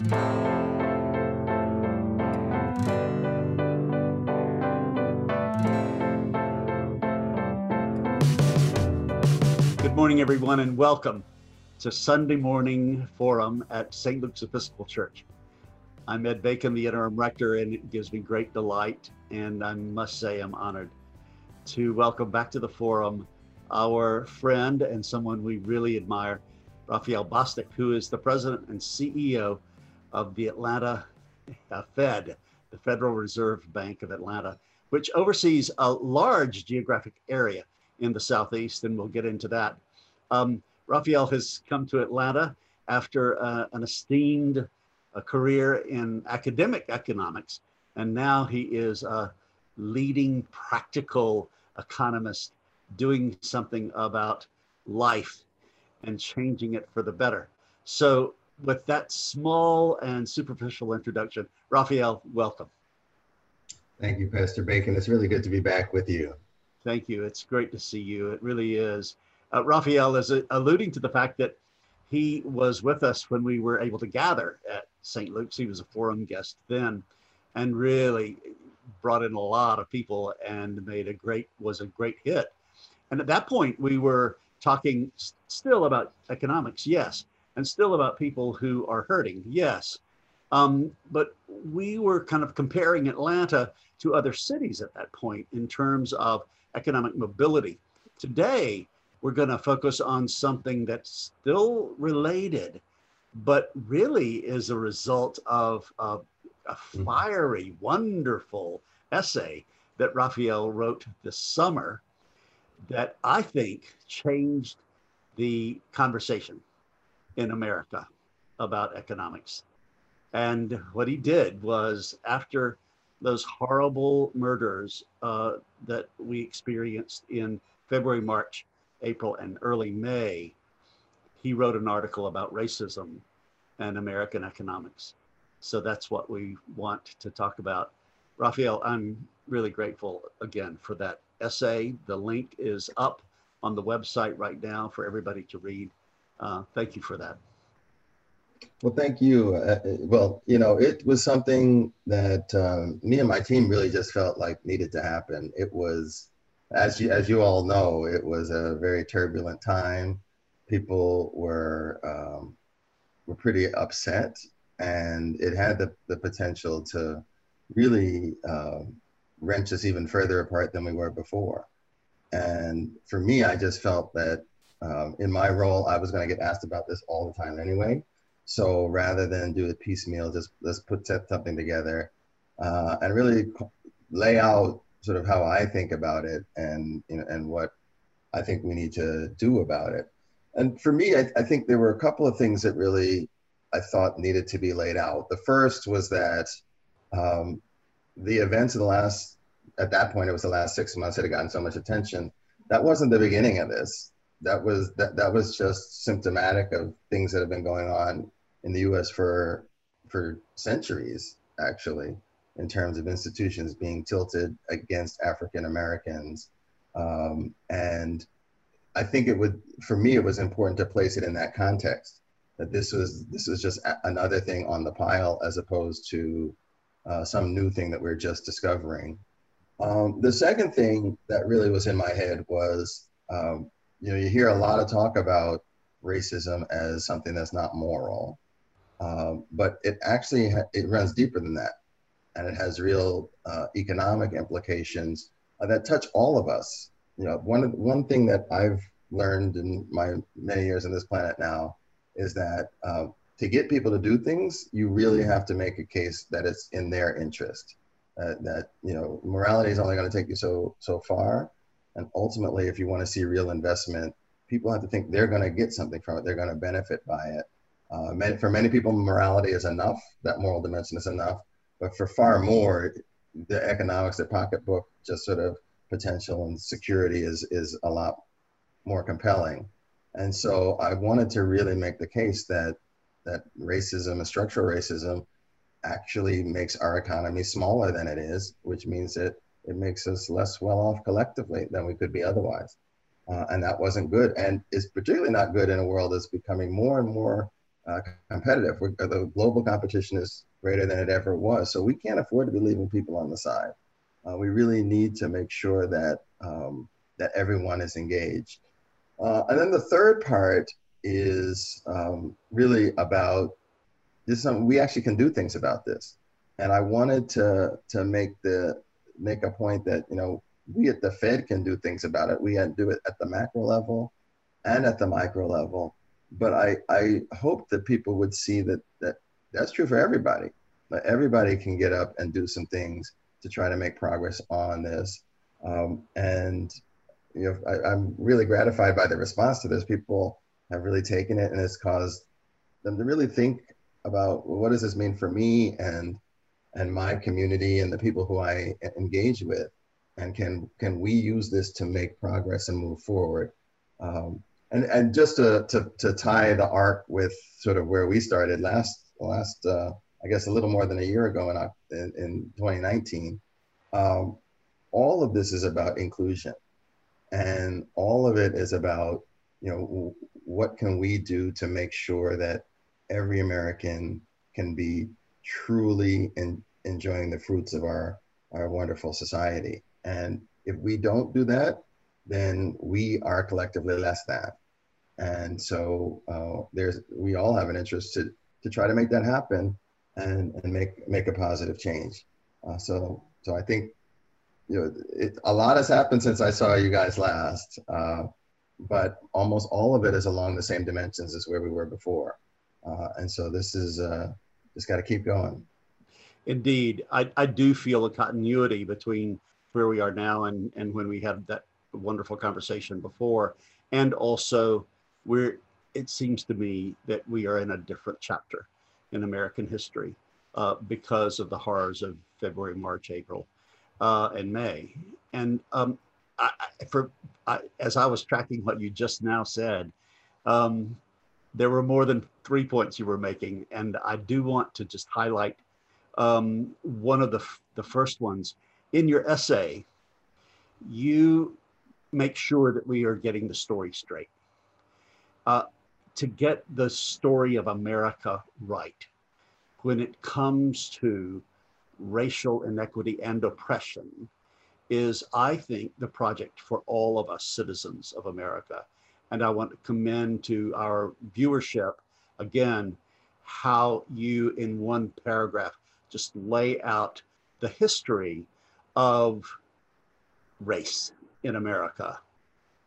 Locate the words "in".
38.00-38.12, 45.88-46.22, 79.22-79.34, 95.52-95.68, 117.36-117.50, 127.28-127.60, 175.18-175.30, 208.64-208.72, 212.56-212.68, 221.24-221.34, 231.86-231.96, 249.56-249.86, 256.72-256.90, 295.68-295.78, 361.50-361.56, 361.96-362.12, 362.16-362.52, 376.36-376.62, 417.58-417.72, 419.12-419.24, 438.92-439.08, 464.50-464.80, 471.42-471.56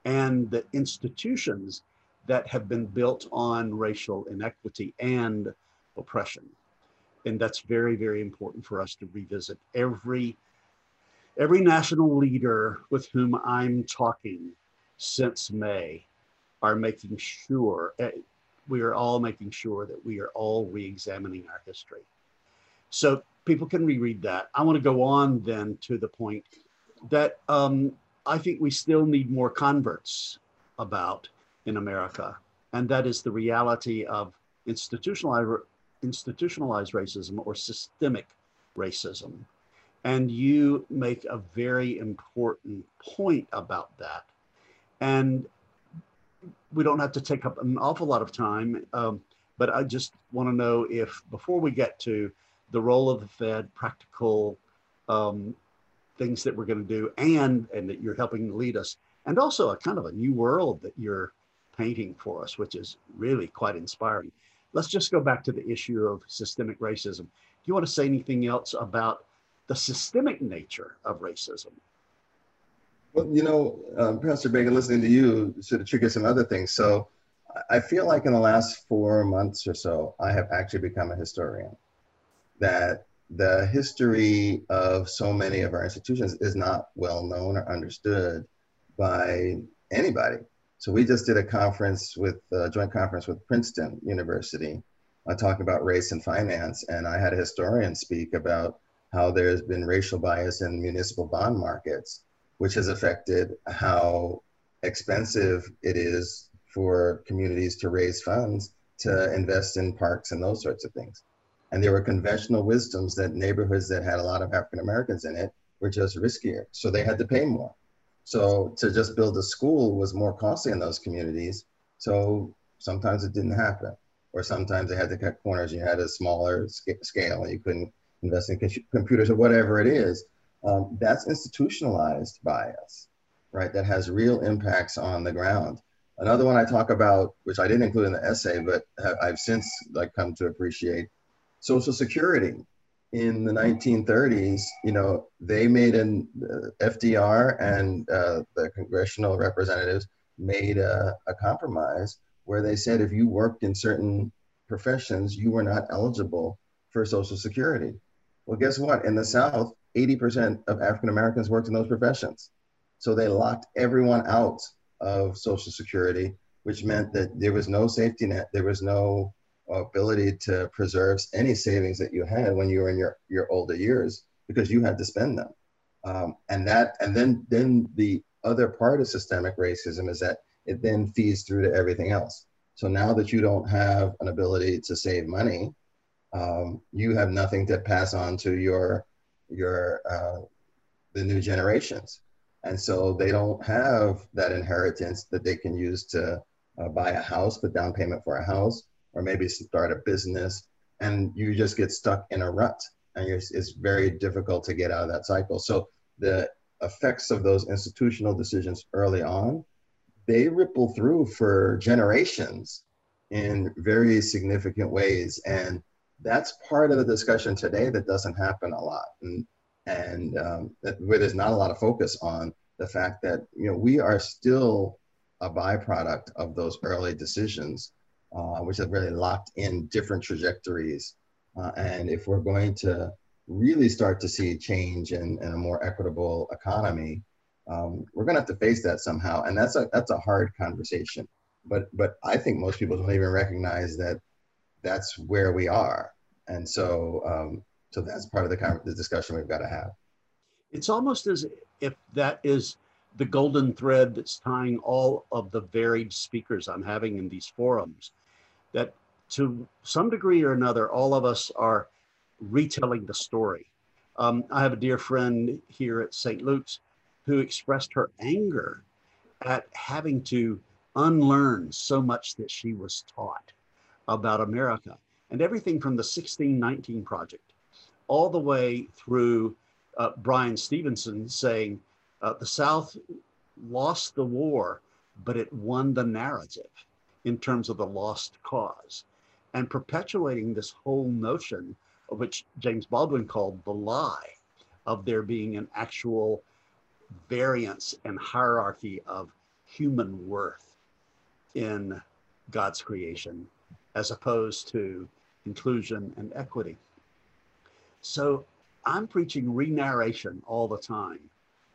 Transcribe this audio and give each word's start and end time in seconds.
and 0.05 0.49
the 0.51 0.65
institutions 0.73 1.83
that 2.27 2.47
have 2.47 2.67
been 2.67 2.85
built 2.85 3.27
on 3.31 3.73
racial 3.73 4.25
inequity 4.25 4.93
and 4.99 5.53
oppression. 5.97 6.43
And 7.25 7.39
that's 7.39 7.59
very, 7.59 7.95
very 7.95 8.21
important 8.21 8.65
for 8.65 8.81
us 8.81 8.95
to 8.95 9.07
revisit. 9.13 9.57
Every, 9.75 10.35
every 11.37 11.61
national 11.61 12.17
leader 12.17 12.81
with 12.89 13.07
whom 13.09 13.35
I'm 13.35 13.83
talking 13.83 14.51
since 14.97 15.51
May 15.51 16.05
are 16.63 16.75
making 16.75 17.17
sure, 17.17 17.93
eh, 17.99 18.11
we 18.69 18.81
are 18.81 18.95
all 18.95 19.19
making 19.19 19.51
sure 19.51 19.85
that 19.85 20.03
we 20.05 20.19
are 20.19 20.29
all 20.29 20.65
re-examining 20.67 21.45
our 21.49 21.61
history. 21.65 22.01
So 22.89 23.21
people 23.45 23.67
can 23.67 23.85
reread 23.85 24.21
that. 24.21 24.49
I 24.55 24.63
want 24.63 24.77
to 24.77 24.81
go 24.81 25.03
on 25.03 25.41
then 25.41 25.77
to 25.81 25.97
the 25.97 26.07
point 26.07 26.45
that 27.09 27.39
um, 27.49 27.91
I 28.25 28.37
think 28.37 28.61
we 28.61 28.71
still 28.71 29.05
need 29.05 29.29
more 29.29 29.49
converts 29.49 30.39
about 30.79 31.27
in 31.65 31.77
America, 31.77 32.37
and 32.71 32.87
that 32.89 33.05
is 33.05 33.21
the 33.21 33.31
reality 33.31 34.05
of 34.05 34.33
institutionalized, 34.65 35.63
institutionalized 36.01 36.93
racism 36.93 37.45
or 37.45 37.55
systemic 37.55 38.27
racism. 38.77 39.33
And 40.05 40.31
you 40.31 40.85
make 40.89 41.25
a 41.25 41.37
very 41.55 41.97
important 41.97 42.85
point 42.99 43.47
about 43.51 43.97
that. 43.99 44.25
And 44.99 45.45
we 46.73 46.83
don't 46.83 46.99
have 46.99 47.11
to 47.13 47.21
take 47.21 47.45
up 47.45 47.61
an 47.61 47.77
awful 47.77 48.07
lot 48.07 48.21
of 48.21 48.31
time, 48.31 48.85
um, 48.93 49.21
but 49.57 49.73
I 49.73 49.83
just 49.83 50.13
want 50.31 50.49
to 50.49 50.55
know 50.55 50.87
if, 50.89 51.21
before 51.29 51.59
we 51.59 51.71
get 51.71 51.99
to 51.99 52.31
the 52.71 52.81
role 52.81 53.09
of 53.09 53.21
the 53.21 53.27
Fed, 53.27 53.73
practical 53.75 54.57
um, 55.07 55.55
things 56.17 56.43
that 56.43 56.55
we're 56.55 56.65
going 56.65 56.85
to 56.85 56.87
do, 56.87 57.11
and 57.17 57.67
and 57.73 57.89
that 57.89 58.01
you're 58.01 58.15
helping 58.15 58.57
lead 58.57 58.77
us, 58.77 58.97
and 59.25 59.37
also 59.37 59.69
a 59.69 59.77
kind 59.77 59.97
of 59.97 60.05
a 60.05 60.11
new 60.11 60.33
world 60.33 60.81
that 60.81 60.93
you're 60.97 61.33
painting 61.77 62.15
for 62.17 62.43
us, 62.43 62.57
which 62.57 62.75
is 62.75 62.97
really 63.17 63.47
quite 63.47 63.75
inspiring. 63.75 64.31
Let's 64.73 64.87
just 64.87 65.11
go 65.11 65.19
back 65.19 65.43
to 65.43 65.51
the 65.51 65.67
issue 65.69 66.05
of 66.05 66.21
systemic 66.27 66.79
racism. 66.79 67.21
Do 67.21 67.65
you 67.65 67.73
want 67.73 67.85
to 67.85 67.91
say 67.91 68.05
anything 68.05 68.47
else 68.47 68.73
about 68.79 69.25
the 69.67 69.75
systemic 69.75 70.41
nature 70.41 70.97
of 71.05 71.19
racism? 71.19 71.71
Well, 73.13 73.27
you 73.31 73.43
know, 73.43 73.79
um, 73.97 74.19
Professor 74.19 74.49
Bacon, 74.49 74.73
listening 74.73 75.01
to 75.01 75.07
you 75.07 75.53
sort 75.61 75.81
of 75.81 75.87
triggered 75.87 76.11
some 76.11 76.25
other 76.25 76.43
things. 76.43 76.71
So 76.71 77.09
I 77.69 77.79
feel 77.79 78.07
like 78.07 78.25
in 78.25 78.33
the 78.33 78.39
last 78.39 78.87
four 78.87 79.23
months 79.23 79.67
or 79.67 79.75
so, 79.75 80.15
I 80.19 80.31
have 80.31 80.49
actually 80.51 80.79
become 80.79 81.11
a 81.11 81.15
historian. 81.15 81.75
That 82.59 83.05
the 83.29 83.67
history 83.67 84.63
of 84.69 85.09
so 85.09 85.31
many 85.31 85.61
of 85.61 85.73
our 85.73 85.83
institutions 85.83 86.35
is 86.41 86.55
not 86.55 86.89
well 86.95 87.23
known 87.23 87.57
or 87.57 87.71
understood 87.71 88.45
by 88.97 89.57
anybody. 89.91 90.37
So 90.79 90.91
we 90.91 91.05
just 91.05 91.25
did 91.25 91.37
a 91.37 91.43
conference 91.43 92.17
with 92.17 92.41
a 92.51 92.69
joint 92.69 92.91
conference 92.91 93.27
with 93.27 93.45
Princeton 93.47 93.99
University 94.03 94.81
uh, 95.29 95.35
talking 95.35 95.61
about 95.61 95.85
race 95.85 96.11
and 96.11 96.23
finance. 96.23 96.83
And 96.89 97.07
I 97.07 97.19
had 97.19 97.33
a 97.33 97.37
historian 97.37 97.95
speak 97.95 98.33
about 98.33 98.79
how 99.13 99.31
there's 99.31 99.61
been 99.61 99.85
racial 99.85 100.19
bias 100.19 100.61
in 100.61 100.81
municipal 100.81 101.25
bond 101.25 101.57
markets, 101.57 102.23
which 102.63 102.75
has 102.75 102.87
affected 102.87 103.51
how 103.67 104.41
expensive 104.83 105.69
it 105.81 105.97
is 105.97 106.49
for 106.73 107.21
communities 107.27 107.75
to 107.75 107.89
raise 107.89 108.21
funds 108.21 108.73
to 108.97 109.33
invest 109.33 109.75
in 109.75 109.97
parks 109.97 110.31
and 110.31 110.41
those 110.41 110.63
sorts 110.63 110.85
of 110.85 110.93
things. 110.93 111.23
And 111.73 111.83
there 111.83 111.91
were 111.91 111.99
conventional 111.99 112.63
wisdoms 112.63 113.15
that 113.15 113.33
neighborhoods 113.33 113.89
that 113.89 114.05
had 114.05 114.19
a 114.19 114.23
lot 114.23 114.41
of 114.41 114.53
African 114.53 114.79
Americans 114.79 115.25
in 115.25 115.35
it 115.35 115.51
were 115.81 115.89
just 115.89 116.15
riskier. 116.15 116.63
So 116.71 116.89
they 116.89 117.03
had 117.03 117.17
to 117.17 117.27
pay 117.27 117.43
more. 117.43 117.75
So 118.23 118.73
to 118.77 118.93
just 118.93 119.17
build 119.17 119.35
a 119.37 119.43
school 119.43 119.97
was 119.97 120.13
more 120.13 120.31
costly 120.31 120.71
in 120.71 120.79
those 120.79 120.99
communities. 120.99 121.65
So 121.97 122.55
sometimes 122.79 123.25
it 123.25 123.33
didn't 123.33 123.59
happen. 123.67 123.93
or 124.31 124.41
sometimes 124.41 124.89
they 124.89 124.95
had 124.95 125.09
to 125.09 125.17
cut 125.17 125.43
corners. 125.43 125.73
You 125.73 125.81
had 125.81 125.99
a 125.99 126.07
smaller 126.07 126.69
scale 126.69 127.43
and 127.43 127.51
you 127.51 127.59
couldn't 127.59 127.91
invest 128.21 128.49
in 128.49 128.57
computers 128.89 129.29
or 129.29 129.35
whatever 129.35 129.81
it 129.81 129.87
is. 129.87 130.23
Um, 130.63 130.97
that's 130.99 131.27
institutionalized 131.27 132.39
bias, 132.43 133.07
right? 133.51 133.73
That 133.73 133.85
has 133.85 134.09
real 134.09 134.41
impacts 134.41 134.97
on 134.97 135.23
the 135.23 135.31
ground. 135.31 135.79
Another 136.17 136.45
one 136.45 136.55
I 136.55 136.63
talk 136.63 136.89
about, 136.89 137.35
which 137.43 137.59
I 137.59 137.67
didn't 137.67 137.83
include 137.83 138.07
in 138.07 138.13
the 138.13 138.23
essay, 138.23 138.59
but 138.59 138.83
I've 139.21 139.39
since 139.39 139.67
like 139.91 140.13
come 140.13 140.35
to 140.35 140.45
appreciate, 140.45 141.07
Social 141.59 141.93
Security. 141.93 142.53
In 143.11 143.43
the 143.43 143.51
1930s, 143.51 144.61
you 144.83 144.91
know, 144.91 145.27
they 145.39 145.67
made 145.67 145.95
an 145.95 146.27
uh, 146.41 146.85
FDR 146.85 147.61
and 147.61 148.09
uh, 148.09 148.41
the 148.55 148.69
congressional 148.71 149.37
representatives 149.37 150.07
made 150.37 150.77
a, 150.77 151.15
a 151.27 151.33
compromise 151.35 152.17
where 152.45 152.61
they 152.61 152.75
said 152.75 153.01
if 153.01 153.11
you 153.11 153.27
worked 153.27 153.63
in 153.63 153.75
certain 153.75 154.31
professions, 154.67 155.35
you 155.35 155.51
were 155.51 155.63
not 155.63 155.85
eligible 155.91 156.57
for 156.89 157.05
Social 157.05 157.37
Security. 157.37 157.93
Well, 158.45 158.57
guess 158.57 158.79
what? 158.79 159.05
In 159.05 159.15
the 159.15 159.25
South, 159.25 159.73
80% 159.95 160.63
of 160.67 160.81
African 160.81 161.09
Americans 161.09 161.49
worked 161.49 161.67
in 161.67 161.73
those 161.73 161.87
professions. 161.87 162.49
So 162.99 163.13
they 163.13 163.27
locked 163.27 163.67
everyone 163.75 164.25
out 164.27 164.61
of 165.01 165.37
Social 165.37 165.71
Security, 165.71 166.33
which 166.63 166.83
meant 166.83 167.13
that 167.13 167.37
there 167.39 167.53
was 167.53 167.67
no 167.67 167.87
safety 167.87 168.25
net, 168.25 168.49
there 168.53 168.63
was 168.63 168.81
no 168.81 169.33
ability 169.69 170.37
to 170.37 170.69
preserve 170.73 171.19
any 171.33 171.55
savings 171.55 171.97
that 171.99 172.13
you 172.13 172.25
had 172.25 172.55
when 172.55 172.69
you 172.69 172.81
were 172.81 172.89
in 172.89 172.97
your, 172.97 173.17
your 173.29 173.51
older 173.51 173.75
years 173.75 174.23
because 174.47 174.71
you 174.71 174.81
had 174.83 174.97
to 174.97 175.05
spend 175.05 175.37
them. 175.37 175.49
Um, 176.05 176.35
and 176.49 176.67
that, 176.67 176.95
and 176.99 177.15
then, 177.15 177.45
then 177.49 177.89
the 177.95 178.21
other 178.43 178.67
part 178.67 178.99
of 178.99 179.07
systemic 179.07 179.57
racism 179.57 180.09
is 180.09 180.19
that 180.19 180.39
it 180.65 180.81
then 180.81 181.11
feeds 181.11 181.43
through 181.43 181.63
to 181.63 181.73
everything 181.73 182.11
else. 182.11 182.45
So 182.75 182.87
now 182.87 183.13
that 183.13 183.31
you 183.31 183.41
don't 183.41 183.69
have 183.69 184.13
an 184.19 184.27
ability 184.27 184.81
to 184.81 184.95
save 184.95 185.27
money, 185.27 185.73
um, 186.33 186.81
you 186.91 187.15
have 187.15 187.29
nothing 187.29 187.67
to 187.67 187.77
pass 187.79 188.13
on 188.13 188.37
to 188.37 188.57
your 188.57 189.05
your 189.53 190.01
uh, 190.09 190.41
the 191.13 191.23
new 191.23 191.41
generations, 191.41 192.21
and 192.63 192.79
so 192.79 193.13
they 193.13 193.31
don't 193.31 193.63
have 193.65 194.21
that 194.33 194.51
inheritance 194.51 195.25
that 195.31 195.43
they 195.43 195.55
can 195.55 195.77
use 195.77 196.05
to 196.05 196.41
uh, 196.79 196.89
buy 196.89 197.11
a 197.11 197.21
house, 197.21 197.57
put 197.57 197.73
down 197.73 197.93
payment 197.93 198.23
for 198.23 198.37
a 198.37 198.45
house, 198.45 198.83
or 199.13 199.21
maybe 199.21 199.47
start 199.47 199.91
a 199.91 200.01
business, 200.05 200.67
and 200.99 201.31
you 201.35 201.53
just 201.55 201.77
get 201.77 201.91
stuck 201.91 202.25
in 202.31 202.41
a 202.41 202.49
rut, 202.49 202.81
and 203.15 203.27
it's 203.29 203.71
very 203.73 204.09
difficult 204.09 204.63
to 204.65 204.73
get 204.73 204.91
out 204.91 205.03
of 205.03 205.09
that 205.09 205.25
cycle. 205.25 205.59
So 205.59 205.89
the 206.19 206.49
effects 206.81 207.31
of 207.31 207.43
those 207.43 207.69
institutional 207.69 208.33
decisions 208.33 208.85
early 208.93 209.21
on 209.21 209.63
they 210.25 210.47
ripple 210.47 210.93
through 210.93 211.25
for 211.25 211.77
generations 211.77 212.83
in 213.31 213.73
very 213.77 214.21
significant 214.21 214.89
ways. 214.91 215.41
And 215.45 215.81
that's 216.23 216.53
part 216.69 216.91
of 216.91 216.97
the 216.97 217.05
discussion 217.05 217.55
today 217.55 217.89
that 217.89 218.07
doesn't 218.07 218.35
happen 218.35 218.73
a 218.73 218.81
lot. 218.81 219.05
And, 219.21 219.45
and 219.85 220.37
um, 220.37 220.75
where 220.99 221.19
there's 221.19 221.35
not 221.35 221.51
a 221.51 221.55
lot 221.55 221.71
of 221.71 221.77
focus 221.77 222.17
on 222.21 222.53
the 222.79 222.87
fact 222.87 223.21
that, 223.23 223.45
you 223.55 223.69
know, 223.69 223.77
we 223.77 223.99
are 223.99 224.19
still 224.19 224.97
a 225.41 225.49
byproduct 225.49 226.31
of 226.35 226.55
those 226.55 226.77
early 226.83 227.13
decisions, 227.13 227.91
uh, 228.35 228.59
which 228.59 228.77
have 228.77 228.91
really 228.91 229.11
locked 229.11 229.51
in 229.57 229.87
different 229.87 230.23
trajectories. 230.23 231.15
Uh, 231.57 231.71
and 231.75 232.09
if 232.09 232.27
we're 232.27 232.39
going 232.39 232.73
to 232.73 233.11
really 233.47 233.89
start 233.89 234.21
to 234.21 234.29
see 234.29 234.57
change 234.57 235.11
in, 235.11 235.37
in 235.41 235.53
a 235.53 235.57
more 235.57 235.85
equitable 235.85 236.47
economy, 236.51 237.21
um, 237.69 238.05
we're 238.13 238.25
going 238.25 238.35
to 238.35 238.41
have 238.41 238.47
to 238.47 238.55
face 238.55 238.83
that 238.83 238.99
somehow, 238.99 239.43
and 239.43 239.57
that's 239.57 239.75
a 239.75 239.87
that's 239.93 240.11
a 240.11 240.17
hard 240.17 240.51
conversation. 240.59 241.27
But 241.65 241.83
but 241.93 242.15
I 242.23 242.37
think 242.37 242.59
most 242.59 242.79
people 242.79 242.97
don't 242.97 243.13
even 243.13 243.29
recognize 243.29 243.95
that 243.97 244.19
that's 244.81 245.17
where 245.17 245.53
we 245.53 245.67
are, 245.67 246.11
and 246.47 246.67
so 246.67 247.21
um, 247.25 247.63
so 247.91 248.01
that's 248.01 248.25
part 248.27 248.45
of 248.45 248.51
the, 248.51 248.81
the 248.85 248.95
discussion 248.95 249.35
we've 249.35 249.47
got 249.47 249.59
to 249.59 249.67
have. 249.67 249.91
It's 250.71 250.89
almost 250.89 251.27
as 251.27 251.45
if 251.79 251.93
that 252.13 252.39
is 252.43 252.77
the 253.17 253.25
golden 253.25 253.73
thread 253.73 254.15
that's 254.15 254.39
tying 254.39 254.79
all 254.79 255.25
of 255.31 255.51
the 255.51 255.61
varied 255.61 256.11
speakers 256.11 256.67
I'm 256.67 256.83
having 256.83 257.17
in 257.17 257.29
these 257.29 257.45
forums. 257.45 258.11
That 258.71 258.93
to 259.31 259.67
some 259.83 260.09
degree 260.09 260.41
or 260.43 260.53
another, 260.53 260.91
all 260.91 261.13
of 261.13 261.23
us 261.25 261.51
are 261.55 261.87
retelling 262.39 263.05
the 263.05 263.13
story. 263.13 263.67
Um, 264.17 264.45
I 264.51 264.61
have 264.61 264.73
a 264.73 264.77
dear 264.77 264.97
friend 264.97 265.61
here 265.67 266.01
at 266.01 266.13
St. 266.13 266.41
Luke's 266.41 266.79
who 267.25 267.39
expressed 267.39 267.93
her 267.93 268.09
anger 268.19 268.83
at 269.43 269.67
having 269.73 270.23
to 270.23 270.59
unlearn 270.95 271.71
so 271.71 272.01
much 272.01 272.35
that 272.35 272.51
she 272.51 272.73
was 272.73 273.03
taught 273.15 273.51
about 274.07 274.41
America 274.41 274.97
and 275.33 275.41
everything 275.41 275.81
from 275.81 275.95
the 275.95 276.01
1619 276.01 277.03
Project 277.03 277.53
all 278.07 278.29
the 278.29 278.39
way 278.39 278.87
through 278.95 279.55
uh, 279.97 280.11
Bryan 280.17 280.55
Stevenson 280.55 281.27
saying 281.27 281.79
uh, 282.21 282.33
the 282.39 282.45
South 282.45 282.95
lost 283.69 284.13
the 284.13 284.23
war, 284.23 284.81
but 285.25 285.35
it 285.35 285.51
won 285.51 285.93
the 285.93 286.03
narrative 286.03 286.69
in 287.25 287.37
terms 287.39 287.67
of 287.69 287.77
the 287.77 287.85
lost 287.85 288.37
cause 288.43 289.05
and 289.55 289.69
perpetuating 289.69 290.53
this 290.53 290.71
whole 290.83 291.09
notion 291.09 291.75
of 292.11 292.19
which 292.19 292.45
James 292.59 292.85
Baldwin 292.85 293.27
called 293.27 293.63
the 293.65 293.73
lie 293.73 294.35
of 294.85 295.03
there 295.03 295.23
being 295.23 295.57
an 295.57 295.67
actual 295.75 296.43
variance 297.27 297.95
and 298.05 298.19
hierarchy 298.19 299.01
of 299.07 299.31
human 299.65 300.27
worth 300.27 300.75
in 301.55 301.99
God's 302.51 302.81
creation, 302.81 303.47
as 303.95 304.11
opposed 304.11 304.67
to 304.69 305.07
inclusion 305.45 306.13
and 306.17 306.31
equity. 306.35 306.77
So 308.01 308.45
I'm 308.85 309.07
preaching 309.07 309.53
re-narration 309.53 310.41
all 310.45 310.67
the 310.67 310.77
time, 310.77 311.19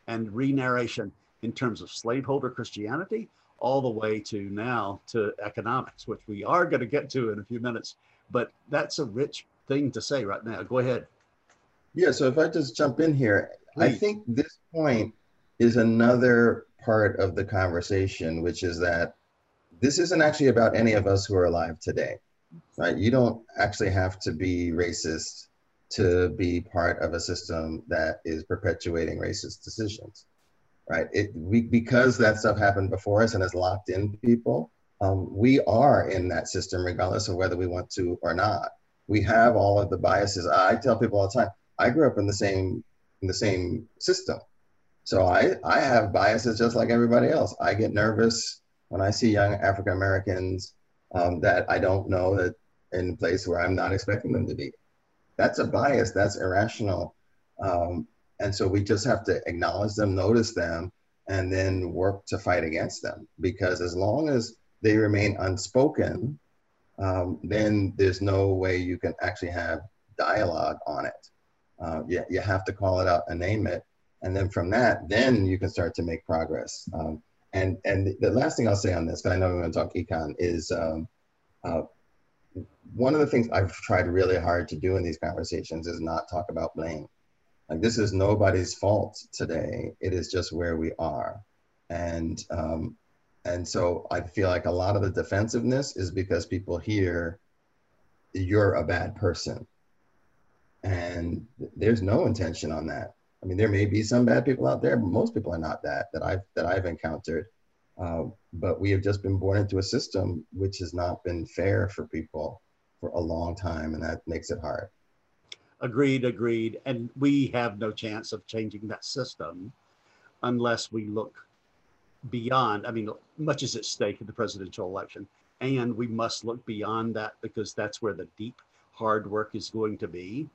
and 0.07 0.33
re-narration 0.33 1.11
in 1.41 1.51
terms 1.51 1.81
of 1.81 1.89
slaveholder 1.89 2.49
Christianity, 2.49 3.29
all 3.59 3.81
the 3.81 3.89
way 3.89 4.19
to 4.19 4.49
now 4.49 5.01
to 5.07 5.33
economics, 5.43 6.07
which 6.07 6.21
we 6.27 6.43
are 6.43 6.65
going 6.65 6.79
to 6.79 6.85
get 6.85 7.09
to 7.11 7.31
in 7.31 7.39
a 7.39 7.43
few 7.43 7.59
minutes. 7.59 7.95
But 8.31 8.51
that's 8.69 8.99
a 8.99 9.05
rich 9.05 9.45
thing 9.67 9.91
to 9.91 10.01
say 10.01 10.23
right 10.23 10.45
now. 10.45 10.63
Go 10.63 10.79
ahead. 10.79 11.07
Yeah, 11.93 12.11
so 12.11 12.27
if 12.27 12.37
I 12.37 12.47
just 12.47 12.75
jump 12.75 12.99
in 12.99 13.13
here, 13.13 13.51
Please. 13.73 13.83
I 13.83 13.91
think 13.91 14.23
this 14.27 14.59
point 14.73 15.13
is 15.57 15.75
another 15.75 16.65
part 16.83 17.19
of 17.19 17.35
the 17.35 17.43
conversation, 17.43 18.41
which 18.41 18.63
is 18.63 18.79
that 18.79 19.15
this 19.81 19.99
isn't 19.99 20.21
actually 20.21 20.47
about 20.47 20.75
any 20.75 20.93
of 20.93 21.07
us 21.07 21.25
who 21.25 21.35
are 21.35 21.45
alive 21.45 21.79
today, 21.79 22.17
right? 22.77 22.97
You 22.97 23.11
don't 23.11 23.43
actually 23.57 23.91
have 23.91 24.19
to 24.21 24.31
be 24.31 24.71
racist 24.71 25.47
to 25.91 26.29
be 26.29 26.61
part 26.61 27.01
of 27.01 27.13
a 27.13 27.19
system 27.19 27.83
that 27.87 28.17
is 28.25 28.43
perpetuating 28.43 29.19
racist 29.19 29.63
decisions, 29.63 30.25
right? 30.89 31.07
It 31.13 31.31
we 31.35 31.61
because 31.61 32.17
that 32.19 32.37
stuff 32.37 32.57
happened 32.57 32.91
before 32.91 33.23
us 33.23 33.33
and 33.33 33.43
has 33.43 33.55
locked 33.55 33.89
in 33.89 34.17
people. 34.17 34.71
Um, 35.01 35.35
we 35.35 35.61
are 35.61 36.09
in 36.09 36.27
that 36.29 36.47
system 36.47 36.85
regardless 36.85 37.29
of 37.29 37.37
whether 37.37 37.57
we 37.57 37.67
want 37.67 37.89
to 37.91 38.19
or 38.21 38.33
not. 38.33 38.69
We 39.07 39.23
have 39.23 39.55
all 39.55 39.79
of 39.79 39.89
the 39.89 39.97
biases. 39.97 40.47
I 40.47 40.75
tell 40.75 40.99
people 40.99 41.19
all 41.19 41.29
the 41.33 41.41
time. 41.41 41.49
I 41.79 41.89
grew 41.89 42.07
up 42.07 42.17
in 42.17 42.27
the 42.27 42.33
same 42.33 42.83
in 43.21 43.27
the 43.27 43.33
same 43.33 43.87
system 43.99 44.39
so 45.09 45.25
I, 45.25 45.53
I 45.63 45.79
have 45.79 46.13
biases 46.13 46.59
just 46.59 46.75
like 46.75 46.91
everybody 46.91 47.29
else. 47.29 47.55
I 47.59 47.73
get 47.73 47.91
nervous 47.91 48.61
when 48.89 49.01
I 49.01 49.09
see 49.09 49.31
young 49.31 49.55
African 49.55 49.93
Americans 49.93 50.75
um, 51.13 51.39
that 51.41 51.69
I 51.69 51.79
don't 51.79 52.09
know 52.09 52.35
that 52.35 52.55
in 52.91 53.11
a 53.11 53.17
place 53.17 53.47
where 53.47 53.59
I'm 53.59 53.75
not 53.75 53.93
expecting 53.93 54.31
them 54.31 54.47
to 54.47 54.55
be. 54.55 54.71
That's 55.37 55.59
a 55.59 55.65
bias. 55.65 56.11
That's 56.11 56.37
irrational. 56.37 57.15
Um, 57.61 58.07
and 58.39 58.53
so 58.53 58.67
we 58.67 58.83
just 58.83 59.05
have 59.05 59.23
to 59.25 59.41
acknowledge 59.47 59.95
them, 59.95 60.15
notice 60.15 60.53
them, 60.53 60.91
and 61.27 61.51
then 61.51 61.93
work 61.93 62.25
to 62.27 62.37
fight 62.37 62.63
against 62.63 63.01
them. 63.01 63.27
Because 63.39 63.81
as 63.81 63.95
long 63.95 64.29
as 64.29 64.55
they 64.81 64.97
remain 64.97 65.35
unspoken, 65.39 66.39
um, 66.97 67.39
then 67.43 67.93
there's 67.97 68.21
no 68.21 68.49
way 68.49 68.77
you 68.77 68.97
can 68.97 69.13
actually 69.21 69.51
have 69.51 69.81
dialogue 70.17 70.77
on 70.87 71.05
it. 71.05 71.29
Uh, 71.81 72.01
you, 72.07 72.23
you 72.29 72.41
have 72.41 72.65
to 72.65 72.73
call 72.73 72.99
it 72.99 73.07
out 73.07 73.23
and 73.27 73.39
name 73.39 73.67
it 73.67 73.83
and 74.21 74.35
then 74.35 74.49
from 74.49 74.69
that, 74.71 75.07
then 75.07 75.45
you 75.45 75.57
can 75.57 75.69
start 75.69 75.95
to 75.95 76.03
make 76.03 76.25
progress. 76.25 76.89
Um, 76.93 77.21
and 77.53 77.77
and 77.85 78.15
the 78.19 78.29
last 78.29 78.57
thing 78.57 78.67
I'll 78.67 78.75
say 78.75 78.93
on 78.93 79.05
this, 79.05 79.21
because 79.21 79.35
I 79.35 79.39
know 79.39 79.47
we're 79.47 79.61
going 79.61 79.71
to 79.71 79.79
talk 79.79 79.93
econ, 79.95 80.35
is 80.37 80.71
um, 80.71 81.07
uh, 81.63 81.81
one 82.93 83.13
of 83.13 83.19
the 83.19 83.27
things 83.27 83.49
I've 83.51 83.73
tried 83.73 84.07
really 84.07 84.37
hard 84.37 84.67
to 84.69 84.75
do 84.75 84.95
in 84.97 85.03
these 85.03 85.17
conversations 85.17 85.87
is 85.87 85.99
not 85.99 86.29
talk 86.29 86.45
about 86.49 86.75
blame. 86.75 87.07
Like 87.69 87.81
this 87.81 87.97
is 87.97 88.13
nobody's 88.13 88.73
fault 88.75 89.17
today. 89.33 89.93
It 89.99 90.13
is 90.13 90.31
just 90.31 90.51
where 90.51 90.77
we 90.77 90.91
are, 90.99 91.39
and 91.89 92.43
um, 92.51 92.95
and 93.45 93.67
so 93.67 94.05
I 94.11 94.21
feel 94.21 94.49
like 94.49 94.65
a 94.65 94.71
lot 94.71 94.95
of 94.95 95.01
the 95.01 95.11
defensiveness 95.11 95.95
is 95.95 96.11
because 96.11 96.45
people 96.45 96.77
hear 96.77 97.39
you're 98.33 98.75
a 98.75 98.83
bad 98.83 99.15
person, 99.15 99.65
and 100.83 101.47
there's 101.75 102.01
no 102.01 102.25
intention 102.25 102.71
on 102.71 102.87
that 102.87 103.13
I 103.41 103.45
mean, 103.45 103.57
there 103.57 103.69
may 103.69 103.85
be 103.85 104.03
some 104.03 104.25
bad 104.25 104.45
people 104.45 104.67
out 104.67 104.81
there, 104.81 104.97
but 104.97 105.07
most 105.07 105.33
people 105.33 105.53
are 105.53 105.59
not 105.59 105.81
that 105.83 106.07
that 106.13 106.23
I've 106.23 106.41
that 106.55 106.65
I've 106.65 106.85
encountered. 106.85 107.45
Uh, 107.97 108.25
but 108.53 108.79
we 108.79 108.91
have 108.91 109.01
just 109.01 109.21
been 109.21 109.37
born 109.37 109.57
into 109.57 109.77
a 109.77 109.83
system 109.83 110.45
which 110.53 110.77
has 110.77 110.93
not 110.93 111.23
been 111.23 111.45
fair 111.45 111.89
for 111.89 112.07
people 112.07 112.61
for 112.99 113.09
a 113.09 113.19
long 113.19 113.55
time, 113.55 113.93
and 113.93 114.03
that 114.03 114.21
makes 114.25 114.51
it 114.51 114.59
hard. 114.61 114.89
Agreed, 115.81 116.25
agreed. 116.25 116.79
And 116.85 117.09
we 117.17 117.47
have 117.47 117.77
no 117.77 117.91
chance 117.91 118.31
of 118.33 118.45
changing 118.47 118.87
that 118.87 119.05
system 119.05 119.71
unless 120.43 120.91
we 120.91 121.05
look 121.05 121.35
beyond. 122.29 122.85
I 122.85 122.91
mean, 122.91 123.09
much 123.37 123.63
is 123.63 123.75
at 123.75 123.85
stake 123.85 124.19
in 124.19 124.27
the 124.27 124.33
presidential 124.33 124.87
election. 124.87 125.27
And 125.61 125.95
we 125.95 126.07
must 126.07 126.45
look 126.45 126.65
beyond 126.65 127.15
that 127.15 127.33
because 127.41 127.73
that's 127.73 128.01
where 128.01 128.13
the 128.13 128.27
deep, 128.37 128.61
hard 128.93 129.29
work 129.29 129.51
is 129.53 129.69
going 129.69 129.97
to 129.99 130.07
be. 130.07 130.49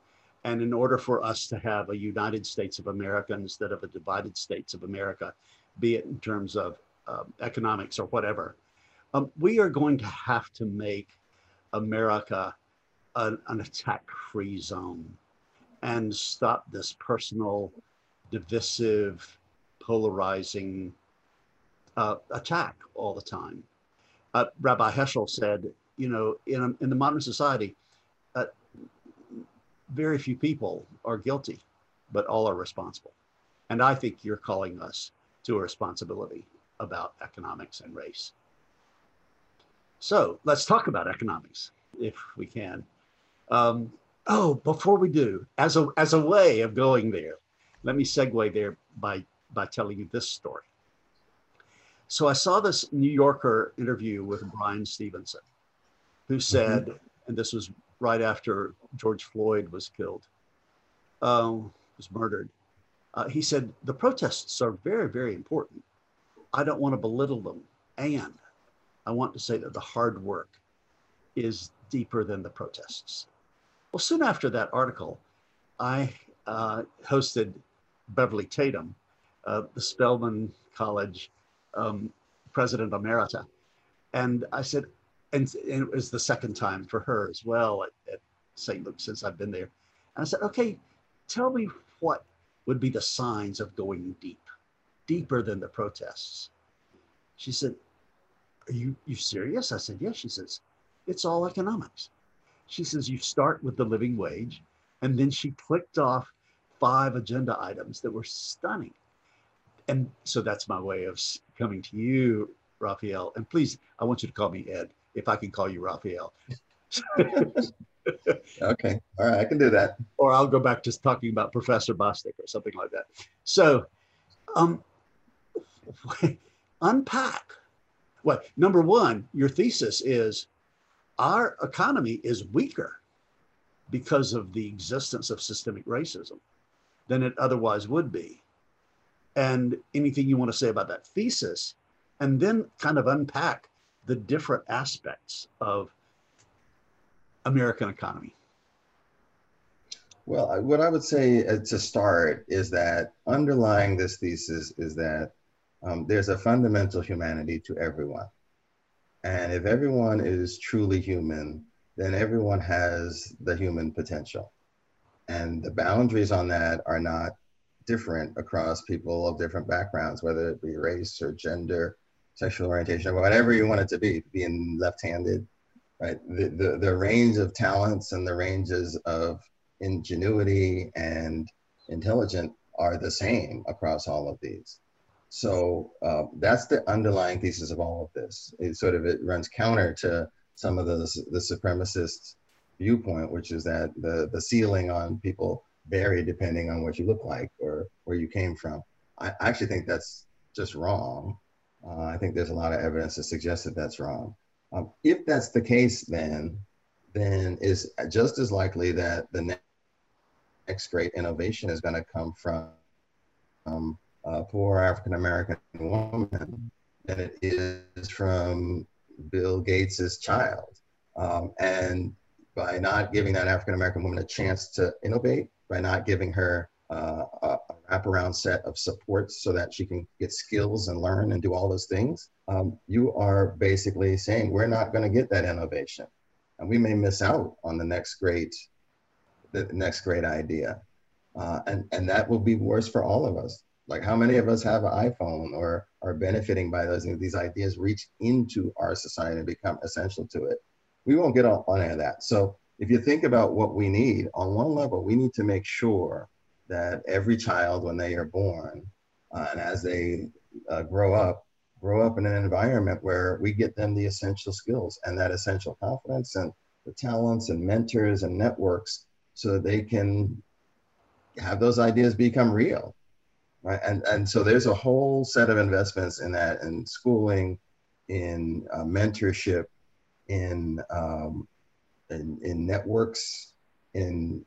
And 0.44 0.60
in 0.60 0.72
order 0.72 0.98
for 0.98 1.24
us 1.24 1.46
to 1.48 1.58
have 1.58 1.88
a 1.88 1.96
United 1.96 2.44
States 2.46 2.78
of 2.78 2.86
America 2.86 3.32
instead 3.32 3.72
of 3.72 3.82
a 3.82 3.86
divided 3.88 4.36
States 4.36 4.74
of 4.74 4.82
America, 4.82 5.32
be 5.80 5.96
it 5.96 6.04
in 6.04 6.20
terms 6.20 6.54
of 6.54 6.76
uh, 7.06 7.24
economics 7.40 7.98
or 7.98 8.06
whatever, 8.06 8.56
um, 9.14 9.30
we 9.38 9.58
are 9.58 9.70
going 9.70 9.96
to 9.98 10.06
have 10.06 10.52
to 10.52 10.64
make 10.66 11.08
America 11.72 12.54
an, 13.16 13.38
an 13.48 13.60
attack 13.60 14.02
free 14.32 14.58
zone 14.58 15.04
and 15.82 16.14
stop 16.14 16.64
this 16.72 16.94
personal, 16.98 17.72
divisive, 18.30 19.38
polarizing 19.80 20.92
uh, 21.96 22.16
attack 22.30 22.76
all 22.94 23.14
the 23.14 23.22
time. 23.22 23.62
Uh, 24.32 24.46
Rabbi 24.60 24.90
Heschel 24.90 25.28
said, 25.28 25.70
you 25.96 26.08
know, 26.08 26.36
in, 26.46 26.76
in 26.80 26.90
the 26.90 26.96
modern 26.96 27.20
society, 27.20 27.76
uh, 28.34 28.46
very 29.94 30.18
few 30.18 30.36
people 30.36 30.86
are 31.04 31.16
guilty, 31.16 31.58
but 32.12 32.26
all 32.26 32.48
are 32.48 32.54
responsible. 32.54 33.12
And 33.70 33.82
I 33.82 33.94
think 33.94 34.24
you're 34.24 34.36
calling 34.36 34.80
us 34.80 35.12
to 35.44 35.56
a 35.56 35.60
responsibility 35.60 36.44
about 36.80 37.14
economics 37.22 37.80
and 37.80 37.94
race. 37.94 38.32
So 40.00 40.38
let's 40.44 40.66
talk 40.66 40.88
about 40.88 41.08
economics 41.08 41.70
if 41.98 42.14
we 42.36 42.46
can. 42.46 42.84
Um, 43.50 43.92
oh, 44.26 44.54
before 44.54 44.98
we 44.98 45.08
do, 45.08 45.46
as 45.58 45.76
a, 45.76 45.88
as 45.96 46.12
a 46.12 46.20
way 46.20 46.60
of 46.60 46.74
going 46.74 47.10
there, 47.10 47.36
let 47.84 47.96
me 47.96 48.04
segue 48.04 48.52
there 48.52 48.76
by, 48.98 49.24
by 49.52 49.66
telling 49.66 49.98
you 49.98 50.08
this 50.12 50.28
story. 50.28 50.64
So 52.08 52.28
I 52.28 52.32
saw 52.32 52.60
this 52.60 52.92
New 52.92 53.10
Yorker 53.10 53.72
interview 53.78 54.24
with 54.24 54.42
Bryan 54.52 54.84
Stevenson, 54.84 55.40
who 56.28 56.40
said, 56.40 56.86
mm-hmm. 56.86 57.28
and 57.28 57.36
this 57.36 57.52
was 57.52 57.70
right 58.00 58.20
after 58.20 58.74
George 58.96 59.24
Floyd 59.24 59.68
was 59.68 59.88
killed, 59.88 60.26
uh, 61.22 61.54
was 61.96 62.10
murdered. 62.10 62.48
Uh, 63.14 63.28
he 63.28 63.40
said, 63.40 63.72
the 63.84 63.94
protests 63.94 64.60
are 64.60 64.72
very, 64.72 65.08
very 65.08 65.34
important. 65.34 65.82
I 66.52 66.64
don't 66.64 66.80
want 66.80 66.92
to 66.94 66.96
belittle 66.98 67.40
them. 67.40 67.60
And 67.98 68.34
I 69.06 69.12
want 69.12 69.32
to 69.34 69.38
say 69.38 69.56
that 69.58 69.72
the 69.72 69.80
hard 69.80 70.22
work 70.22 70.48
is 71.36 71.70
deeper 71.90 72.24
than 72.24 72.42
the 72.42 72.50
protests. 72.50 73.26
Well, 73.92 74.00
soon 74.00 74.22
after 74.22 74.50
that 74.50 74.70
article, 74.72 75.20
I 75.78 76.12
uh, 76.46 76.82
hosted 77.04 77.52
Beverly 78.08 78.46
Tatum, 78.46 78.94
uh, 79.44 79.62
the 79.74 79.80
Spelman 79.80 80.52
College 80.74 81.30
um, 81.74 82.12
president 82.52 82.92
emerita. 82.92 83.46
And 84.12 84.44
I 84.52 84.62
said, 84.62 84.84
and, 85.34 85.52
and, 85.70 85.82
it 85.82 85.92
was 85.92 86.10
the 86.10 86.18
second 86.18 86.54
time 86.54 86.84
for 86.84 87.00
her 87.00 87.28
as 87.28 87.44
well 87.44 87.82
at, 87.82 88.12
at 88.12 88.20
St. 88.54 88.84
Luke 88.84 88.94
since 88.98 89.24
I've 89.24 89.36
been 89.36 89.50
there. 89.50 89.68
And 90.16 90.22
I 90.22 90.24
said, 90.24 90.40
okay, 90.42 90.78
tell 91.28 91.50
me 91.52 91.68
what 92.00 92.24
would 92.66 92.80
be 92.80 92.88
the 92.88 93.00
signs 93.00 93.60
of 93.60 93.74
going 93.76 94.14
deep, 94.20 94.40
deeper 95.06 95.42
than 95.42 95.60
the 95.60 95.68
protests. 95.68 96.50
She 97.36 97.52
said, 97.52 97.74
are 98.68 98.72
you, 98.72 98.94
you 99.06 99.16
serious? 99.16 99.72
I 99.72 99.78
said, 99.78 99.98
yes. 100.00 100.16
She 100.16 100.28
says, 100.28 100.60
it's 101.06 101.24
all 101.24 101.46
economics. 101.46 102.10
She 102.66 102.84
says, 102.84 103.10
you 103.10 103.18
start 103.18 103.62
with 103.62 103.76
the 103.76 103.84
living 103.84 104.16
wage. 104.16 104.62
And 105.02 105.18
then 105.18 105.30
she 105.30 105.50
clicked 105.50 105.98
off 105.98 106.32
five 106.80 107.16
agenda 107.16 107.56
items 107.60 108.00
that 108.00 108.10
were 108.10 108.24
stunning. 108.24 108.94
And 109.88 110.10
so 110.24 110.40
that's 110.40 110.68
my 110.68 110.80
way 110.80 111.04
of 111.04 111.20
coming 111.58 111.82
to 111.82 111.96
you, 111.96 112.54
Raphael. 112.78 113.32
And 113.36 113.48
please, 113.48 113.78
I 113.98 114.04
want 114.04 114.22
you 114.22 114.28
to 114.28 114.32
call 114.32 114.48
me 114.48 114.66
Ed, 114.70 114.90
if 115.14 115.28
I 115.28 115.36
can 115.36 115.50
call 115.50 115.68
you 115.68 115.80
Raphael. 115.80 116.32
okay. 117.18 119.00
All 119.18 119.26
right. 119.26 119.40
I 119.40 119.44
can 119.44 119.58
do 119.58 119.70
that. 119.70 119.96
Or 120.16 120.32
I'll 120.32 120.46
go 120.46 120.60
back 120.60 120.82
to 120.84 121.00
talking 121.00 121.30
about 121.30 121.52
Professor 121.52 121.94
Bostic 121.94 122.38
or 122.38 122.46
something 122.46 122.74
like 122.74 122.90
that. 122.90 123.06
So, 123.44 123.86
um, 124.56 124.82
unpack. 126.82 127.52
Well, 128.22 128.40
number 128.56 128.80
one, 128.80 129.28
your 129.32 129.48
thesis 129.48 130.00
is 130.02 130.46
our 131.18 131.56
economy 131.62 132.20
is 132.24 132.46
weaker 132.46 133.00
because 133.90 134.32
of 134.32 134.52
the 134.52 134.66
existence 134.66 135.30
of 135.30 135.40
systemic 135.40 135.84
racism 135.86 136.38
than 137.08 137.22
it 137.22 137.36
otherwise 137.38 137.86
would 137.86 138.10
be. 138.10 138.42
And 139.36 139.76
anything 139.94 140.28
you 140.28 140.36
want 140.36 140.50
to 140.50 140.56
say 140.56 140.68
about 140.68 140.88
that 140.88 141.06
thesis, 141.06 141.74
and 142.20 142.40
then 142.40 142.66
kind 142.78 142.98
of 142.98 143.08
unpack 143.08 143.68
the 144.06 144.16
different 144.16 144.64
aspects 144.68 145.48
of 145.60 145.90
American 147.44 147.88
economy. 147.88 148.34
Well, 150.26 150.62
what 150.62 150.80
I 150.80 150.88
would 150.88 151.04
say 151.04 151.46
uh, 151.46 151.58
to 151.66 151.78
start 151.78 152.46
is 152.48 152.70
that 152.70 153.12
underlying 153.26 153.96
this 153.96 154.16
thesis 154.16 154.72
is 154.78 154.94
that 154.94 155.32
um, 155.82 156.06
there's 156.06 156.30
a 156.30 156.38
fundamental 156.38 157.02
humanity 157.02 157.60
to 157.66 157.76
everyone. 157.76 158.26
And 159.22 159.52
if 159.52 159.66
everyone 159.66 160.20
is 160.20 160.58
truly 160.58 161.00
human, 161.00 161.64
then 161.96 162.14
everyone 162.14 162.60
has 162.60 163.34
the 163.40 163.54
human 163.54 163.92
potential. 163.92 164.52
And 165.28 165.62
the 165.62 165.70
boundaries 165.70 166.32
on 166.32 166.48
that 166.48 166.80
are 166.86 167.00
not 167.00 167.32
different 167.86 168.36
across 168.38 168.82
people 168.82 169.28
of 169.28 169.38
different 169.38 169.68
backgrounds, 169.68 170.22
whether 170.22 170.50
it 170.50 170.62
be 170.62 170.76
race 170.76 171.20
or 171.20 171.32
gender, 171.32 171.96
sexual 172.34 172.68
orientation, 172.68 173.10
or 173.10 173.20
whatever 173.20 173.52
you 173.52 173.66
want 173.66 173.80
it 173.80 173.88
to 173.88 173.98
be, 173.98 174.22
being 174.32 174.76
left-handed, 174.80 175.46
right? 176.00 176.18
The, 176.28 176.48
the, 176.48 176.78
the 176.78 176.96
range 176.96 177.36
of 177.36 177.54
talents 177.54 178.12
and 178.12 178.26
the 178.26 178.34
ranges 178.34 178.96
of 179.06 179.40
ingenuity 179.80 180.90
and 180.96 181.48
intelligent 181.88 182.52
are 182.78 182.96
the 182.96 183.10
same 183.10 183.64
across 183.68 184.08
all 184.08 184.28
of 184.28 184.38
these. 184.40 184.80
So 185.28 185.92
uh, 186.00 186.24
that's 186.38 186.66
the 186.66 186.88
underlying 186.88 187.40
thesis 187.40 187.70
of 187.70 187.80
all 187.80 188.04
of 188.04 188.12
this. 188.20 188.54
It 188.58 188.76
sort 188.76 188.94
of 188.94 189.04
it 189.04 189.18
runs 189.22 189.48
counter 189.48 189.92
to 190.00 190.28
some 190.54 190.78
of 190.78 190.86
the 190.86 190.96
the 191.32 191.40
supremacist 191.40 192.36
viewpoint, 192.78 193.32
which 193.32 193.50
is 193.50 193.64
that 193.64 193.90
the 193.96 194.28
the 194.32 194.40
ceiling 194.40 194.90
on 194.90 195.18
people 195.18 195.64
vary 195.88 196.24
depending 196.24 196.70
on 196.70 196.82
what 196.82 196.98
you 196.98 197.06
look 197.06 197.24
like 197.24 197.50
or 197.58 197.86
where 198.04 198.16
you 198.16 198.28
came 198.28 198.54
from. 198.54 198.82
I 199.18 199.32
actually 199.40 199.66
think 199.66 199.86
that's 199.86 200.26
just 200.54 200.74
wrong. 200.74 201.36
Uh, 201.86 202.04
I 202.04 202.16
think 202.16 202.34
there's 202.34 202.50
a 202.50 202.54
lot 202.54 202.72
of 202.72 202.80
evidence 202.80 203.16
to 203.16 203.22
suggest 203.22 203.64
that 203.64 203.74
that's 203.74 204.00
wrong. 204.00 204.34
Um, 204.72 204.90
if 205.02 205.26
that's 205.26 205.50
the 205.50 205.60
case, 205.60 206.02
then 206.02 206.58
then 207.12 207.58
is 207.60 207.92
just 208.08 208.38
as 208.38 208.50
likely 208.50 208.90
that 208.92 209.30
the 209.32 209.56
next 210.66 210.88
great 210.88 211.12
innovation 211.14 211.70
is 211.70 211.80
going 211.80 211.94
to 211.94 212.04
come 212.04 212.32
from 212.32 212.70
um, 213.66 213.98
a 214.24 214.42
poor 214.42 214.80
African 214.80 215.14
American 215.14 215.56
woman 215.78 216.70
than 217.04 217.20
it 217.20 217.38
is 217.42 218.08
from 218.08 218.86
Bill 219.30 219.60
Gates's 219.60 220.18
child. 220.18 220.80
Um, 221.16 221.52
and 221.60 222.14
by 222.56 222.78
not 222.78 223.12
giving 223.12 223.32
that 223.34 223.46
African 223.46 223.74
American 223.74 224.02
woman 224.02 224.18
a 224.18 224.26
chance 224.26 224.68
to 224.70 224.92
innovate, 225.04 225.48
by 225.68 225.80
not 225.80 226.06
giving 226.06 226.32
her 226.32 226.68
uh, 226.90 227.24
a 227.42 227.63
wraparound 227.90 228.34
set 228.34 228.62
of 228.64 228.78
supports 228.78 229.42
so 229.42 229.52
that 229.52 229.72
she 229.72 229.86
can 229.86 230.06
get 230.18 230.32
skills 230.32 230.88
and 230.88 231.00
learn 231.00 231.32
and 231.32 231.42
do 231.42 231.54
all 231.54 231.68
those 231.68 231.86
things, 231.86 232.30
um, 232.48 232.78
you 232.86 233.12
are 233.14 233.54
basically 233.58 234.16
saying 234.16 234.50
we're 234.50 234.66
not 234.66 234.92
going 234.92 235.02
to 235.02 235.08
get 235.08 235.30
that 235.30 235.44
innovation, 235.44 236.06
and 236.58 236.68
we 236.68 236.78
may 236.78 236.94
miss 236.94 237.22
out 237.22 237.56
on 237.64 237.78
the 237.78 237.84
next 237.84 238.16
great, 238.16 238.54
the 239.52 239.68
next 239.72 240.02
great 240.02 240.24
idea, 240.24 240.80
uh, 241.36 241.60
and 241.66 241.84
and 241.92 242.08
that 242.08 242.28
will 242.28 242.38
be 242.38 242.56
worse 242.56 242.88
for 242.88 243.04
all 243.04 243.26
of 243.26 243.36
us. 243.36 243.62
Like 243.86 244.02
how 244.02 244.16
many 244.16 244.38
of 244.38 244.48
us 244.48 244.62
have 244.62 244.84
an 244.84 244.92
iPhone 244.92 245.52
or 245.52 245.86
are 246.02 246.14
benefiting 246.14 246.70
by 246.70 246.86
those 246.86 247.04
these 247.18 247.34
ideas 247.34 247.76
reach 247.76 248.08
into 248.20 248.72
our 248.78 248.94
society 248.94 249.38
and 249.38 249.46
become 249.46 249.78
essential 249.82 250.26
to 250.28 250.44
it? 250.44 250.58
We 251.04 251.16
won't 251.16 251.34
get 251.34 251.44
on, 251.44 251.64
on 251.66 251.82
any 251.82 251.92
of 251.92 251.98
that. 251.98 252.22
So 252.22 252.56
if 252.78 252.90
you 252.90 252.98
think 252.98 253.24
about 253.24 253.52
what 253.52 253.74
we 253.74 253.88
need 253.88 254.28
on 254.34 254.54
one 254.54 254.74
level, 254.74 255.04
we 255.04 255.16
need 255.16 255.34
to 255.34 255.44
make 255.44 255.66
sure 255.66 256.28
that 256.68 257.02
every 257.06 257.36
child, 257.36 257.84
when 257.84 257.96
they 257.96 258.14
are 258.14 258.24
born 258.24 258.86
uh, 259.34 259.46
and 259.52 259.60
as 259.60 259.82
they 259.82 260.28
uh, 260.70 260.82
grow 260.82 261.14
up, 261.14 261.44
grow 261.80 262.06
up 262.06 262.18
in 262.18 262.26
an 262.26 262.36
environment 262.36 262.98
where 263.02 263.38
we 263.42 263.52
get 263.52 263.76
them 263.76 263.94
the 263.94 264.06
essential 264.06 264.52
skills 264.52 264.98
and 265.04 265.18
that 265.18 265.30
essential 265.30 265.76
confidence 265.82 266.36
and 266.36 266.52
the 266.86 266.92
talents 266.92 267.50
and 267.50 267.60
mentors 267.60 268.22
and 268.22 268.36
networks 268.36 269.06
so 269.34 269.52
that 269.52 269.64
they 269.64 269.82
can 269.82 270.42
have 271.38 271.60
those 271.60 271.78
ideas 271.78 272.14
become 272.14 272.50
real 272.50 272.94
right? 273.64 273.80
And 273.84 274.04
and 274.04 274.28
so 274.28 274.44
there's 274.44 274.66
a 274.66 274.74
whole 274.74 275.24
set 275.24 275.50
of 275.50 275.58
investments 275.58 276.20
in 276.20 276.30
that, 276.32 276.62
in 276.62 276.86
schooling, 276.86 277.58
in 278.08 278.66
uh, 278.72 278.84
mentorship, 278.84 279.64
in, 280.28 280.80
um, 280.90 281.48
in 282.10 282.38
in 282.42 282.66
networks, 282.66 283.54
in 283.94 284.44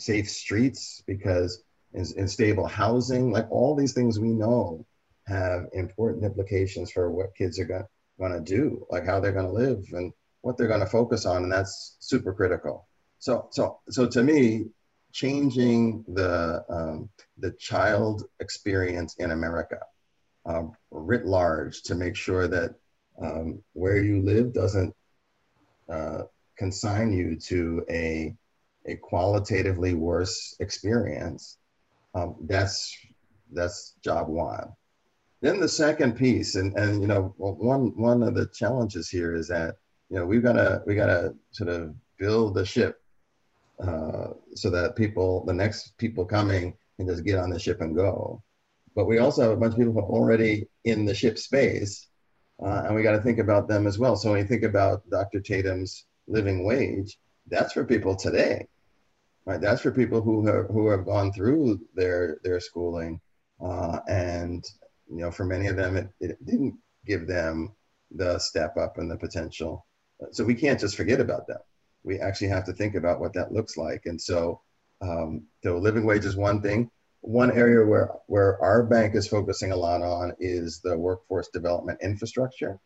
safe 0.00 0.28
streets, 0.28 1.02
because 1.06 1.62
in, 1.92 2.28
stable 2.28 2.66
housing, 2.66 3.32
like 3.32 3.50
all 3.50 3.74
these 3.74 3.92
things 3.92 4.18
we 4.18 4.28
know 4.28 4.86
have 5.26 5.66
important 5.72 6.24
implications 6.24 6.90
for 6.90 7.10
what 7.10 7.34
kids 7.36 7.58
are 7.58 7.88
going 8.18 8.32
to 8.32 8.40
do, 8.40 8.86
like 8.90 9.04
how 9.04 9.20
they're 9.20 9.32
going 9.32 9.46
to 9.46 9.52
live 9.52 9.84
and 9.92 10.12
what 10.40 10.56
they're 10.56 10.68
going 10.68 10.80
to 10.80 10.86
focus 10.86 11.26
on, 11.26 11.42
and 11.42 11.52
that's 11.52 11.96
super 12.00 12.32
critical. 12.32 12.88
So, 13.18 13.48
so, 13.50 13.80
so 13.90 14.06
to 14.08 14.22
me, 14.22 14.66
changing 15.12 16.04
the 16.08 16.64
um, 16.68 17.10
the 17.38 17.52
child 17.52 18.24
experience 18.38 19.16
in 19.16 19.32
America 19.32 19.80
um, 20.46 20.72
writ 20.90 21.26
large 21.26 21.82
to 21.82 21.94
make 21.94 22.16
sure 22.16 22.48
that 22.48 22.74
um, 23.20 23.62
where 23.72 23.98
you 23.98 24.22
live 24.22 24.52
doesn't 24.52 24.94
uh, 25.88 26.22
consign 26.56 27.12
you 27.12 27.36
to 27.36 27.84
a 27.90 28.34
a 28.86 28.96
qualitatively 28.96 29.94
worse 29.94 30.56
experience. 30.60 31.58
Um, 32.14 32.36
that's 32.42 32.96
that's 33.52 33.94
job 34.02 34.28
one. 34.28 34.72
Then 35.40 35.60
the 35.60 35.68
second 35.68 36.16
piece, 36.16 36.54
and 36.54 36.76
and 36.76 37.00
you 37.00 37.08
know, 37.08 37.34
one 37.36 37.96
one 37.96 38.22
of 38.22 38.34
the 38.34 38.46
challenges 38.46 39.08
here 39.08 39.34
is 39.34 39.48
that 39.48 39.76
you 40.08 40.18
know 40.18 40.26
we've 40.26 40.42
got 40.42 40.54
to 40.54 40.82
we 40.86 40.94
got 40.94 41.06
to 41.06 41.34
sort 41.50 41.70
of 41.70 41.94
build 42.18 42.54
the 42.54 42.64
ship 42.64 43.00
uh, 43.82 44.28
so 44.54 44.68
that 44.70 44.96
people, 44.96 45.44
the 45.46 45.54
next 45.54 45.96
people 45.96 46.24
coming, 46.24 46.76
can 46.98 47.08
just 47.08 47.24
get 47.24 47.38
on 47.38 47.48
the 47.48 47.58
ship 47.58 47.80
and 47.80 47.96
go. 47.96 48.42
But 48.94 49.06
we 49.06 49.18
also 49.18 49.42
have 49.42 49.52
a 49.52 49.56
bunch 49.56 49.72
of 49.72 49.78
people 49.78 49.94
who 49.94 50.00
are 50.00 50.02
already 50.02 50.68
in 50.84 51.06
the 51.06 51.14
ship 51.14 51.38
space, 51.38 52.08
uh, 52.62 52.82
and 52.84 52.94
we 52.94 53.02
got 53.02 53.12
to 53.12 53.22
think 53.22 53.38
about 53.38 53.68
them 53.68 53.86
as 53.86 53.98
well. 53.98 54.16
So 54.16 54.30
when 54.30 54.40
you 54.40 54.46
think 54.46 54.64
about 54.64 55.08
Dr. 55.08 55.40
Tatum's 55.40 56.04
living 56.26 56.66
wage, 56.66 57.18
that's 57.50 57.72
for 57.72 57.84
people 57.84 58.16
today, 58.16 58.66
right? 59.44 59.60
That's 59.60 59.82
for 59.82 59.90
people 59.90 60.22
who 60.22 60.46
have 60.46 60.66
who 60.66 60.88
have 60.88 61.04
gone 61.04 61.32
through 61.32 61.80
their 61.94 62.38
their 62.44 62.60
schooling, 62.60 63.20
uh, 63.62 64.00
and 64.08 64.64
you 65.10 65.18
know, 65.18 65.30
for 65.30 65.44
many 65.44 65.66
of 65.66 65.76
them, 65.76 65.96
it, 65.96 66.08
it 66.20 66.46
didn't 66.46 66.78
give 67.06 67.26
them 67.26 67.74
the 68.12 68.38
step 68.38 68.76
up 68.76 68.98
and 68.98 69.10
the 69.10 69.16
potential. 69.16 69.86
So 70.32 70.44
we 70.44 70.54
can't 70.54 70.80
just 70.80 70.96
forget 70.96 71.20
about 71.20 71.46
them. 71.46 71.58
We 72.04 72.18
actually 72.18 72.48
have 72.48 72.64
to 72.66 72.72
think 72.72 72.94
about 72.94 73.20
what 73.20 73.32
that 73.34 73.52
looks 73.52 73.76
like. 73.76 74.06
And 74.06 74.20
so, 74.20 74.60
um, 75.00 75.44
the 75.62 75.74
living 75.74 76.06
wage 76.06 76.24
is 76.24 76.36
one 76.36 76.62
thing. 76.62 76.90
One 77.22 77.50
area 77.50 77.84
where, 77.84 78.10
where 78.26 78.60
our 78.62 78.82
bank 78.82 79.14
is 79.14 79.28
focusing 79.28 79.72
a 79.72 79.76
lot 79.76 80.02
on 80.02 80.34
is 80.40 80.80
the 80.80 80.96
workforce 80.96 81.48
development 81.48 81.98
infrastructure 82.02 82.78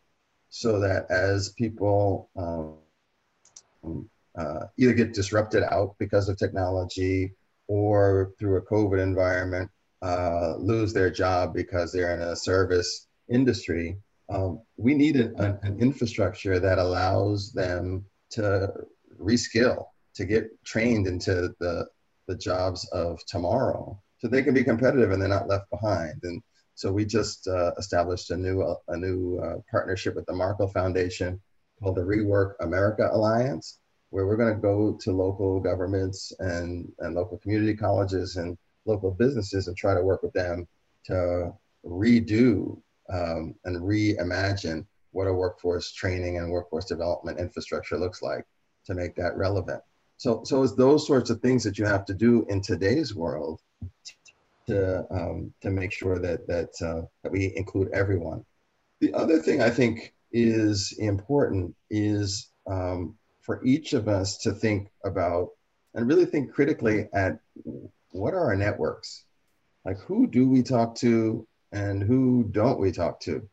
so 0.49 0.79
that 0.79 1.09
as 1.09 1.53
people 1.57 2.29
um, 2.35 4.09
uh, 4.37 4.65
either 4.77 4.93
get 4.93 5.13
disrupted 5.13 5.63
out 5.63 5.95
because 5.99 6.29
of 6.29 6.37
technology 6.37 7.33
or 7.67 8.33
through 8.37 8.57
a 8.57 8.61
COVID 8.61 9.01
environment, 9.01 9.69
uh, 10.01 10.55
lose 10.57 10.93
their 10.93 11.09
job 11.09 11.53
because 11.53 11.91
they're 11.91 12.13
in 12.13 12.21
a 12.21 12.35
service 12.35 13.07
industry, 13.29 13.97
um, 14.29 14.61
we 14.77 14.93
need 14.93 15.15
an, 15.15 15.59
an, 15.61 15.79
infrastructure 15.79 16.59
that 16.59 16.79
allows 16.79 17.51
them 17.53 18.05
to 18.31 18.71
reskill, 19.19 19.85
to 20.15 20.25
get 20.25 20.47
trained 20.63 21.07
into 21.07 21.53
the, 21.59 21.87
the 22.27 22.35
jobs 22.35 22.87
of 22.89 23.19
tomorrow 23.27 23.99
so 24.17 24.27
they 24.27 24.41
can 24.41 24.53
be 24.53 24.63
competitive 24.63 25.11
and 25.11 25.21
they're 25.21 25.29
not 25.29 25.47
left 25.47 25.69
behind. 25.69 26.19
And 26.23 26.41
so 26.73 26.91
we 26.91 27.05
just 27.05 27.47
uh, 27.47 27.71
established 27.77 28.31
a 28.31 28.37
new, 28.37 28.61
uh, 28.61 28.75
a 28.87 28.97
new 28.97 29.39
uh, 29.39 29.57
partnership 29.69 30.15
with 30.15 30.25
the 30.25 30.33
Markle 30.33 30.67
Foundation 30.67 31.41
called 31.79 31.95
the 31.95 32.01
Rework 32.01 32.53
America 32.61 33.09
Alliance, 33.11 33.79
where 34.15 34.25
we're 34.25 34.37
going 34.37 34.55
to 34.55 34.61
go 34.61 34.93
to 34.93 35.11
local 35.11 35.59
governments 35.59 36.31
and, 36.39 36.89
and 36.99 37.15
local 37.15 37.37
community 37.37 37.75
colleges 37.75 38.37
and 38.37 38.57
local 38.85 39.11
businesses 39.11 39.67
and 39.67 39.75
try 39.75 39.93
to 39.93 40.01
work 40.01 40.23
with 40.23 40.31
them 40.31 40.65
to 41.03 41.51
redo 41.85 42.79
um, 43.11 43.53
and 43.65 43.81
reimagine 43.81 44.85
what 45.11 45.27
a 45.27 45.33
workforce 45.33 45.91
training 45.91 46.37
and 46.37 46.49
workforce 46.49 46.85
development 46.85 47.37
infrastructure 47.41 47.97
looks 47.97 48.21
like 48.21 48.45
to 48.85 48.93
make 48.93 49.17
that 49.17 49.35
relevant. 49.35 49.83
So, 50.15 50.45
so 50.45 50.63
it's 50.63 50.75
those 50.75 51.05
sorts 51.05 51.29
of 51.29 51.41
things 51.41 51.61
that 51.65 51.77
you 51.77 51.83
have 51.83 52.05
to 52.05 52.13
do 52.13 52.45
in 52.47 52.61
today's 52.61 53.13
world 53.13 53.59
to, 54.67 55.05
um, 55.11 55.53
to 55.59 55.69
make 55.69 55.91
sure 55.91 56.19
that, 56.19 56.47
that, 56.47 56.69
uh, 56.81 57.05
that 57.21 57.33
we 57.33 57.51
include 57.57 57.89
everyone. 57.91 58.45
The 59.01 59.13
other 59.13 59.39
thing 59.39 59.61
I 59.61 59.71
think 59.71 60.13
is 60.31 60.95
important 60.99 61.75
is 61.89 62.49
um, 62.65 63.17
for 63.45 63.63
each 63.63 63.93
of 63.93 64.07
us 64.07 64.37
to 64.39 64.51
think 64.51 64.89
about 65.03 65.49
and 65.93 66.07
really 66.07 66.25
think 66.25 66.51
critically 66.51 67.07
at 67.13 67.39
what 68.11 68.33
are 68.33 68.45
our 68.45 68.55
networks? 68.55 69.25
Like 69.85 69.99
who 69.99 70.27
do 70.27 70.49
we 70.49 70.63
talk 70.63 70.95
to 70.95 71.47
and 71.71 72.01
who 72.01 72.45
don't 72.51 72.79
we 72.79 72.91
talk 72.91 73.19
to? 73.21 73.47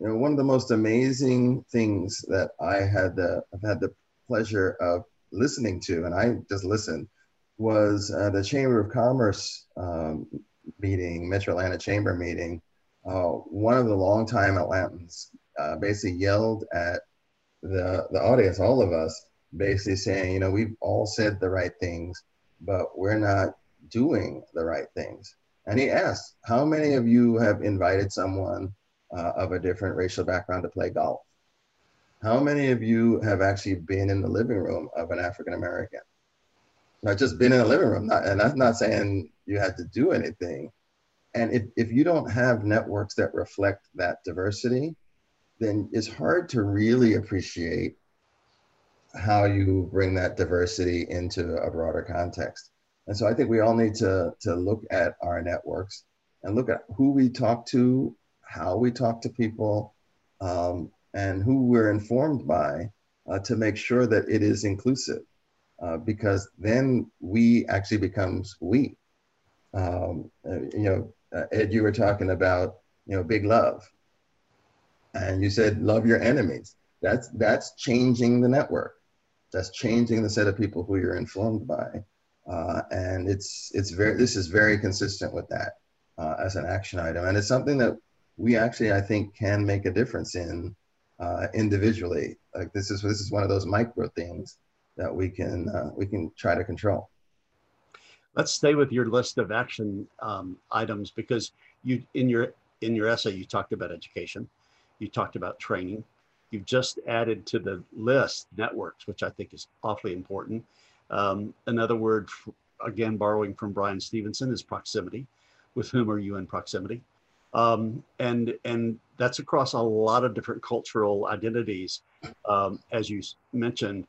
You 0.00 0.08
know, 0.08 0.16
one 0.16 0.32
of 0.32 0.36
the 0.36 0.44
most 0.44 0.70
amazing 0.72 1.64
things 1.70 2.22
that 2.28 2.50
I 2.60 2.76
had 2.82 3.16
the 3.16 3.42
I've 3.54 3.62
had 3.62 3.80
the 3.80 3.94
pleasure 4.26 4.76
of 4.80 5.04
listening 5.32 5.80
to, 5.86 6.04
and 6.04 6.14
I 6.14 6.36
just 6.50 6.64
listened, 6.64 7.08
was 7.56 8.12
uh, 8.14 8.30
the 8.30 8.44
Chamber 8.44 8.80
of 8.80 8.90
Commerce 8.90 9.66
um, 9.76 10.26
meeting, 10.80 11.28
Metro 11.28 11.56
Atlanta 11.56 11.78
Chamber 11.78 12.14
meeting. 12.14 12.60
Uh, 13.08 13.30
one 13.30 13.78
of 13.78 13.86
the 13.86 13.94
longtime 13.94 14.56
Atlantans 14.56 15.30
uh, 15.58 15.76
basically 15.76 16.18
yelled 16.18 16.64
at 16.74 17.02
the 17.62 18.06
the 18.10 18.20
audience, 18.20 18.60
all 18.60 18.82
of 18.82 18.92
us, 18.92 19.25
basically 19.56 19.96
saying, 19.96 20.34
you 20.34 20.40
know, 20.40 20.50
we've 20.50 20.74
all 20.80 21.06
said 21.06 21.38
the 21.40 21.50
right 21.50 21.72
things, 21.80 22.22
but 22.60 22.98
we're 22.98 23.18
not 23.18 23.54
doing 23.90 24.42
the 24.54 24.64
right 24.64 24.86
things. 24.94 25.36
And 25.66 25.78
he 25.78 25.90
asked, 25.90 26.36
How 26.44 26.64
many 26.64 26.94
of 26.94 27.06
you 27.06 27.36
have 27.38 27.62
invited 27.62 28.12
someone 28.12 28.72
uh, 29.16 29.32
of 29.36 29.52
a 29.52 29.58
different 29.58 29.96
racial 29.96 30.24
background 30.24 30.62
to 30.62 30.68
play 30.68 30.90
golf? 30.90 31.20
How 32.22 32.40
many 32.40 32.70
of 32.70 32.82
you 32.82 33.20
have 33.20 33.42
actually 33.42 33.76
been 33.76 34.10
in 34.10 34.22
the 34.22 34.28
living 34.28 34.58
room 34.58 34.88
of 34.96 35.10
an 35.10 35.18
African 35.18 35.54
American? 35.54 36.00
Not 37.02 37.18
just 37.18 37.38
been 37.38 37.52
in 37.52 37.58
the 37.58 37.66
living 37.66 37.88
room, 37.88 38.06
not, 38.06 38.26
and 38.26 38.40
that's 38.40 38.56
not 38.56 38.76
saying 38.76 39.30
you 39.44 39.58
had 39.58 39.76
to 39.76 39.84
do 39.84 40.12
anything. 40.12 40.72
And 41.34 41.52
if, 41.52 41.64
if 41.76 41.92
you 41.92 42.02
don't 42.02 42.30
have 42.30 42.64
networks 42.64 43.14
that 43.16 43.34
reflect 43.34 43.86
that 43.96 44.24
diversity, 44.24 44.96
then 45.60 45.88
it's 45.92 46.08
hard 46.08 46.48
to 46.50 46.62
really 46.62 47.14
appreciate 47.14 47.96
how 49.16 49.44
you 49.44 49.88
bring 49.92 50.14
that 50.14 50.36
diversity 50.36 51.06
into 51.08 51.56
a 51.56 51.70
broader 51.70 52.02
context. 52.02 52.70
And 53.06 53.16
so 53.16 53.26
I 53.26 53.34
think 53.34 53.48
we 53.48 53.60
all 53.60 53.74
need 53.74 53.94
to, 53.96 54.32
to 54.42 54.54
look 54.54 54.82
at 54.90 55.14
our 55.22 55.42
networks 55.42 56.04
and 56.42 56.54
look 56.54 56.68
at 56.68 56.82
who 56.96 57.12
we 57.12 57.28
talk 57.28 57.66
to, 57.66 58.14
how 58.42 58.76
we 58.76 58.90
talk 58.90 59.22
to 59.22 59.28
people, 59.30 59.94
um, 60.40 60.90
and 61.14 61.42
who 61.42 61.66
we're 61.66 61.90
informed 61.90 62.46
by 62.46 62.90
uh, 63.30 63.38
to 63.40 63.56
make 63.56 63.76
sure 63.76 64.06
that 64.06 64.28
it 64.28 64.42
is 64.42 64.64
inclusive. 64.64 65.22
Uh, 65.82 65.98
because 65.98 66.48
then 66.58 67.10
we 67.20 67.66
actually 67.66 67.98
becomes 67.98 68.56
we. 68.60 68.96
Um, 69.74 70.30
you 70.44 70.70
know, 70.74 71.12
uh, 71.36 71.44
Ed, 71.52 71.72
you 71.72 71.82
were 71.82 71.92
talking 71.92 72.30
about 72.30 72.76
you 73.06 73.14
know 73.14 73.22
big 73.22 73.44
love, 73.44 73.86
and 75.12 75.42
you 75.42 75.50
said 75.50 75.82
love 75.82 76.06
your 76.06 76.20
enemies. 76.20 76.76
That's 77.02 77.28
that's 77.28 77.74
changing 77.74 78.40
the 78.40 78.48
network. 78.48 78.95
That's 79.52 79.70
changing 79.70 80.22
the 80.22 80.30
set 80.30 80.46
of 80.46 80.56
people 80.56 80.84
who 80.84 80.96
you're 80.96 81.16
informed 81.16 81.66
by. 81.66 82.04
Uh, 82.48 82.82
and 82.90 83.28
it's 83.28 83.72
it's 83.74 83.90
very 83.90 84.16
this 84.16 84.36
is 84.36 84.46
very 84.46 84.78
consistent 84.78 85.34
with 85.34 85.48
that 85.48 85.72
uh, 86.18 86.36
as 86.38 86.56
an 86.56 86.64
action 86.64 87.00
item, 87.00 87.26
and 87.26 87.36
it's 87.36 87.48
something 87.48 87.76
that 87.78 87.96
we 88.36 88.56
actually 88.56 88.92
I 88.92 89.00
think 89.00 89.34
can 89.34 89.66
make 89.66 89.84
a 89.84 89.90
difference 89.90 90.36
in 90.36 90.74
uh, 91.18 91.48
individually. 91.54 92.36
Like 92.54 92.72
this 92.72 92.90
is 92.90 93.02
this 93.02 93.20
is 93.20 93.32
one 93.32 93.42
of 93.42 93.48
those 93.48 93.66
micro 93.66 94.08
things 94.10 94.58
that 94.96 95.14
we 95.14 95.28
can 95.28 95.68
uh, 95.68 95.90
we 95.96 96.06
can 96.06 96.30
try 96.36 96.54
to 96.54 96.64
control. 96.64 97.10
Let's 98.36 98.52
stay 98.52 98.74
with 98.74 98.92
your 98.92 99.06
list 99.06 99.38
of 99.38 99.50
action 99.50 100.06
um, 100.20 100.58
items 100.70 101.10
because 101.10 101.52
you 101.84 102.02
in 102.14 102.28
your 102.28 102.52
in 102.80 102.94
your 102.94 103.08
essay 103.08 103.32
you 103.32 103.44
talked 103.44 103.72
about 103.72 103.90
education, 103.90 104.48
you 104.98 105.08
talked 105.08 105.36
about 105.36 105.58
training, 105.58 106.04
you've 106.56 106.66
just 106.66 106.98
added 107.06 107.46
to 107.46 107.58
the 107.58 107.82
list 107.96 108.48
networks, 108.56 109.06
which 109.06 109.22
I 109.22 109.30
think 109.30 109.54
is 109.54 109.68
awfully 109.82 110.12
important 110.12 110.64
um, 111.10 111.54
another 111.66 111.96
word, 111.96 112.28
again, 112.84 113.16
borrowing 113.16 113.54
from 113.54 113.72
Bryan 113.72 114.00
Stevenson, 114.00 114.52
is 114.52 114.62
proximity. 114.62 115.26
With 115.74 115.90
whom 115.90 116.10
are 116.10 116.18
you 116.18 116.36
in 116.36 116.46
proximity? 116.46 117.02
Um, 117.52 118.02
and 118.18 118.54
and 118.64 118.98
that's 119.18 119.38
across 119.38 119.74
a 119.74 119.80
lot 119.80 120.24
of 120.24 120.34
different 120.34 120.62
cultural 120.62 121.26
identities, 121.26 122.02
um, 122.48 122.80
as 122.92 123.10
you 123.10 123.22
mentioned, 123.52 124.06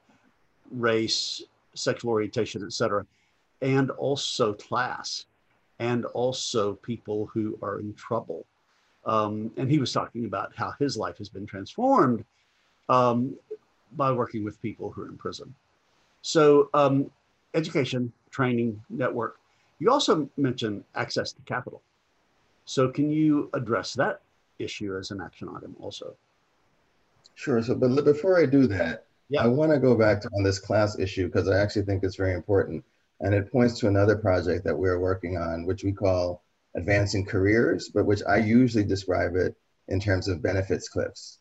race, 0.71 1.43
sexual 1.73 2.11
orientation, 2.11 2.63
etc., 2.63 3.05
and 3.61 3.91
also 3.91 4.53
class. 4.53 5.25
and 5.79 6.05
also 6.05 6.73
people 6.73 7.27
who 7.27 7.57
are 7.61 7.79
in 7.79 7.93
trouble. 7.93 8.45
Um, 9.05 9.51
and 9.57 9.69
he 9.69 9.77
was 9.77 9.93
talking 9.93 10.25
about 10.25 10.55
how 10.55 10.73
his 10.79 10.97
life 10.97 11.19
has 11.19 11.29
been 11.29 11.45
transformed 11.45 12.25
um, 12.89 13.35
by 13.93 14.11
working 14.11 14.43
with 14.43 14.61
people 14.61 14.91
who 14.91 15.01
are 15.03 15.07
in 15.07 15.17
prison. 15.17 15.53
So, 16.21 16.69
um, 16.73 17.09
education, 17.53 18.11
training, 18.31 18.81
network. 18.89 19.39
You 19.79 19.91
also 19.91 20.29
mentioned 20.37 20.83
access 20.95 21.31
to 21.33 21.41
capital. 21.43 21.81
So, 22.65 22.89
can 22.89 23.11
you 23.11 23.49
address 23.53 23.93
that 23.93 24.21
issue 24.59 24.97
as 24.97 25.11
an 25.11 25.21
action 25.21 25.49
item 25.55 25.75
also? 25.79 26.15
Sure. 27.35 27.61
So, 27.61 27.75
but 27.75 28.03
before 28.03 28.39
I 28.39 28.45
do 28.45 28.67
that, 28.67 29.05
yeah. 29.29 29.43
I 29.43 29.47
want 29.47 29.71
to 29.71 29.79
go 29.79 29.95
back 29.95 30.21
to 30.21 30.29
on 30.35 30.43
this 30.43 30.59
class 30.59 30.97
issue 30.97 31.27
because 31.27 31.47
I 31.47 31.59
actually 31.59 31.83
think 31.83 32.03
it's 32.03 32.15
very 32.15 32.33
important. 32.33 32.83
And 33.19 33.33
it 33.33 33.51
points 33.51 33.79
to 33.79 33.87
another 33.87 34.15
project 34.15 34.63
that 34.65 34.77
we're 34.77 34.99
working 34.99 35.37
on, 35.37 35.65
which 35.65 35.83
we 35.83 35.91
call 35.91 36.43
Advancing 36.75 37.25
Careers, 37.25 37.89
but 37.89 38.05
which 38.05 38.21
I 38.27 38.37
usually 38.37 38.83
describe 38.83 39.35
it 39.35 39.55
in 39.87 39.99
terms 39.99 40.27
of 40.27 40.41
benefits 40.41 40.87
cliffs. 40.89 41.39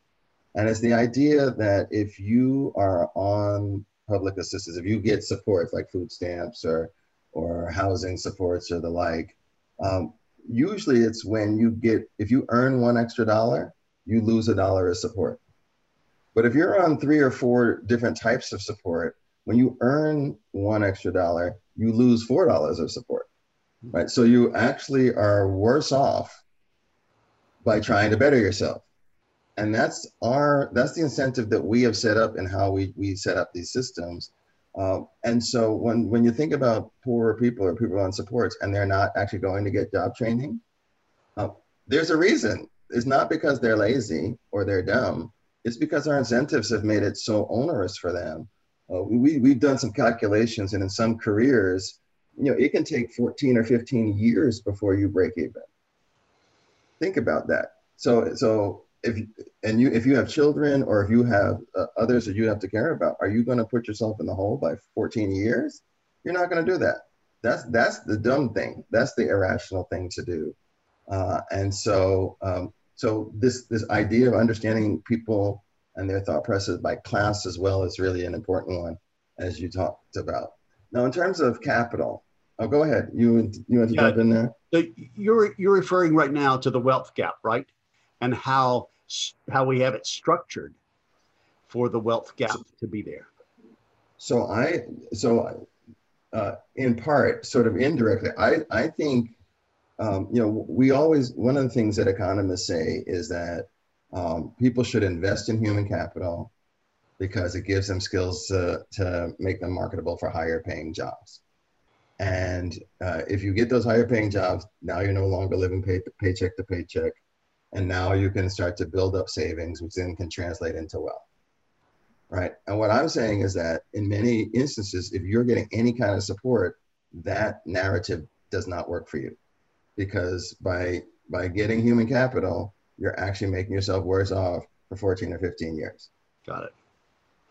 And 0.56 0.68
it's 0.68 0.80
the 0.80 0.94
idea 0.94 1.50
that 1.52 1.88
if 1.90 2.18
you 2.18 2.72
are 2.76 3.10
on 3.14 3.84
public 4.08 4.38
assistance, 4.38 4.76
if 4.76 4.84
you 4.86 4.98
get 4.98 5.22
supports 5.22 5.72
like 5.72 5.90
food 5.90 6.10
stamps 6.10 6.64
or, 6.64 6.90
or 7.32 7.70
housing 7.70 8.16
supports 8.16 8.72
or 8.72 8.80
the 8.80 8.88
like, 8.88 9.36
um, 9.84 10.14
usually 10.48 11.00
it's 11.00 11.24
when 11.24 11.58
you 11.58 11.70
get, 11.70 12.10
if 12.18 12.30
you 12.30 12.46
earn 12.48 12.80
one 12.80 12.96
extra 12.96 13.26
dollar, 13.26 13.74
you 14.06 14.20
lose 14.20 14.48
a 14.48 14.54
dollar 14.54 14.88
of 14.88 14.96
support. 14.96 15.40
But 16.34 16.46
if 16.46 16.54
you're 16.54 16.82
on 16.82 16.98
three 16.98 17.18
or 17.18 17.30
four 17.30 17.82
different 17.86 18.18
types 18.18 18.52
of 18.52 18.62
support, 18.62 19.16
when 19.44 19.56
you 19.56 19.76
earn 19.80 20.36
one 20.52 20.82
extra 20.82 21.12
dollar, 21.12 21.56
you 21.76 21.92
lose 21.92 22.24
four 22.24 22.46
dollars 22.46 22.78
of 22.78 22.90
support, 22.90 23.28
right? 23.82 24.10
So 24.10 24.22
you 24.22 24.54
actually 24.54 25.14
are 25.14 25.48
worse 25.48 25.92
off 25.92 26.42
by 27.64 27.80
trying 27.80 28.10
to 28.10 28.16
better 28.16 28.38
yourself, 28.38 28.82
and 29.56 29.74
that's 29.74 30.06
our 30.22 30.70
that's 30.72 30.94
the 30.94 31.02
incentive 31.02 31.50
that 31.50 31.64
we 31.64 31.82
have 31.82 31.96
set 31.96 32.16
up 32.16 32.36
and 32.36 32.50
how 32.50 32.70
we 32.70 32.92
we 32.96 33.14
set 33.14 33.36
up 33.36 33.52
these 33.52 33.72
systems. 33.72 34.32
Um, 34.76 35.08
and 35.24 35.42
so 35.42 35.74
when 35.74 36.08
when 36.08 36.24
you 36.24 36.32
think 36.32 36.52
about 36.52 36.92
poorer 37.02 37.34
people 37.34 37.64
or 37.66 37.74
people 37.74 37.98
on 37.98 38.12
supports 38.12 38.56
and 38.60 38.74
they're 38.74 38.86
not 38.86 39.12
actually 39.16 39.38
going 39.38 39.64
to 39.64 39.70
get 39.70 39.92
job 39.92 40.14
training, 40.14 40.60
uh, 41.36 41.48
there's 41.86 42.10
a 42.10 42.16
reason. 42.16 42.68
It's 42.90 43.06
not 43.06 43.30
because 43.30 43.58
they're 43.58 43.76
lazy 43.76 44.38
or 44.52 44.64
they're 44.64 44.82
dumb. 44.82 45.32
It's 45.64 45.76
because 45.76 46.06
our 46.06 46.18
incentives 46.18 46.70
have 46.70 46.84
made 46.84 47.02
it 47.02 47.16
so 47.16 47.46
onerous 47.50 47.96
for 47.96 48.12
them 48.12 48.48
uh, 48.92 49.02
we, 49.02 49.38
we've 49.38 49.60
done 49.60 49.78
some 49.78 49.92
calculations, 49.92 50.72
and 50.72 50.82
in 50.82 50.88
some 50.88 51.18
careers, 51.18 51.98
you 52.38 52.44
know, 52.44 52.56
it 52.58 52.70
can 52.70 52.84
take 52.84 53.12
14 53.14 53.56
or 53.56 53.64
15 53.64 54.16
years 54.16 54.60
before 54.60 54.94
you 54.94 55.08
break 55.08 55.32
even. 55.36 55.62
Think 57.00 57.16
about 57.16 57.48
that. 57.48 57.72
So, 57.96 58.34
so 58.34 58.84
if 59.06 59.26
and 59.62 59.80
you 59.80 59.88
if 59.90 60.04
you 60.06 60.16
have 60.16 60.28
children 60.28 60.82
or 60.82 61.04
if 61.04 61.10
you 61.10 61.24
have 61.24 61.58
uh, 61.74 61.86
others 61.96 62.26
that 62.26 62.36
you 62.36 62.46
have 62.48 62.58
to 62.60 62.68
care 62.68 62.92
about, 62.92 63.16
are 63.20 63.28
you 63.28 63.44
going 63.44 63.58
to 63.58 63.64
put 63.64 63.88
yourself 63.88 64.18
in 64.20 64.26
the 64.26 64.34
hole 64.34 64.56
by 64.56 64.74
14 64.94 65.34
years? 65.34 65.82
You're 66.24 66.34
not 66.34 66.50
going 66.50 66.64
to 66.64 66.70
do 66.70 66.78
that. 66.78 66.96
That's 67.42 67.64
that's 67.70 68.00
the 68.00 68.16
dumb 68.16 68.52
thing. 68.52 68.84
That's 68.90 69.14
the 69.14 69.28
irrational 69.28 69.84
thing 69.84 70.10
to 70.14 70.24
do. 70.24 70.54
Uh, 71.08 71.40
and 71.50 71.72
so, 71.72 72.36
um, 72.42 72.72
so 72.96 73.30
this 73.34 73.66
this 73.66 73.88
idea 73.90 74.28
of 74.28 74.34
understanding 74.34 75.02
people 75.06 75.64
and 75.94 76.10
their 76.10 76.20
thought 76.20 76.44
process 76.44 76.78
by 76.78 76.96
class 76.96 77.46
as 77.46 77.58
well 77.58 77.84
is 77.84 77.98
really 77.98 78.24
an 78.24 78.34
important 78.34 78.80
one, 78.80 78.96
as 79.38 79.60
you 79.60 79.70
talked 79.70 80.16
about. 80.16 80.52
Now, 80.92 81.04
in 81.04 81.12
terms 81.12 81.40
of 81.40 81.60
capital, 81.60 82.24
oh, 82.58 82.66
go 82.66 82.82
ahead. 82.82 83.10
You 83.14 83.50
you 83.68 83.78
want 83.78 83.90
to 83.90 83.94
yeah, 83.94 84.00
jump 84.02 84.18
in 84.18 84.30
there? 84.30 84.52
So 84.74 84.82
you're 85.14 85.54
you're 85.58 85.74
referring 85.74 86.14
right 86.14 86.32
now 86.32 86.56
to 86.56 86.70
the 86.70 86.80
wealth 86.80 87.14
gap, 87.14 87.36
right? 87.42 87.66
And 88.20 88.34
how 88.34 88.88
how 89.50 89.64
we 89.64 89.80
have 89.80 89.94
it 89.94 90.06
structured 90.06 90.74
for 91.68 91.88
the 91.88 91.98
wealth 91.98 92.34
gap 92.36 92.56
to 92.80 92.86
be 92.86 93.02
there. 93.02 93.28
So 94.18 94.46
I 94.46 94.82
so 95.12 95.66
uh, 96.32 96.56
in 96.74 96.96
part, 96.96 97.46
sort 97.46 97.66
of 97.66 97.76
indirectly, 97.76 98.30
I 98.38 98.58
I 98.70 98.88
think 98.88 99.30
um, 99.98 100.28
you 100.32 100.42
know 100.42 100.66
we 100.68 100.90
always 100.90 101.32
one 101.32 101.56
of 101.56 101.64
the 101.64 101.70
things 101.70 101.96
that 101.96 102.08
economists 102.08 102.66
say 102.66 103.02
is 103.06 103.28
that 103.28 103.68
um, 104.12 104.52
people 104.58 104.84
should 104.84 105.02
invest 105.02 105.48
in 105.48 105.62
human 105.62 105.88
capital 105.88 106.52
because 107.18 107.54
it 107.54 107.62
gives 107.62 107.88
them 107.88 108.00
skills 108.00 108.46
to, 108.46 108.84
to 108.92 109.32
make 109.38 109.60
them 109.60 109.72
marketable 109.72 110.16
for 110.16 110.28
higher 110.28 110.62
paying 110.64 110.92
jobs. 110.92 111.40
And 112.18 112.74
uh, 113.02 113.22
if 113.28 113.42
you 113.42 113.52
get 113.52 113.68
those 113.68 113.84
higher 113.84 114.06
paying 114.06 114.30
jobs, 114.30 114.66
now 114.82 115.00
you're 115.00 115.12
no 115.12 115.26
longer 115.26 115.56
living 115.56 115.82
pay, 115.82 116.00
paycheck 116.20 116.56
to 116.56 116.64
paycheck. 116.64 117.12
And 117.76 117.86
now 117.86 118.14
you 118.14 118.30
can 118.30 118.48
start 118.48 118.78
to 118.78 118.86
build 118.86 119.14
up 119.14 119.28
savings, 119.28 119.82
which 119.82 119.94
then 119.94 120.16
can 120.16 120.30
translate 120.30 120.76
into 120.76 120.98
wealth. 120.98 121.26
Right. 122.30 122.52
And 122.66 122.78
what 122.78 122.90
I'm 122.90 123.08
saying 123.08 123.42
is 123.42 123.52
that 123.54 123.82
in 123.92 124.08
many 124.08 124.44
instances, 124.54 125.12
if 125.12 125.22
you're 125.22 125.44
getting 125.44 125.68
any 125.72 125.92
kind 125.92 126.14
of 126.16 126.24
support, 126.24 126.78
that 127.22 127.60
narrative 127.66 128.26
does 128.50 128.66
not 128.66 128.88
work 128.88 129.08
for 129.08 129.18
you 129.18 129.36
because 129.96 130.54
by 130.54 131.02
by 131.28 131.48
getting 131.48 131.82
human 131.82 132.08
capital, 132.08 132.74
you're 132.98 133.18
actually 133.20 133.50
making 133.50 133.74
yourself 133.74 134.04
worse 134.04 134.32
off 134.32 134.64
for 134.88 134.96
14 134.96 135.32
or 135.34 135.38
15 135.38 135.76
years. 135.76 136.08
Got 136.46 136.64
it. 136.64 136.74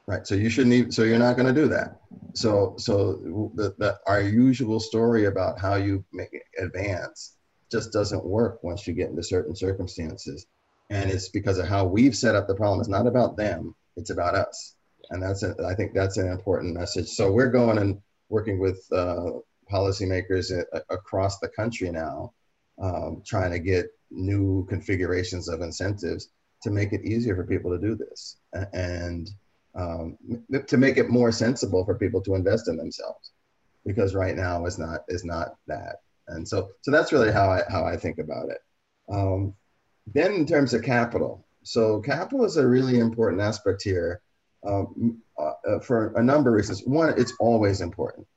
Right. 0.08 0.26
So 0.26 0.34
you 0.34 0.50
shouldn't 0.50 0.74
even, 0.74 0.92
so 0.92 1.04
you're 1.04 1.20
not 1.20 1.36
going 1.36 1.54
to 1.54 1.62
do 1.62 1.68
that. 1.70 2.00
So, 2.34 2.76
so 2.78 3.52
the, 3.56 3.76
the, 3.78 4.00
our 4.08 4.22
usual 4.22 4.80
story 4.80 5.26
about 5.26 5.60
how 5.60 5.76
you 5.76 6.04
make 6.14 6.30
advance 6.60 7.36
just 7.72 7.92
doesn't 7.92 8.26
work 8.26 8.64
once 8.64 8.86
you 8.88 8.94
get 8.94 9.10
into 9.10 9.24
certain 9.24 9.56
circumstances. 9.56 10.46
And 10.90 11.10
it's 11.10 11.30
because 11.30 11.58
of 11.58 11.68
how 11.68 11.86
we've 11.86 12.16
set 12.16 12.36
up 12.36 12.48
the 12.48 12.56
problem. 12.56 12.80
It's 12.80 12.90
not 12.90 13.08
about 13.08 13.38
them. 13.38 13.76
It's 13.96 14.12
about 14.12 14.36
us. 14.36 14.76
And 15.10 15.22
that's, 15.22 15.44
a, 15.44 15.56
I 15.66 15.76
think 15.76 15.94
that's 15.94 16.18
an 16.18 16.28
important 16.28 16.76
message. 16.76 17.08
So 17.10 17.32
we're 17.32 17.52
going 17.52 17.78
and 17.78 18.02
working 18.30 18.60
with 18.60 18.86
uh, 18.92 19.32
policymakers 19.72 20.52
a, 20.52 20.82
across 20.94 21.40
the 21.40 21.48
country 21.50 21.92
now, 21.92 22.34
um, 22.82 23.24
trying 23.26 23.52
to 23.52 23.60
get 23.60 23.88
new 24.12 24.66
configurations 24.68 25.50
of 25.50 25.62
incentives 25.62 26.30
to 26.64 26.72
make 26.72 26.94
it 26.94 27.04
easier 27.04 27.36
for 27.36 27.46
people 27.46 27.72
to 27.72 27.80
do 27.80 27.96
this 27.96 28.38
and 28.74 29.30
um, 29.76 30.18
to 30.68 30.78
make 30.78 30.98
it 30.98 31.10
more 31.10 31.32
sensible 31.32 31.84
for 31.84 31.96
people 31.96 32.22
to 32.22 32.36
invest 32.36 32.68
in 32.70 32.78
themselves 32.78 33.32
because 33.86 34.16
right 34.16 34.36
now 34.36 34.66
is 34.66 34.80
not 34.80 35.02
is 35.10 35.24
not 35.24 35.56
that 35.68 35.98
and 36.28 36.48
so 36.48 36.70
so 36.82 36.92
that's 36.92 37.12
really 37.12 37.32
how 37.32 37.50
I 37.50 37.64
how 37.70 37.86
I 37.86 37.98
think 37.98 38.20
about 38.20 38.50
it 38.50 38.60
um, 39.10 39.54
then 40.08 40.34
in 40.34 40.46
terms 40.46 40.74
of 40.74 40.84
capital 40.84 41.46
so 41.64 42.02
capital 42.02 42.46
is 42.46 42.58
a 42.58 42.68
really 42.68 43.00
important 43.00 43.42
aspect 43.42 43.84
here 43.84 44.22
um, 44.66 45.22
uh, 45.40 45.54
uh 45.68 45.80
for 45.80 46.14
a 46.16 46.24
number 46.24 46.50
of 46.50 46.56
reasons 46.56 46.82
one 46.86 47.14
it's 47.18 47.34
always 47.40 47.82
important 47.82 48.28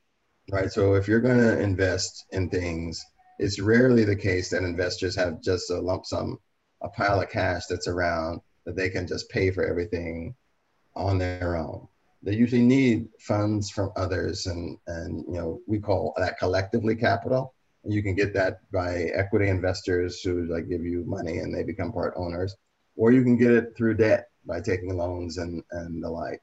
right 0.51 0.71
so 0.71 0.93
if 0.93 1.07
you're 1.07 1.19
going 1.19 1.37
to 1.37 1.59
invest 1.59 2.25
in 2.31 2.49
things 2.49 3.03
it's 3.39 3.59
rarely 3.59 4.03
the 4.03 4.15
case 4.15 4.49
that 4.49 4.63
investors 4.63 5.15
have 5.15 5.41
just 5.41 5.71
a 5.71 5.79
lump 5.79 6.05
sum, 6.05 6.37
a 6.81 6.89
pile 6.89 7.21
of 7.21 7.29
cash 7.29 7.65
that's 7.67 7.87
around 7.87 8.41
that 8.65 8.75
they 8.75 8.89
can 8.89 9.07
just 9.07 9.29
pay 9.29 9.49
for 9.49 9.63
everything 9.65 10.35
on 10.95 11.17
their 11.17 11.55
own. 11.55 11.87
They 12.21 12.35
usually 12.35 12.61
need 12.61 13.07
funds 13.19 13.69
from 13.69 13.93
others, 13.95 14.45
and 14.45 14.77
and 14.87 15.23
you 15.25 15.35
know 15.35 15.61
we 15.67 15.79
call 15.79 16.13
that 16.17 16.37
collectively 16.37 16.95
capital. 16.95 17.55
You 17.83 18.03
can 18.03 18.15
get 18.15 18.33
that 18.33 18.59
by 18.71 19.09
equity 19.13 19.49
investors 19.49 20.21
who 20.21 20.45
like 20.45 20.69
give 20.69 20.83
you 20.83 21.03
money 21.05 21.39
and 21.39 21.53
they 21.53 21.63
become 21.63 21.91
part 21.91 22.13
owners, 22.17 22.55
or 22.95 23.11
you 23.11 23.23
can 23.23 23.37
get 23.37 23.51
it 23.51 23.75
through 23.77 23.95
debt 23.95 24.27
by 24.45 24.59
taking 24.61 24.95
loans 24.95 25.37
and 25.37 25.63
and 25.71 26.03
the 26.03 26.09
like. 26.09 26.41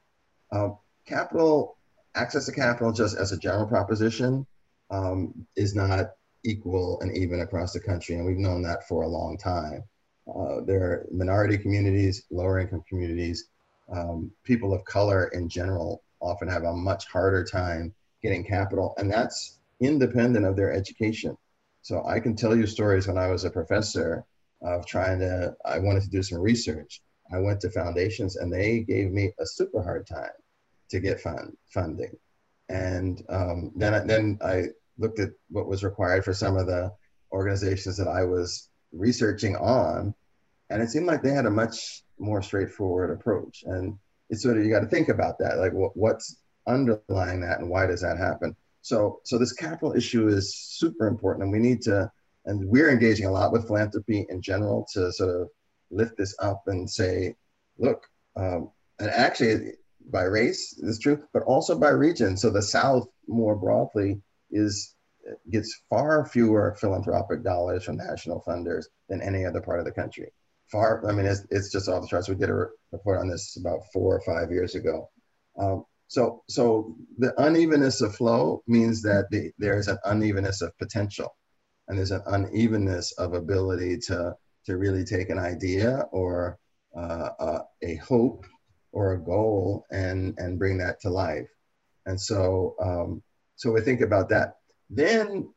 Uh, 0.51 0.69
capital 1.05 1.77
access 2.15 2.45
to 2.45 2.51
capital, 2.51 2.91
just 2.91 3.17
as 3.17 3.31
a 3.31 3.37
general 3.37 3.67
proposition, 3.67 4.45
um, 4.89 5.33
is 5.55 5.75
not 5.75 6.07
equal 6.43 6.99
and 7.01 7.15
even 7.15 7.41
across 7.41 7.73
the 7.73 7.79
country, 7.79 8.15
and 8.15 8.25
we've 8.25 8.37
known 8.37 8.61
that 8.63 8.87
for 8.87 9.03
a 9.03 9.07
long 9.07 9.37
time. 9.37 9.83
Uh, 10.27 10.61
there 10.65 10.81
are 10.83 11.07
minority 11.11 11.57
communities, 11.57 12.23
lower 12.31 12.59
income 12.59 12.83
communities, 12.89 13.47
um, 13.89 14.31
people 14.43 14.73
of 14.73 14.83
color 14.85 15.27
in 15.27 15.47
general 15.47 16.03
often 16.19 16.47
have 16.47 16.63
a 16.63 16.73
much 16.73 17.05
harder 17.07 17.43
time 17.43 17.93
getting 18.21 18.43
capital, 18.43 18.93
and 18.97 19.11
that's 19.11 19.56
independent 19.81 20.45
of 20.45 20.55
their 20.55 20.73
education. 20.73 21.37
So 21.81 22.03
I 22.05 22.19
can 22.19 22.35
tell 22.35 22.55
you 22.55 22.67
stories 22.67 23.07
when 23.07 23.17
I 23.17 23.27
was 23.27 23.45
a 23.45 23.49
professor 23.49 24.25
of 24.61 24.85
trying 24.85 25.19
to, 25.19 25.55
I 25.65 25.79
wanted 25.79 26.03
to 26.03 26.09
do 26.09 26.23
some 26.23 26.39
research. 26.39 27.01
I 27.33 27.39
went 27.39 27.61
to 27.61 27.69
foundations 27.69 28.37
and 28.37 28.51
they 28.51 28.79
gave 28.79 29.11
me 29.11 29.31
a 29.39 29.45
super 29.45 29.81
hard 29.83 30.07
time 30.07 30.29
to 30.89 30.99
get 30.99 31.21
fund, 31.21 31.55
funding. 31.73 32.17
And 32.69 33.21
um, 33.29 33.71
then, 33.75 34.07
then 34.07 34.39
I 34.41 34.65
looked 34.97 35.19
at 35.19 35.29
what 35.49 35.67
was 35.67 35.83
required 35.83 36.25
for 36.25 36.33
some 36.33 36.57
of 36.57 36.67
the 36.67 36.91
organizations 37.31 37.97
that 37.97 38.07
I 38.07 38.23
was 38.23 38.69
researching 38.91 39.55
on, 39.55 40.13
and 40.69 40.81
it 40.81 40.89
seemed 40.89 41.05
like 41.05 41.21
they 41.21 41.31
had 41.31 41.45
a 41.45 41.51
much 41.51 42.03
more 42.19 42.41
straightforward 42.41 43.11
approach. 43.11 43.63
And 43.65 43.97
it's 44.29 44.43
sort 44.43 44.57
of 44.57 44.65
you 44.65 44.71
got 44.71 44.81
to 44.81 44.87
think 44.87 45.09
about 45.09 45.39
that, 45.39 45.59
like 45.59 45.73
what, 45.73 45.95
what's 45.95 46.37
underlying 46.67 47.41
that, 47.41 47.59
and 47.59 47.69
why 47.69 47.85
does 47.85 48.01
that 48.01 48.17
happen? 48.17 48.55
So, 48.87 49.19
so 49.23 49.37
this 49.37 49.53
capital 49.53 49.93
issue 49.93 50.27
is 50.29 50.55
super 50.55 51.07
important, 51.07 51.43
and 51.43 51.51
we 51.51 51.59
need 51.59 51.81
to, 51.83 52.09
and 52.45 52.65
we're 52.67 52.89
engaging 52.89 53.25
a 53.25 53.31
lot 53.31 53.51
with 53.51 53.67
philanthropy 53.67 54.25
in 54.29 54.41
general 54.41 54.87
to 54.93 55.11
sort 55.11 55.41
of 55.41 55.49
lift 55.91 56.17
this 56.17 56.33
up 56.39 56.63
and 56.67 56.89
say, 56.89 57.35
look, 57.77 58.07
um, 58.37 58.71
and 58.99 59.09
actually 59.09 59.73
by 60.09 60.23
race 60.23 60.77
is 60.77 60.99
true, 60.99 61.21
but 61.33 61.43
also 61.43 61.77
by 61.77 61.89
region. 61.89 62.37
So 62.37 62.49
the 62.49 62.61
South 62.61 63.07
more 63.27 63.55
broadly 63.55 64.21
is 64.51 64.95
gets 65.51 65.81
far 65.89 66.25
fewer 66.25 66.77
philanthropic 66.79 67.43
dollars 67.43 67.83
from 67.83 67.97
national 67.97 68.41
funders 68.47 68.85
than 69.09 69.21
any 69.21 69.43
other 69.43 69.59
part 69.59 69.79
of 69.79 69.85
the 69.85 69.91
country. 69.91 70.31
Far, 70.71 71.05
I 71.09 71.11
mean, 71.11 71.25
it's, 71.25 71.45
it's 71.51 71.71
just 71.71 71.89
off 71.89 72.03
the 72.03 72.07
charts. 72.07 72.29
We 72.29 72.35
did 72.35 72.49
a 72.49 72.67
report 72.93 73.19
on 73.19 73.27
this 73.27 73.57
about 73.57 73.81
four 73.91 74.15
or 74.15 74.21
five 74.21 74.49
years 74.49 74.75
ago. 74.75 75.09
Um, 75.59 75.83
so, 76.07 76.43
so 76.47 76.95
the 77.17 77.33
unevenness 77.41 78.01
of 78.01 78.15
flow 78.15 78.63
means 78.67 79.01
that 79.03 79.27
the, 79.29 79.51
there's 79.57 79.87
an 79.87 79.97
unevenness 80.05 80.61
of 80.61 80.77
potential, 80.77 81.35
and 81.87 81.97
there's 81.97 82.11
an 82.11 82.23
unevenness 82.25 83.11
of 83.13 83.33
ability 83.33 83.97
to 84.07 84.35
to 84.65 84.77
really 84.77 85.05
take 85.05 85.29
an 85.29 85.39
idea 85.39 86.05
or 86.11 86.59
uh, 86.95 87.29
uh, 87.39 87.59
a 87.83 87.95
hope 87.95 88.45
or 88.91 89.13
a 89.13 89.19
goal 89.19 89.85
and 89.91 90.33
and 90.37 90.59
bring 90.59 90.77
that 90.77 90.99
to 91.01 91.09
life. 91.09 91.47
And 92.05 92.19
so, 92.19 92.75
um, 92.81 93.21
so 93.55 93.71
we 93.71 93.81
think 93.81 94.01
about 94.01 94.29
that. 94.29 94.55
Then 94.89 95.53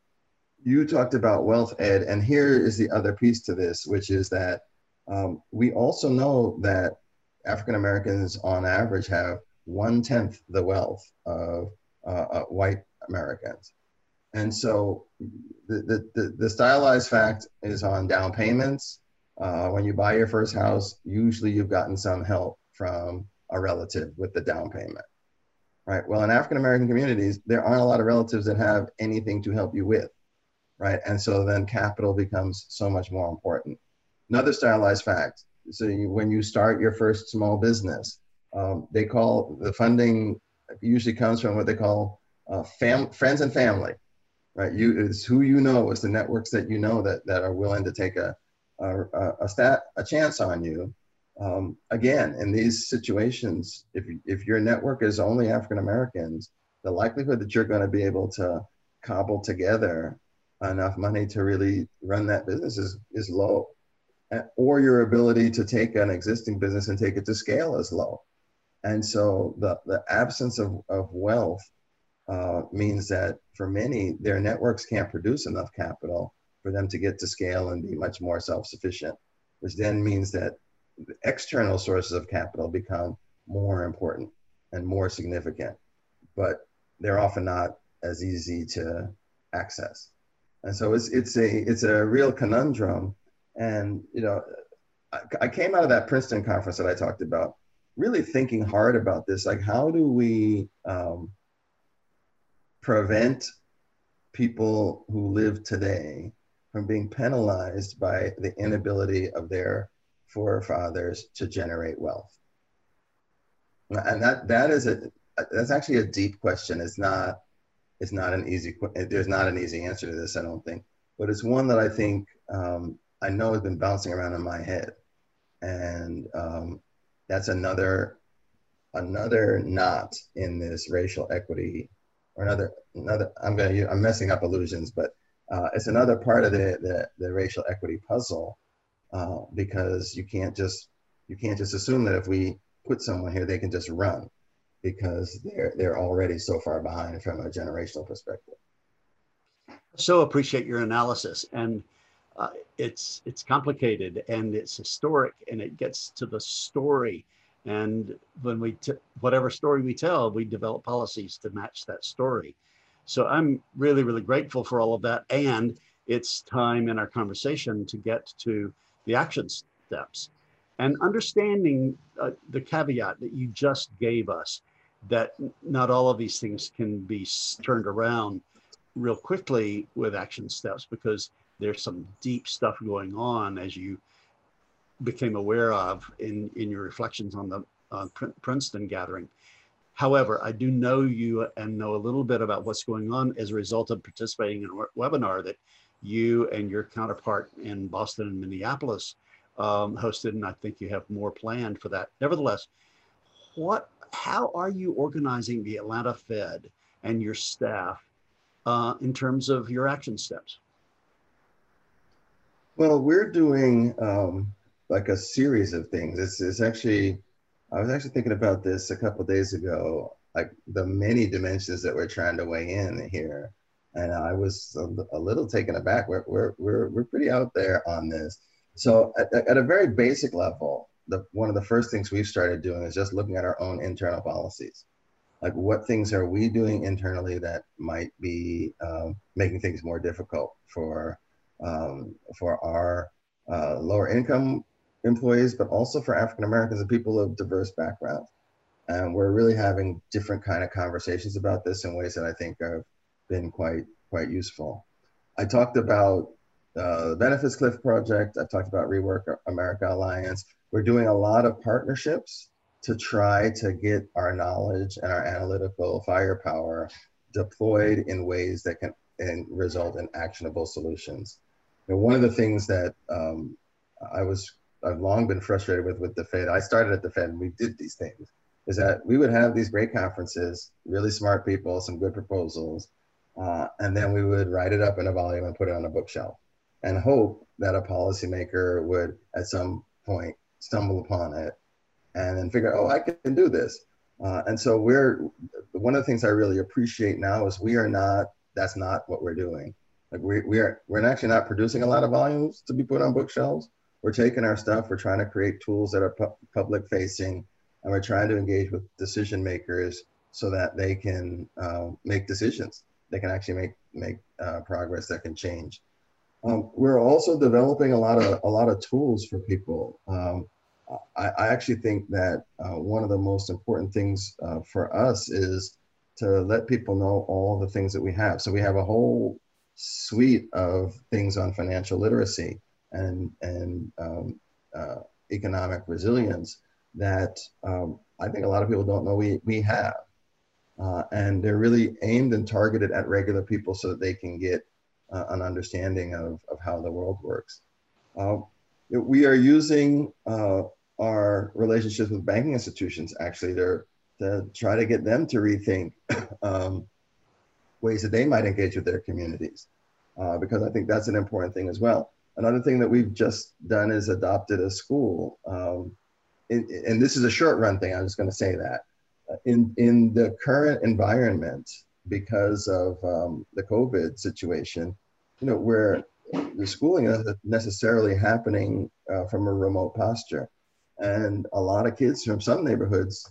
you 0.63 0.85
talked 0.85 1.13
about 1.13 1.45
wealth 1.45 1.73
ed, 1.79 2.03
and 2.03 2.23
here 2.23 2.65
is 2.65 2.77
the 2.77 2.89
other 2.91 3.13
piece 3.13 3.41
to 3.43 3.55
this, 3.55 3.85
which 3.85 4.09
is 4.09 4.29
that 4.29 4.61
um, 5.07 5.41
we 5.51 5.71
also 5.71 6.09
know 6.09 6.59
that 6.61 6.93
African 7.45 7.75
Americans, 7.75 8.37
on 8.43 8.65
average, 8.65 9.07
have 9.07 9.39
one 9.65 10.01
tenth 10.01 10.41
the 10.49 10.63
wealth 10.63 11.03
of 11.25 11.71
uh, 12.05 12.25
uh, 12.31 12.43
white 12.43 12.83
Americans. 13.09 13.73
And 14.33 14.53
so 14.53 15.05
the, 15.67 16.09
the, 16.15 16.35
the, 16.37 16.49
stylized 16.49 17.09
fact 17.09 17.47
is 17.61 17.83
on 17.83 18.07
down 18.07 18.31
payments. 18.31 18.99
Uh, 19.39 19.69
when 19.69 19.83
you 19.83 19.93
buy 19.93 20.15
your 20.15 20.27
first 20.27 20.55
house, 20.55 20.95
usually 21.03 21.51
you've 21.51 21.69
gotten 21.69 21.97
some 21.97 22.23
help 22.23 22.57
from 22.73 23.25
a 23.49 23.59
relative 23.59 24.13
with 24.17 24.33
the 24.33 24.41
down 24.41 24.69
payment. 24.69 25.05
Right. 25.85 26.07
Well, 26.07 26.23
in 26.23 26.31
African 26.31 26.57
American 26.57 26.87
communities, 26.87 27.39
there 27.45 27.63
aren't 27.63 27.81
a 27.81 27.85
lot 27.85 27.99
of 27.99 28.05
relatives 28.05 28.45
that 28.45 28.57
have 28.57 28.89
anything 28.99 29.41
to 29.43 29.51
help 29.51 29.75
you 29.75 29.85
with. 29.85 30.09
Right. 30.77 30.99
And 31.05 31.19
so 31.19 31.43
then 31.43 31.65
capital 31.65 32.13
becomes 32.13 32.65
so 32.69 32.89
much 32.89 33.11
more 33.11 33.29
important. 33.29 33.77
Another 34.29 34.53
stylized 34.53 35.03
fact. 35.03 35.43
So 35.71 35.87
you, 35.87 36.09
when 36.09 36.31
you 36.31 36.41
start 36.41 36.79
your 36.79 36.93
first 36.93 37.29
small 37.29 37.57
business, 37.57 38.19
um, 38.53 38.87
they 38.91 39.05
call 39.05 39.57
the 39.61 39.73
funding 39.73 40.39
usually 40.81 41.15
comes 41.15 41.41
from 41.41 41.55
what 41.55 41.65
they 41.65 41.75
call 41.75 42.21
uh, 42.49 42.63
fam- 42.63 43.11
friends 43.11 43.41
and 43.41 43.53
family, 43.53 43.93
right? 44.55 44.73
You 44.73 45.05
it's 45.05 45.23
who 45.23 45.41
you 45.41 45.61
know, 45.61 45.91
it's 45.91 46.01
the 46.01 46.09
networks 46.09 46.51
that 46.51 46.69
you 46.69 46.77
know 46.77 47.01
that 47.01 47.25
that 47.25 47.43
are 47.43 47.53
willing 47.53 47.83
to 47.85 47.91
take 47.91 48.15
a 48.15 48.35
a, 48.79 49.33
a 49.41 49.47
stat 49.47 49.83
a 49.97 50.03
chance 50.03 50.39
on 50.41 50.63
you. 50.63 50.93
Um, 51.39 51.77
again, 51.91 52.35
in 52.39 52.51
these 52.51 52.89
situations, 52.89 53.85
if 53.93 54.05
if 54.25 54.45
your 54.45 54.59
network 54.59 55.03
is 55.03 55.19
only 55.19 55.49
African 55.49 55.77
Americans, 55.77 56.51
the 56.83 56.91
likelihood 56.91 57.39
that 57.39 57.55
you're 57.55 57.63
going 57.63 57.81
to 57.81 57.87
be 57.87 58.03
able 58.03 58.29
to 58.33 58.61
cobble 59.03 59.41
together 59.41 60.17
enough 60.61 60.97
money 60.97 61.25
to 61.25 61.43
really 61.43 61.87
run 62.03 62.27
that 62.27 62.45
business 62.45 62.77
is 62.77 62.97
is 63.13 63.29
low, 63.29 63.69
or 64.57 64.79
your 64.79 65.01
ability 65.01 65.49
to 65.51 65.63
take 65.63 65.95
an 65.95 66.09
existing 66.09 66.59
business 66.59 66.87
and 66.89 66.99
take 66.99 67.15
it 67.15 67.25
to 67.25 67.35
scale 67.35 67.77
is 67.77 67.91
low. 67.91 68.21
And 68.83 69.05
so 69.05 69.55
the, 69.59 69.79
the 69.85 70.03
absence 70.09 70.59
of, 70.59 70.81
of 70.89 71.09
wealth 71.11 71.61
uh, 72.27 72.63
means 72.71 73.07
that 73.09 73.37
for 73.55 73.67
many, 73.67 74.15
their 74.19 74.39
networks 74.39 74.85
can't 74.85 75.11
produce 75.11 75.45
enough 75.45 75.69
capital 75.75 76.33
for 76.63 76.71
them 76.71 76.87
to 76.87 76.97
get 76.97 77.19
to 77.19 77.27
scale 77.27 77.69
and 77.69 77.87
be 77.87 77.95
much 77.95 78.21
more 78.21 78.39
self-sufficient, 78.39 79.15
which 79.59 79.75
then 79.75 80.03
means 80.03 80.31
that 80.31 80.53
external 81.23 81.77
sources 81.77 82.11
of 82.11 82.27
capital 82.27 82.67
become 82.67 83.17
more 83.47 83.83
important 83.83 84.29
and 84.71 84.85
more 84.85 85.09
significant, 85.09 85.75
but 86.35 86.57
they're 86.99 87.19
often 87.19 87.45
not 87.45 87.77
as 88.03 88.23
easy 88.23 88.65
to 88.65 89.09
access. 89.53 90.09
And 90.63 90.75
so 90.75 90.93
it's, 90.93 91.09
it's, 91.09 91.37
a, 91.37 91.69
it's 91.69 91.83
a 91.83 92.05
real 92.05 92.31
conundrum. 92.31 93.15
And, 93.55 94.03
you 94.13 94.21
know, 94.21 94.41
I, 95.11 95.19
I 95.41 95.47
came 95.47 95.75
out 95.75 95.83
of 95.83 95.89
that 95.89 96.07
Princeton 96.07 96.43
conference 96.43 96.77
that 96.77 96.87
I 96.87 96.93
talked 96.93 97.21
about 97.21 97.55
really 98.01 98.23
thinking 98.23 98.63
hard 98.63 98.95
about 98.95 99.27
this. 99.27 99.45
Like, 99.45 99.61
how 99.61 99.91
do 99.91 100.07
we 100.07 100.67
um, 100.85 101.31
prevent 102.81 103.45
people 104.33 105.05
who 105.09 105.31
live 105.31 105.63
today 105.63 106.33
from 106.71 106.87
being 106.87 107.09
penalized 107.09 107.99
by 107.99 108.31
the 108.39 108.53
inability 108.57 109.29
of 109.29 109.49
their 109.49 109.89
forefathers 110.27 111.27
to 111.35 111.47
generate 111.47 111.99
wealth? 111.99 112.35
And 113.91 114.23
that 114.23 114.47
that 114.47 114.71
is 114.71 114.87
a 114.87 115.01
that's 115.51 115.71
actually 115.71 115.97
a 115.97 116.05
deep 116.05 116.39
question. 116.39 116.81
It's 116.81 116.97
not 116.97 117.39
it's 117.99 118.13
not 118.13 118.33
an 118.33 118.47
easy 118.47 118.75
there's 118.95 119.27
not 119.27 119.47
an 119.47 119.57
easy 119.59 119.85
answer 119.85 120.07
to 120.07 120.15
this. 120.15 120.37
I 120.37 120.41
don't 120.41 120.63
think, 120.65 120.83
but 121.19 121.29
it's 121.29 121.43
one 121.43 121.67
that 121.67 121.77
I 121.77 121.89
think 121.89 122.27
um, 122.51 122.97
I 123.21 123.29
know 123.29 123.51
has 123.51 123.61
been 123.61 123.77
bouncing 123.77 124.13
around 124.13 124.33
in 124.33 124.41
my 124.41 124.61
head, 124.61 124.93
and 125.61 126.25
um, 126.33 126.79
that's 127.31 127.47
another 127.47 128.17
another 128.93 129.59
knot 129.65 130.13
in 130.35 130.59
this 130.59 130.91
racial 130.91 131.27
equity 131.31 131.89
or 132.35 132.43
another 132.43 132.71
another 132.95 133.31
i'm 133.43 133.55
going 133.55 133.73
to 133.73 133.89
i'm 133.89 134.01
messing 134.01 134.31
up 134.31 134.43
illusions 134.43 134.91
but 134.91 135.11
uh, 135.51 135.67
it's 135.73 135.87
another 135.87 136.15
part 136.15 136.45
of 136.45 136.53
the, 136.53 136.77
the, 136.81 137.07
the 137.17 137.33
racial 137.33 137.63
equity 137.69 137.99
puzzle 138.07 138.57
uh, 139.11 139.39
because 139.53 140.15
you 140.15 140.25
can't 140.25 140.55
just 140.55 140.89
you 141.27 141.35
can't 141.35 141.57
just 141.57 141.73
assume 141.73 142.03
that 142.05 142.15
if 142.15 142.27
we 142.27 142.57
put 142.85 143.01
someone 143.01 143.33
here 143.33 143.45
they 143.45 143.59
can 143.59 143.71
just 143.71 143.89
run 143.89 144.29
because 144.83 145.39
they're 145.43 145.73
they're 145.77 145.99
already 145.99 146.37
so 146.37 146.59
far 146.59 146.81
behind 146.81 147.21
from 147.21 147.39
a 147.39 147.49
generational 147.49 148.07
perspective. 148.07 148.55
So 149.97 150.21
appreciate 150.21 150.65
your 150.65 150.81
analysis. 150.81 151.45
And 151.53 151.83
uh, 152.41 152.49
it's 152.79 153.21
it's 153.25 153.43
complicated 153.43 154.23
and 154.27 154.55
it's 154.55 154.75
historic 154.75 155.35
and 155.51 155.61
it 155.61 155.77
gets 155.77 156.09
to 156.09 156.25
the 156.25 156.39
story. 156.39 157.23
And 157.65 158.17
when 158.41 158.59
we 158.59 158.71
t- 158.73 159.03
whatever 159.19 159.51
story 159.51 159.83
we 159.83 159.93
tell 159.93 160.31
we 160.31 160.45
develop 160.45 160.83
policies 160.83 161.37
to 161.43 161.51
match 161.51 161.85
that 161.85 162.03
story. 162.03 162.55
So 163.05 163.27
i'm 163.27 163.61
really 163.77 164.03
really 164.03 164.21
grateful 164.21 164.63
for 164.63 164.81
all 164.81 164.93
of 164.95 165.03
that. 165.03 165.25
And 165.29 165.77
it's 166.07 166.41
time 166.41 166.89
in 166.89 166.97
our 166.97 167.07
conversation 167.19 167.85
to 167.85 167.97
get 167.97 168.33
to 168.39 168.73
the 169.05 169.13
action 169.13 169.47
steps 169.47 170.31
and 170.79 170.97
understanding 171.01 171.95
uh, 172.19 172.31
the 172.49 172.61
caveat 172.61 173.19
that 173.19 173.33
you 173.33 173.47
just 173.49 173.91
gave 173.99 174.29
us 174.29 174.61
that 175.09 175.33
not 175.61 175.91
all 175.91 176.09
of 176.09 176.17
these 176.17 176.39
things 176.39 176.71
can 176.75 176.99
be 177.01 177.27
turned 177.61 177.85
around 177.85 178.41
real 178.95 179.15
quickly 179.15 179.87
with 179.95 180.15
action 180.15 180.49
steps 180.49 180.87
because 180.89 181.29
there's 181.61 181.81
some 181.81 182.05
deep 182.19 182.47
stuff 182.47 182.75
going 182.83 183.15
on 183.15 183.57
as 183.57 183.77
you 183.77 183.97
became 185.03 185.35
aware 185.35 185.71
of 185.71 186.11
in, 186.19 186.49
in 186.55 186.69
your 186.69 186.81
reflections 186.81 187.35
on 187.35 187.47
the 187.47 187.63
uh, 187.91 188.07
Princeton 188.41 188.87
gathering. 188.87 189.29
However, 189.93 190.39
I 190.43 190.51
do 190.51 190.71
know 190.71 191.03
you 191.03 191.47
and 191.57 191.77
know 191.77 191.95
a 191.95 191.97
little 191.97 192.23
bit 192.23 192.41
about 192.41 192.65
what's 192.65 192.83
going 192.83 193.13
on 193.13 193.33
as 193.37 193.51
a 193.51 193.55
result 193.55 193.91
of 193.91 194.01
participating 194.03 194.63
in 194.63 194.69
a 194.69 194.99
webinar 194.99 195.43
that 195.45 195.57
you 196.01 196.49
and 196.49 196.69
your 196.71 196.85
counterpart 196.85 197.51
in 197.61 197.87
Boston 197.87 198.27
and 198.29 198.41
Minneapolis 198.41 199.15
um, 199.59 199.95
hosted, 199.95 200.29
and 200.29 200.45
I 200.45 200.53
think 200.53 200.81
you 200.81 200.89
have 200.89 201.07
more 201.09 201.29
planned 201.29 201.79
for 201.79 201.89
that. 201.89 202.09
Nevertheless, 202.19 202.67
what, 203.55 203.89
how 204.13 204.51
are 204.55 204.69
you 204.69 204.93
organizing 204.93 205.63
the 205.63 205.77
Atlanta 205.77 206.13
Fed 206.13 206.69
and 207.03 207.21
your 207.21 207.35
staff 207.35 208.03
uh, 208.65 208.95
in 209.01 209.13
terms 209.13 209.49
of 209.49 209.69
your 209.69 209.87
action 209.87 210.17
steps? 210.17 210.59
Well, 212.77 213.01
we're 213.01 213.29
doing 213.31 213.93
um, 214.01 214.53
like 214.89 215.09
a 215.09 215.17
series 215.17 215.73
of 215.73 215.89
things. 215.89 216.17
It's, 216.19 216.41
it's 216.41 216.61
actually, 216.61 217.19
I 217.71 217.79
was 217.79 217.89
actually 217.89 218.11
thinking 218.11 218.31
about 218.31 218.63
this 218.63 218.91
a 218.91 218.97
couple 218.97 219.25
days 219.25 219.53
ago, 219.53 220.15
like 220.33 220.51
the 220.67 220.85
many 220.85 221.27
dimensions 221.27 221.83
that 221.83 221.93
we're 221.93 222.07
trying 222.07 222.37
to 222.37 222.45
weigh 222.45 222.73
in 222.73 223.09
here. 223.11 223.51
And 223.93 224.13
I 224.13 224.31
was 224.33 224.75
a, 224.79 225.17
a 225.17 225.19
little 225.19 225.47
taken 225.47 225.75
aback. 225.75 226.07
We're, 226.07 226.23
we're, 226.27 226.53
we're, 226.57 226.89
we're 226.89 227.03
pretty 227.03 227.29
out 227.29 227.51
there 227.53 227.87
on 227.87 228.09
this. 228.09 228.39
So 228.75 229.13
at, 229.19 229.27
at 229.33 229.57
a 229.57 229.63
very 229.63 229.87
basic 229.87 230.33
level, 230.33 230.89
the, 231.09 231.25
one 231.33 231.49
of 231.49 231.55
the 231.55 231.61
first 231.61 231.91
things 231.91 232.09
we've 232.09 232.25
started 232.25 232.61
doing 232.61 232.83
is 232.83 232.95
just 232.95 233.13
looking 233.13 233.35
at 233.35 233.43
our 233.43 233.61
own 233.61 233.83
internal 233.83 234.21
policies. 234.21 234.85
Like 235.41 235.53
what 235.53 235.87
things 235.87 236.13
are 236.13 236.27
we 236.27 236.47
doing 236.47 236.85
internally 236.85 237.37
that 237.39 237.63
might 237.77 238.11
be 238.21 238.73
um, 238.79 239.17
making 239.35 239.59
things 239.59 239.83
more 239.83 239.99
difficult 239.99 240.53
for 240.67 241.19
um, 241.61 242.15
for 242.37 242.63
our 242.63 243.09
uh, 243.51 243.79
lower 243.79 244.09
income 244.09 244.63
employees, 245.03 245.55
but 245.55 245.67
also 245.67 246.01
for 246.01 246.15
African 246.15 246.43
Americans 246.43 246.79
and 246.79 246.89
people 246.89 247.19
of 247.19 247.35
diverse 247.35 247.71
backgrounds. 247.71 248.29
And 248.87 249.13
we're 249.13 249.31
really 249.31 249.55
having 249.55 250.01
different 250.11 250.43
kind 250.43 250.63
of 250.63 250.71
conversations 250.71 251.37
about 251.37 251.63
this 251.63 251.85
in 251.85 251.95
ways 251.95 252.15
that 252.15 252.25
I 252.25 252.33
think 252.33 252.57
have 252.61 252.83
been 253.29 253.51
quite 253.51 253.85
quite 254.09 254.29
useful. 254.29 254.85
I 255.37 255.45
talked 255.45 255.77
about 255.77 256.29
uh, 256.75 257.09
the 257.09 257.15
Benefits 257.15 257.55
Cliff 257.55 257.81
Project. 257.81 258.37
I 258.37 258.45
talked 258.45 258.67
about 258.67 258.89
Rework 258.89 259.23
America 259.47 259.87
Alliance. 259.89 260.45
We're 260.71 260.83
doing 260.83 261.07
a 261.07 261.13
lot 261.13 261.45
of 261.45 261.61
partnerships 261.61 262.49
to 262.83 262.95
try 262.95 263.51
to 263.57 263.73
get 263.73 264.07
our 264.15 264.33
knowledge 264.35 264.97
and 265.01 265.11
our 265.11 265.23
analytical 265.23 266.01
firepower 266.05 266.89
deployed 267.33 267.99
in 268.07 268.25
ways 268.25 268.63
that 268.63 268.79
can 268.79 268.93
and 269.19 269.45
result 269.51 269.97
in 269.97 270.09
actionable 270.15 270.65
solutions. 270.65 271.37
You 271.87 271.95
know, 271.95 271.97
one 271.97 272.13
of 272.13 272.21
the 272.21 272.31
things 272.31 272.67
that 272.67 272.93
um, 273.09 273.57
I 274.13 274.23
was 274.23 274.51
I've 274.83 274.99
long 274.99 275.27
been 275.27 275.41
frustrated 275.41 275.85
with 275.85 275.99
with 275.99 276.15
the 276.15 276.25
Fed. 276.25 276.47
I 276.47 276.59
started 276.59 276.93
at 276.93 277.01
the 277.01 277.11
Fed 277.11 277.29
and 277.29 277.39
we 277.39 277.49
did 277.49 277.77
these 277.77 277.95
things. 277.95 278.29
Is 278.67 278.77
that 278.77 279.05
we 279.05 279.17
would 279.17 279.31
have 279.31 279.55
these 279.55 279.69
great 279.69 279.91
conferences, 279.91 280.71
really 280.85 281.09
smart 281.09 281.45
people, 281.45 281.81
some 281.81 281.97
good 281.97 282.13
proposals, 282.13 282.87
uh, 283.35 283.67
and 283.79 283.97
then 283.97 284.13
we 284.13 284.23
would 284.23 284.49
write 284.49 284.71
it 284.71 284.81
up 284.81 284.99
in 284.99 285.07
a 285.07 285.11
volume 285.11 285.45
and 285.45 285.55
put 285.55 285.67
it 285.67 285.75
on 285.75 285.85
a 285.85 285.89
bookshelf, 285.89 286.35
and 286.83 287.01
hope 287.01 287.47
that 287.57 287.75
a 287.75 287.81
policymaker 287.81 288.83
would 288.83 289.17
at 289.35 289.47
some 289.47 289.83
point 290.05 290.35
stumble 290.59 291.01
upon 291.01 291.33
it, 291.33 291.53
and 292.13 292.37
then 292.37 292.51
figure, 292.51 292.75
oh, 292.75 292.87
I 292.87 292.99
can 292.99 293.33
do 293.33 293.49
this. 293.49 293.83
Uh, 294.23 294.43
and 294.45 294.59
so 294.59 294.77
we're 294.77 295.27
one 295.71 295.95
of 295.95 296.01
the 296.01 296.05
things 296.05 296.23
I 296.23 296.29
really 296.29 296.59
appreciate 296.59 297.17
now 297.17 297.47
is 297.47 297.59
we 297.59 297.75
are 297.75 297.89
not. 297.89 298.27
That's 298.53 298.75
not 298.75 299.07
what 299.07 299.23
we're 299.23 299.33
doing. 299.33 299.73
Like 300.11 300.21
we 300.21 300.41
we 300.41 300.59
are 300.59 300.81
we're 300.87 301.05
actually 301.05 301.29
not 301.29 301.47
producing 301.47 301.83
a 301.83 301.87
lot 301.87 302.03
of 302.03 302.11
volumes 302.11 302.63
to 302.67 302.73
be 302.73 302.83
put 302.83 303.01
on 303.01 303.13
bookshelves 303.13 303.69
we're 304.01 304.11
taking 304.11 304.43
our 304.43 304.57
stuff, 304.57 304.89
we're 304.89 304.97
trying 304.97 305.19
to 305.19 305.25
create 305.25 305.61
tools 305.61 305.91
that 305.91 306.01
are 306.01 306.15
pu- 306.17 306.35
public 306.53 306.87
facing, 306.89 307.45
and 307.83 307.91
we're 307.91 308.01
trying 308.01 308.29
to 308.29 308.37
engage 308.37 308.71
with 308.71 308.83
decision 308.97 309.43
makers 309.43 310.03
so 310.31 310.49
that 310.49 310.75
they 310.75 310.95
can 310.95 311.47
uh, 311.61 311.89
make 312.03 312.27
decisions. 312.27 312.83
They 313.11 313.19
can 313.19 313.29
actually 313.29 313.55
make 313.55 313.71
make 313.93 314.17
uh, 314.43 314.61
progress 314.61 315.07
that 315.07 315.23
can 315.23 315.35
change. 315.35 315.81
Um, 316.43 316.71
we're 316.73 316.99
also 316.99 317.39
developing 317.39 317.93
a 317.93 317.99
lot 317.99 318.21
of 318.21 318.39
a 318.43 318.49
lot 318.49 318.69
of 318.69 318.79
tools 318.79 319.25
for 319.25 319.39
people. 319.39 319.99
Um, 320.07 320.47
I, 321.15 321.27
I, 321.37 321.47
actually 321.47 321.75
think 321.75 322.09
that 322.09 322.43
uh, 322.59 322.79
one 322.79 323.03
of 323.03 323.09
the 323.09 323.17
most 323.17 323.49
important 323.49 323.93
things 323.93 324.35
uh, 324.43 324.59
for 324.73 324.93
us 324.93 325.29
is 325.29 325.77
to 326.17 326.41
let 326.41 326.67
people 326.67 326.95
know 326.95 327.25
all 327.29 327.59
the 327.59 327.69
things 327.69 327.93
that 327.93 328.01
we 328.01 328.11
have. 328.13 328.41
So 328.41 328.51
we 328.51 328.59
have 328.59 328.75
a 328.75 328.83
whole 328.83 329.39
suite 329.81 330.47
of 330.53 330.93
things 331.09 331.37
on 331.37 331.53
financial 331.53 331.97
literacy 331.97 332.59
and, 332.91 333.31
and 333.41 333.91
um, 333.97 334.39
uh, 334.75 334.97
economic 335.31 335.81
resilience 335.87 336.57
that 336.93 337.39
um, 337.63 337.99
I 338.19 338.27
think 338.27 338.45
a 338.45 338.47
lot 338.47 338.61
of 338.61 338.69
people 338.69 338.83
don't 338.83 339.05
know 339.05 339.15
we, 339.15 339.39
we 339.43 339.61
have. 339.61 339.95
Uh, 340.79 341.03
and 341.11 341.43
they're 341.43 341.57
really 341.57 341.95
aimed 342.03 342.33
and 342.33 342.47
targeted 342.47 342.91
at 342.91 343.07
regular 343.07 343.41
people 343.41 343.73
so 343.73 343.89
that 343.89 343.99
they 343.99 344.13
can 344.13 344.37
get 344.37 344.61
uh, 345.11 345.25
an 345.29 345.41
understanding 345.41 346.13
of, 346.13 346.39
of 346.49 346.59
how 346.63 346.79
the 346.79 346.91
world 346.91 347.17
works. 347.23 347.61
Uh, 348.17 348.37
we 348.89 349.25
are 349.25 349.35
using 349.35 350.11
uh, 350.27 350.61
our 350.99 351.51
relationships 351.55 352.09
with 352.11 352.25
banking 352.25 352.53
institutions 352.53 353.15
actually 353.19 353.55
to, 353.55 353.83
to 354.19 354.47
try 354.53 354.75
to 354.75 354.85
get 354.85 355.03
them 355.03 355.25
to 355.25 355.37
rethink 355.37 355.91
um, 356.43 356.85
ways 357.81 358.01
that 358.01 358.11
they 358.11 358.25
might 358.25 358.45
engage 358.45 358.75
with 358.75 358.85
their 358.85 358.99
communities, 358.99 359.67
uh, 360.19 360.37
because 360.37 360.63
I 360.63 360.69
think 360.69 360.87
that's 360.87 361.07
an 361.07 361.15
important 361.15 361.53
thing 361.53 361.69
as 361.69 361.79
well. 361.79 362.11
Another 362.37 362.61
thing 362.61 362.79
that 362.79 362.89
we've 362.89 363.13
just 363.13 363.53
done 363.67 363.91
is 363.91 364.09
adopted 364.09 364.59
a 364.59 364.69
school. 364.69 365.39
Um, 365.45 365.91
in, 366.49 366.67
and 366.87 367.01
this 367.01 367.17
is 367.17 367.23
a 367.23 367.31
short 367.31 367.59
run 367.59 367.79
thing, 367.79 367.93
I'm 367.93 368.05
just 368.05 368.17
going 368.17 368.29
to 368.29 368.35
say 368.35 368.55
that. 368.55 368.81
In, 369.45 369.73
in 369.77 370.13
the 370.13 370.35
current 370.43 370.83
environment, 370.83 371.69
because 372.07 372.67
of 372.67 372.97
um, 373.03 373.45
the 373.53 373.63
COVID 373.63 374.19
situation, 374.19 374.95
you 375.39 375.47
know, 375.47 375.57
where 375.57 376.03
the 376.55 376.65
schooling 376.65 377.05
isn't 377.05 377.37
necessarily 377.43 378.17
happening 378.17 378.89
uh, 379.13 379.25
from 379.25 379.47
a 379.47 379.53
remote 379.53 379.95
posture. 379.95 380.49
And 380.97 381.47
a 381.53 381.59
lot 381.59 381.87
of 381.87 381.97
kids 381.97 382.23
from 382.23 382.41
some 382.41 382.63
neighborhoods 382.63 383.29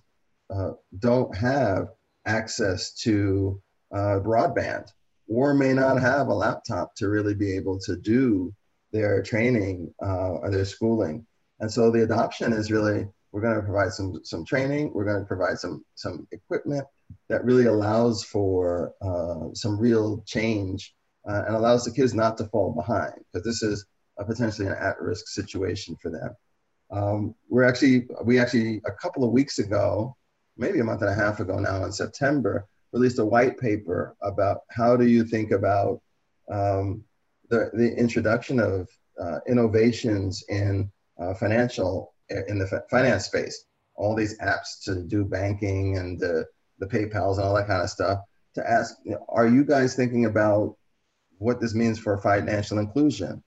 uh, 0.55 0.73
don't 0.99 1.35
have 1.37 1.89
access 2.27 2.93
to 3.03 3.61
uh, 3.93 4.21
broadband 4.21 4.91
or 5.29 5.55
may 5.55 5.73
not 5.73 6.01
have 6.01 6.29
a 6.29 6.35
laptop 6.35 6.95
to 6.97 7.09
really 7.09 7.35
be 7.35 7.57
able 7.57 7.79
to 7.79 7.97
do 7.97 8.53
their 8.93 9.23
training 9.23 9.93
uh, 10.03 10.33
or 10.33 10.51
their 10.51 10.65
schooling. 10.65 11.25
And 11.61 11.71
so 11.71 11.91
the 11.91 12.03
adoption 12.03 12.53
is 12.53 12.73
really, 12.73 13.07
we're 13.31 13.41
going 13.41 13.57
to 13.57 13.63
provide 13.63 13.93
some, 13.93 14.21
some 14.25 14.45
training, 14.45 14.91
we're 14.93 15.05
going 15.05 15.21
to 15.21 15.27
provide 15.27 15.59
some, 15.59 15.85
some 15.95 16.27
equipment 16.33 16.85
that 17.29 17.45
really 17.45 17.67
allows 17.67 18.25
for 18.25 18.93
uh, 19.01 19.55
some 19.55 19.79
real 19.79 20.23
change 20.27 20.95
uh, 21.29 21.45
and 21.47 21.55
allows 21.55 21.85
the 21.85 21.93
kids 21.93 22.15
not 22.15 22.37
to 22.39 22.47
fall 22.47 22.73
behind 22.73 23.15
because 23.33 23.45
this 23.45 23.63
is 23.63 23.87
a 24.19 24.25
potentially 24.25 24.67
an 24.67 24.75
at-risk 24.81 25.29
situation 25.29 25.97
for 26.03 26.11
them. 26.11 26.35
Um, 26.91 27.35
we're 27.49 27.65
actually, 27.65 28.09
we 28.25 28.41
actually, 28.41 28.81
a 28.85 28.93
couple 28.93 29.23
of 29.23 29.31
weeks 29.31 29.61
ago, 29.61 30.17
maybe 30.57 30.81
a 30.81 30.85
month 30.85 31.03
and 31.03 31.11
a 31.11 31.15
half 31.15 31.39
ago 31.39 31.59
now 31.59 31.85
in 31.85 31.93
September, 31.93 32.67
released 32.93 33.19
a 33.19 33.25
white 33.25 33.59
paper 33.59 34.17
about 34.23 34.61
how 34.71 34.97
do 34.97 35.07
you 35.07 35.25
think 35.25 35.51
about 35.51 36.01
um, 36.51 37.05
the, 37.49 37.71
the 37.75 37.95
introduction 37.97 38.59
of 38.59 38.89
uh, 39.21 39.39
innovations 39.49 40.45
in 40.49 40.91
uh, 41.19 41.35
financial 41.35 42.15
in 42.49 42.59
the 42.59 42.83
finance 42.89 43.25
space, 43.27 43.65
all 43.97 44.15
these 44.15 44.39
apps 44.39 44.83
to 44.85 45.03
do 45.03 45.25
banking 45.25 45.99
and 45.99 46.19
the, 46.19 46.47
the 46.79 46.87
PayPal's 46.87 47.39
and 47.39 47.47
all 47.47 47.55
that 47.55 47.67
kind 47.67 47.83
of 47.83 47.91
stuff, 47.91 48.21
to 48.55 48.69
ask, 48.69 48.95
are 49.29 49.49
you 49.49 49.65
guys 49.65 49.95
thinking 49.95 50.27
about 50.27 50.77
what 51.39 51.61
this 51.61 51.75
means 51.75 51.99
for 51.99 52.17
financial 52.19 52.79
inclusion? 52.79 53.43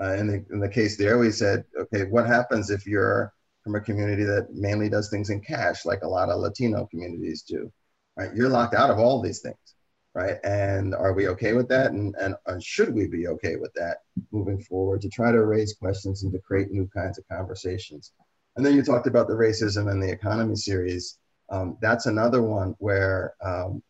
Uh, 0.00 0.12
in, 0.12 0.26
the, 0.26 0.44
in 0.50 0.60
the 0.60 0.68
case 0.68 0.98
there, 0.98 1.18
we 1.18 1.30
said, 1.30 1.64
okay, 1.78 2.04
what 2.04 2.26
happens 2.26 2.70
if 2.70 2.86
you're 2.86 3.32
from 3.64 3.74
a 3.74 3.80
community 3.80 4.24
that 4.24 4.48
mainly 4.52 4.90
does 4.90 5.08
things 5.08 5.30
in 5.30 5.40
cash, 5.40 5.86
like 5.86 6.02
a 6.02 6.08
lot 6.08 6.28
of 6.28 6.38
Latino 6.40 6.86
communities 6.86 7.42
do, 7.42 7.72
right? 8.16 8.34
You're 8.34 8.48
locked 8.48 8.74
out 8.74 8.90
of 8.90 8.98
all 8.98 9.20
these 9.22 9.40
things 9.40 9.56
right? 10.16 10.38
And 10.44 10.94
are 10.94 11.12
we 11.12 11.28
okay 11.28 11.52
with 11.52 11.68
that? 11.68 11.92
And, 11.92 12.14
and, 12.18 12.34
and 12.46 12.64
should 12.64 12.94
we 12.94 13.06
be 13.06 13.28
okay 13.28 13.56
with 13.56 13.72
that 13.74 13.98
moving 14.32 14.58
forward 14.58 15.02
to 15.02 15.10
try 15.10 15.30
to 15.30 15.44
raise 15.44 15.74
questions 15.74 16.22
and 16.22 16.32
to 16.32 16.38
create 16.38 16.70
new 16.70 16.88
kinds 16.88 17.18
of 17.18 17.28
conversations? 17.28 18.12
And 18.56 18.64
then 18.64 18.74
you 18.74 18.82
talked 18.82 19.06
about 19.06 19.28
the 19.28 19.34
racism 19.34 19.90
and 19.90 20.02
the 20.02 20.10
economy 20.10 20.56
series. 20.56 21.18
Um, 21.50 21.76
that's 21.82 22.06
another 22.06 22.42
one 22.42 22.74
where 22.78 23.34
um, 23.44 23.82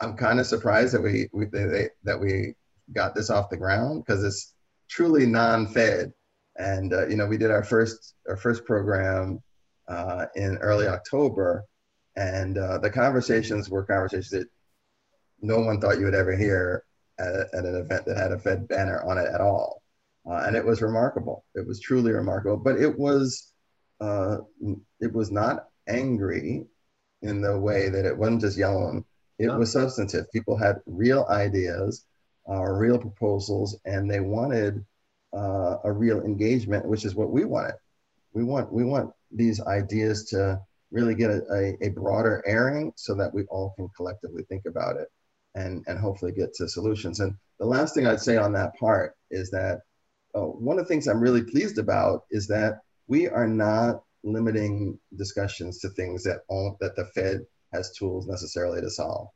I'm 0.00 0.16
kind 0.16 0.38
of 0.38 0.46
surprised 0.46 0.94
that 0.94 1.02
we, 1.02 1.28
we 1.32 1.46
they, 1.46 1.88
that 2.04 2.20
we 2.20 2.54
got 2.94 3.16
this 3.16 3.30
off 3.30 3.50
the 3.50 3.56
ground 3.56 4.04
because 4.06 4.22
it's 4.22 4.54
truly 4.88 5.26
non-fed. 5.26 6.12
And 6.56 6.92
uh, 6.92 7.08
you 7.08 7.16
know, 7.16 7.26
we 7.26 7.36
did 7.36 7.50
our 7.50 7.64
first 7.64 8.14
our 8.28 8.36
first 8.36 8.64
program 8.64 9.42
uh, 9.88 10.26
in 10.36 10.56
early 10.58 10.86
October, 10.86 11.64
and 12.16 12.58
uh, 12.58 12.78
the 12.78 12.90
conversations 12.90 13.70
were 13.70 13.84
conversations 13.84 14.30
that 14.30 14.48
no 15.40 15.60
one 15.60 15.80
thought 15.80 15.98
you 15.98 16.04
would 16.04 16.14
ever 16.14 16.36
hear 16.36 16.84
at, 17.18 17.34
at 17.54 17.64
an 17.64 17.76
event 17.76 18.04
that 18.06 18.16
had 18.16 18.32
a 18.32 18.38
Fed 18.38 18.68
banner 18.68 19.02
on 19.02 19.18
it 19.18 19.26
at 19.32 19.40
all. 19.40 19.82
Uh, 20.28 20.42
and 20.46 20.54
it 20.54 20.64
was 20.64 20.82
remarkable. 20.82 21.44
It 21.54 21.66
was 21.66 21.80
truly 21.80 22.12
remarkable. 22.12 22.58
But 22.58 22.80
it 22.80 22.98
was 22.98 23.52
uh, 24.00 24.38
it 25.00 25.12
was 25.12 25.30
not 25.30 25.68
angry 25.88 26.66
in 27.22 27.42
the 27.42 27.58
way 27.58 27.88
that 27.88 28.06
it 28.06 28.16
wasn't 28.16 28.40
just 28.40 28.58
yelling. 28.58 29.04
It 29.38 29.46
no. 29.46 29.58
was 29.58 29.72
substantive. 29.72 30.30
People 30.32 30.56
had 30.56 30.80
real 30.86 31.26
ideas, 31.30 32.04
uh, 32.48 32.62
real 32.62 32.98
proposals, 32.98 33.78
and 33.84 34.10
they 34.10 34.20
wanted 34.20 34.84
uh, 35.34 35.76
a 35.84 35.92
real 35.92 36.22
engagement, 36.22 36.86
which 36.86 37.04
is 37.04 37.14
what 37.14 37.30
we 37.30 37.44
wanted. 37.44 37.74
We 38.32 38.44
want 38.44 38.72
we 38.72 38.84
want 38.84 39.12
these 39.30 39.60
ideas 39.60 40.24
to 40.30 40.60
really 40.90 41.14
get 41.14 41.30
a, 41.30 41.42
a, 41.52 41.86
a 41.86 41.90
broader 41.90 42.42
airing 42.46 42.92
so 42.96 43.14
that 43.14 43.32
we 43.32 43.44
all 43.44 43.72
can 43.76 43.88
collectively 43.96 44.42
think 44.48 44.64
about 44.66 44.96
it 44.96 45.08
and, 45.54 45.84
and 45.86 45.98
hopefully 45.98 46.32
get 46.32 46.54
to 46.54 46.68
solutions. 46.68 47.20
And 47.20 47.34
the 47.58 47.66
last 47.66 47.94
thing 47.94 48.06
I'd 48.06 48.20
say 48.20 48.36
on 48.36 48.52
that 48.54 48.76
part 48.78 49.14
is 49.30 49.50
that 49.50 49.80
uh, 50.34 50.40
one 50.42 50.78
of 50.78 50.84
the 50.84 50.88
things 50.88 51.06
I'm 51.06 51.20
really 51.20 51.42
pleased 51.42 51.78
about 51.78 52.24
is 52.30 52.46
that 52.48 52.80
we 53.08 53.28
are 53.28 53.48
not 53.48 54.02
limiting 54.22 54.98
discussions 55.16 55.78
to 55.80 55.88
things 55.90 56.22
that, 56.24 56.40
all, 56.48 56.76
that 56.80 56.94
the 56.96 57.06
Fed 57.06 57.40
has 57.72 57.92
tools 57.92 58.26
necessarily 58.26 58.80
to 58.80 58.90
solve. 58.90 59.28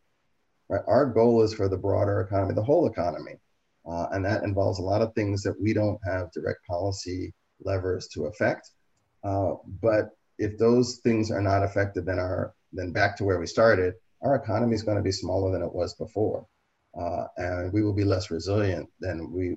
Right? 0.68 0.82
Our 0.86 1.06
goal 1.06 1.42
is 1.42 1.54
for 1.54 1.68
the 1.68 1.76
broader 1.76 2.20
economy, 2.20 2.54
the 2.54 2.62
whole 2.62 2.86
economy. 2.86 3.34
Uh, 3.86 4.06
and 4.12 4.24
that 4.24 4.44
involves 4.44 4.78
a 4.78 4.82
lot 4.82 5.02
of 5.02 5.12
things 5.14 5.42
that 5.42 5.60
we 5.60 5.74
don't 5.74 6.00
have 6.06 6.32
direct 6.32 6.64
policy 6.66 7.34
levers 7.62 8.08
to 8.08 8.26
affect. 8.26 8.70
Uh, 9.22 9.54
but 9.82 10.10
if 10.38 10.58
those 10.58 11.00
things 11.04 11.30
are 11.30 11.42
not 11.42 11.62
affected, 11.62 12.06
then 12.06 12.18
our 12.18 12.54
then 12.72 12.92
back 12.92 13.16
to 13.16 13.24
where 13.24 13.38
we 13.38 13.46
started, 13.46 13.94
our 14.22 14.34
economy 14.36 14.74
is 14.74 14.82
going 14.82 14.96
to 14.96 15.02
be 15.02 15.12
smaller 15.12 15.52
than 15.52 15.62
it 15.62 15.74
was 15.74 15.94
before. 15.94 16.46
Uh, 16.98 17.26
and 17.36 17.72
we 17.72 17.82
will 17.82 17.94
be 17.94 18.04
less 18.04 18.30
resilient 18.30 18.88
than 19.00 19.32
we 19.32 19.56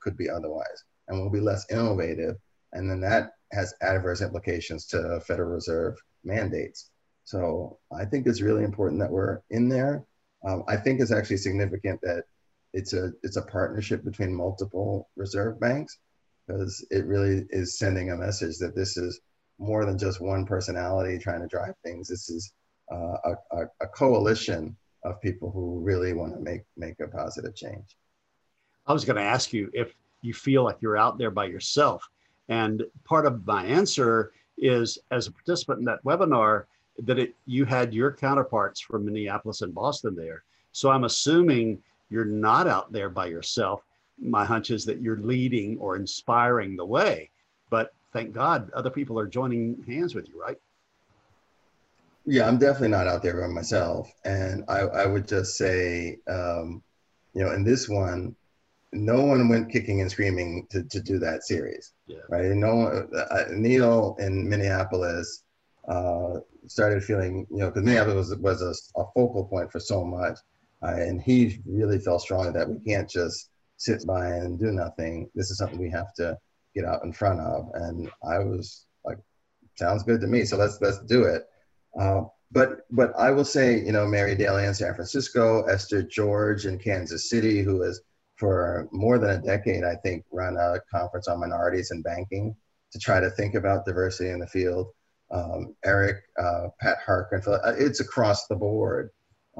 could 0.00 0.16
be 0.16 0.28
otherwise. 0.30 0.84
And 1.08 1.20
we'll 1.20 1.30
be 1.30 1.40
less 1.40 1.66
innovative. 1.70 2.36
And 2.72 2.90
then 2.90 3.00
that 3.00 3.32
has 3.52 3.74
adverse 3.82 4.22
implications 4.22 4.86
to 4.86 5.20
Federal 5.26 5.50
Reserve 5.50 5.96
mandates. 6.24 6.90
So 7.24 7.78
I 7.92 8.04
think 8.04 8.26
it's 8.26 8.40
really 8.42 8.64
important 8.64 9.00
that 9.00 9.10
we're 9.10 9.40
in 9.50 9.68
there 9.68 10.04
Um, 10.46 10.64
I 10.68 10.76
think 10.76 11.00
it's 11.00 11.12
actually 11.12 11.38
significant 11.38 12.00
that 12.02 12.24
it's 12.72 12.92
a 12.92 13.12
it's 13.22 13.36
a 13.36 13.42
partnership 13.42 14.04
between 14.04 14.34
multiple 14.34 15.08
reserve 15.16 15.60
banks 15.60 15.98
because 16.46 16.84
it 16.90 17.06
really 17.06 17.46
is 17.50 17.78
sending 17.78 18.10
a 18.10 18.16
message 18.16 18.58
that 18.58 18.74
this 18.74 18.96
is 18.96 19.20
more 19.60 19.84
than 19.84 19.98
just 19.98 20.20
one 20.20 20.46
personality 20.46 21.18
trying 21.18 21.42
to 21.42 21.46
drive 21.46 21.74
things. 21.84 22.08
This 22.08 22.30
is 22.30 22.52
uh, 22.90 23.16
a, 23.24 23.34
a, 23.52 23.62
a 23.82 23.86
coalition 23.86 24.74
of 25.04 25.20
people 25.20 25.50
who 25.50 25.80
really 25.80 26.12
want 26.12 26.34
to 26.34 26.40
make 26.40 26.62
make 26.76 26.98
a 27.00 27.06
positive 27.06 27.54
change. 27.54 27.96
I 28.86 28.92
was 28.92 29.04
going 29.04 29.16
to 29.16 29.22
ask 29.22 29.52
you 29.52 29.70
if 29.72 29.94
you 30.22 30.34
feel 30.34 30.64
like 30.64 30.78
you're 30.80 30.96
out 30.96 31.18
there 31.18 31.30
by 31.30 31.44
yourself, 31.44 32.08
and 32.48 32.82
part 33.04 33.26
of 33.26 33.46
my 33.46 33.64
answer 33.64 34.32
is 34.58 34.98
as 35.10 35.26
a 35.26 35.32
participant 35.32 35.78
in 35.78 35.84
that 35.84 36.04
webinar 36.04 36.64
that 37.04 37.18
it, 37.18 37.34
you 37.46 37.64
had 37.64 37.94
your 37.94 38.12
counterparts 38.12 38.80
from 38.80 39.04
Minneapolis 39.04 39.62
and 39.62 39.74
Boston 39.74 40.14
there. 40.16 40.42
So 40.72 40.90
I'm 40.90 41.04
assuming 41.04 41.82
you're 42.10 42.24
not 42.24 42.66
out 42.66 42.92
there 42.92 43.08
by 43.08 43.26
yourself. 43.26 43.82
My 44.18 44.44
hunch 44.44 44.70
is 44.70 44.84
that 44.86 45.00
you're 45.00 45.20
leading 45.20 45.78
or 45.78 45.96
inspiring 45.96 46.76
the 46.76 46.84
way, 46.84 47.30
but 47.70 47.94
thank 48.12 48.32
God 48.32 48.70
other 48.72 48.90
people 48.90 49.18
are 49.18 49.26
joining 49.26 49.82
hands 49.86 50.14
with 50.14 50.28
you, 50.28 50.40
right? 50.40 50.56
Yeah, 52.26 52.46
I'm 52.46 52.58
definitely 52.58 52.88
not 52.88 53.06
out 53.06 53.22
there 53.22 53.40
by 53.40 53.48
myself. 53.48 54.12
And 54.24 54.64
I, 54.68 54.80
I 54.80 55.06
would 55.06 55.26
just 55.26 55.56
say, 55.56 56.18
um, 56.28 56.82
you 57.34 57.42
know, 57.44 57.52
in 57.52 57.64
this 57.64 57.88
one, 57.88 58.36
no 58.92 59.22
one 59.22 59.48
went 59.48 59.70
kicking 59.72 60.00
and 60.00 60.10
screaming 60.10 60.66
to, 60.70 60.82
to 60.82 61.00
do 61.00 61.18
that 61.20 61.44
series, 61.44 61.92
yeah. 62.06 62.18
right? 62.28 62.46
And 62.46 62.60
no 62.60 62.74
one, 62.74 63.08
uh, 63.30 63.44
Neel 63.50 64.16
in 64.18 64.48
Minneapolis 64.48 65.44
uh, 65.88 66.40
started 66.66 67.02
feeling, 67.04 67.46
you 67.50 67.58
know, 67.58 67.66
because 67.66 67.84
Minneapolis 67.84 68.30
was, 68.30 68.38
was 68.38 68.62
a, 68.62 69.00
a, 69.00 69.04
focal 69.14 69.44
point 69.44 69.70
for 69.70 69.80
so 69.80 70.04
much. 70.04 70.38
Uh, 70.82 70.94
and 70.96 71.20
he 71.22 71.60
really 71.66 71.98
felt 71.98 72.22
strongly 72.22 72.52
that 72.52 72.68
we 72.68 72.78
can't 72.80 73.08
just 73.08 73.50
sit 73.76 74.04
by 74.06 74.26
and 74.26 74.58
do 74.58 74.72
nothing. 74.72 75.30
This 75.34 75.50
is 75.50 75.58
something 75.58 75.78
we 75.78 75.90
have 75.90 76.12
to 76.14 76.36
get 76.74 76.84
out 76.84 77.04
in 77.04 77.12
front 77.12 77.40
of. 77.40 77.68
And 77.74 78.10
I 78.22 78.38
was 78.38 78.86
like, 79.04 79.18
sounds 79.76 80.02
good 80.02 80.20
to 80.20 80.26
me. 80.26 80.44
So 80.44 80.56
let's, 80.56 80.78
let's 80.80 81.00
do 81.00 81.24
it. 81.24 81.46
Uh, 81.98 82.22
but 82.52 82.80
but 82.90 83.12
I 83.16 83.30
will 83.30 83.44
say, 83.44 83.78
you 83.78 83.92
know, 83.92 84.06
Mary 84.06 84.34
Daly 84.34 84.64
in 84.64 84.74
San 84.74 84.94
Francisco, 84.94 85.62
Esther 85.64 86.02
George 86.02 86.66
in 86.66 86.78
Kansas 86.78 87.30
City, 87.30 87.62
who 87.62 87.82
has 87.82 88.00
for 88.36 88.88
more 88.90 89.18
than 89.18 89.30
a 89.30 89.42
decade, 89.42 89.84
I 89.84 89.94
think, 89.96 90.24
run 90.32 90.56
a 90.56 90.80
conference 90.90 91.28
on 91.28 91.40
minorities 91.40 91.90
in 91.90 92.02
banking 92.02 92.56
to 92.90 92.98
try 92.98 93.20
to 93.20 93.30
think 93.30 93.54
about 93.54 93.84
diversity 93.84 94.30
in 94.30 94.40
the 94.40 94.46
field. 94.46 94.88
Um, 95.30 95.76
Eric, 95.84 96.16
uh, 96.42 96.68
Pat 96.80 96.98
Harker, 97.04 97.42
uh, 97.46 97.74
it's 97.78 98.00
across 98.00 98.46
the 98.46 98.56
board. 98.56 99.10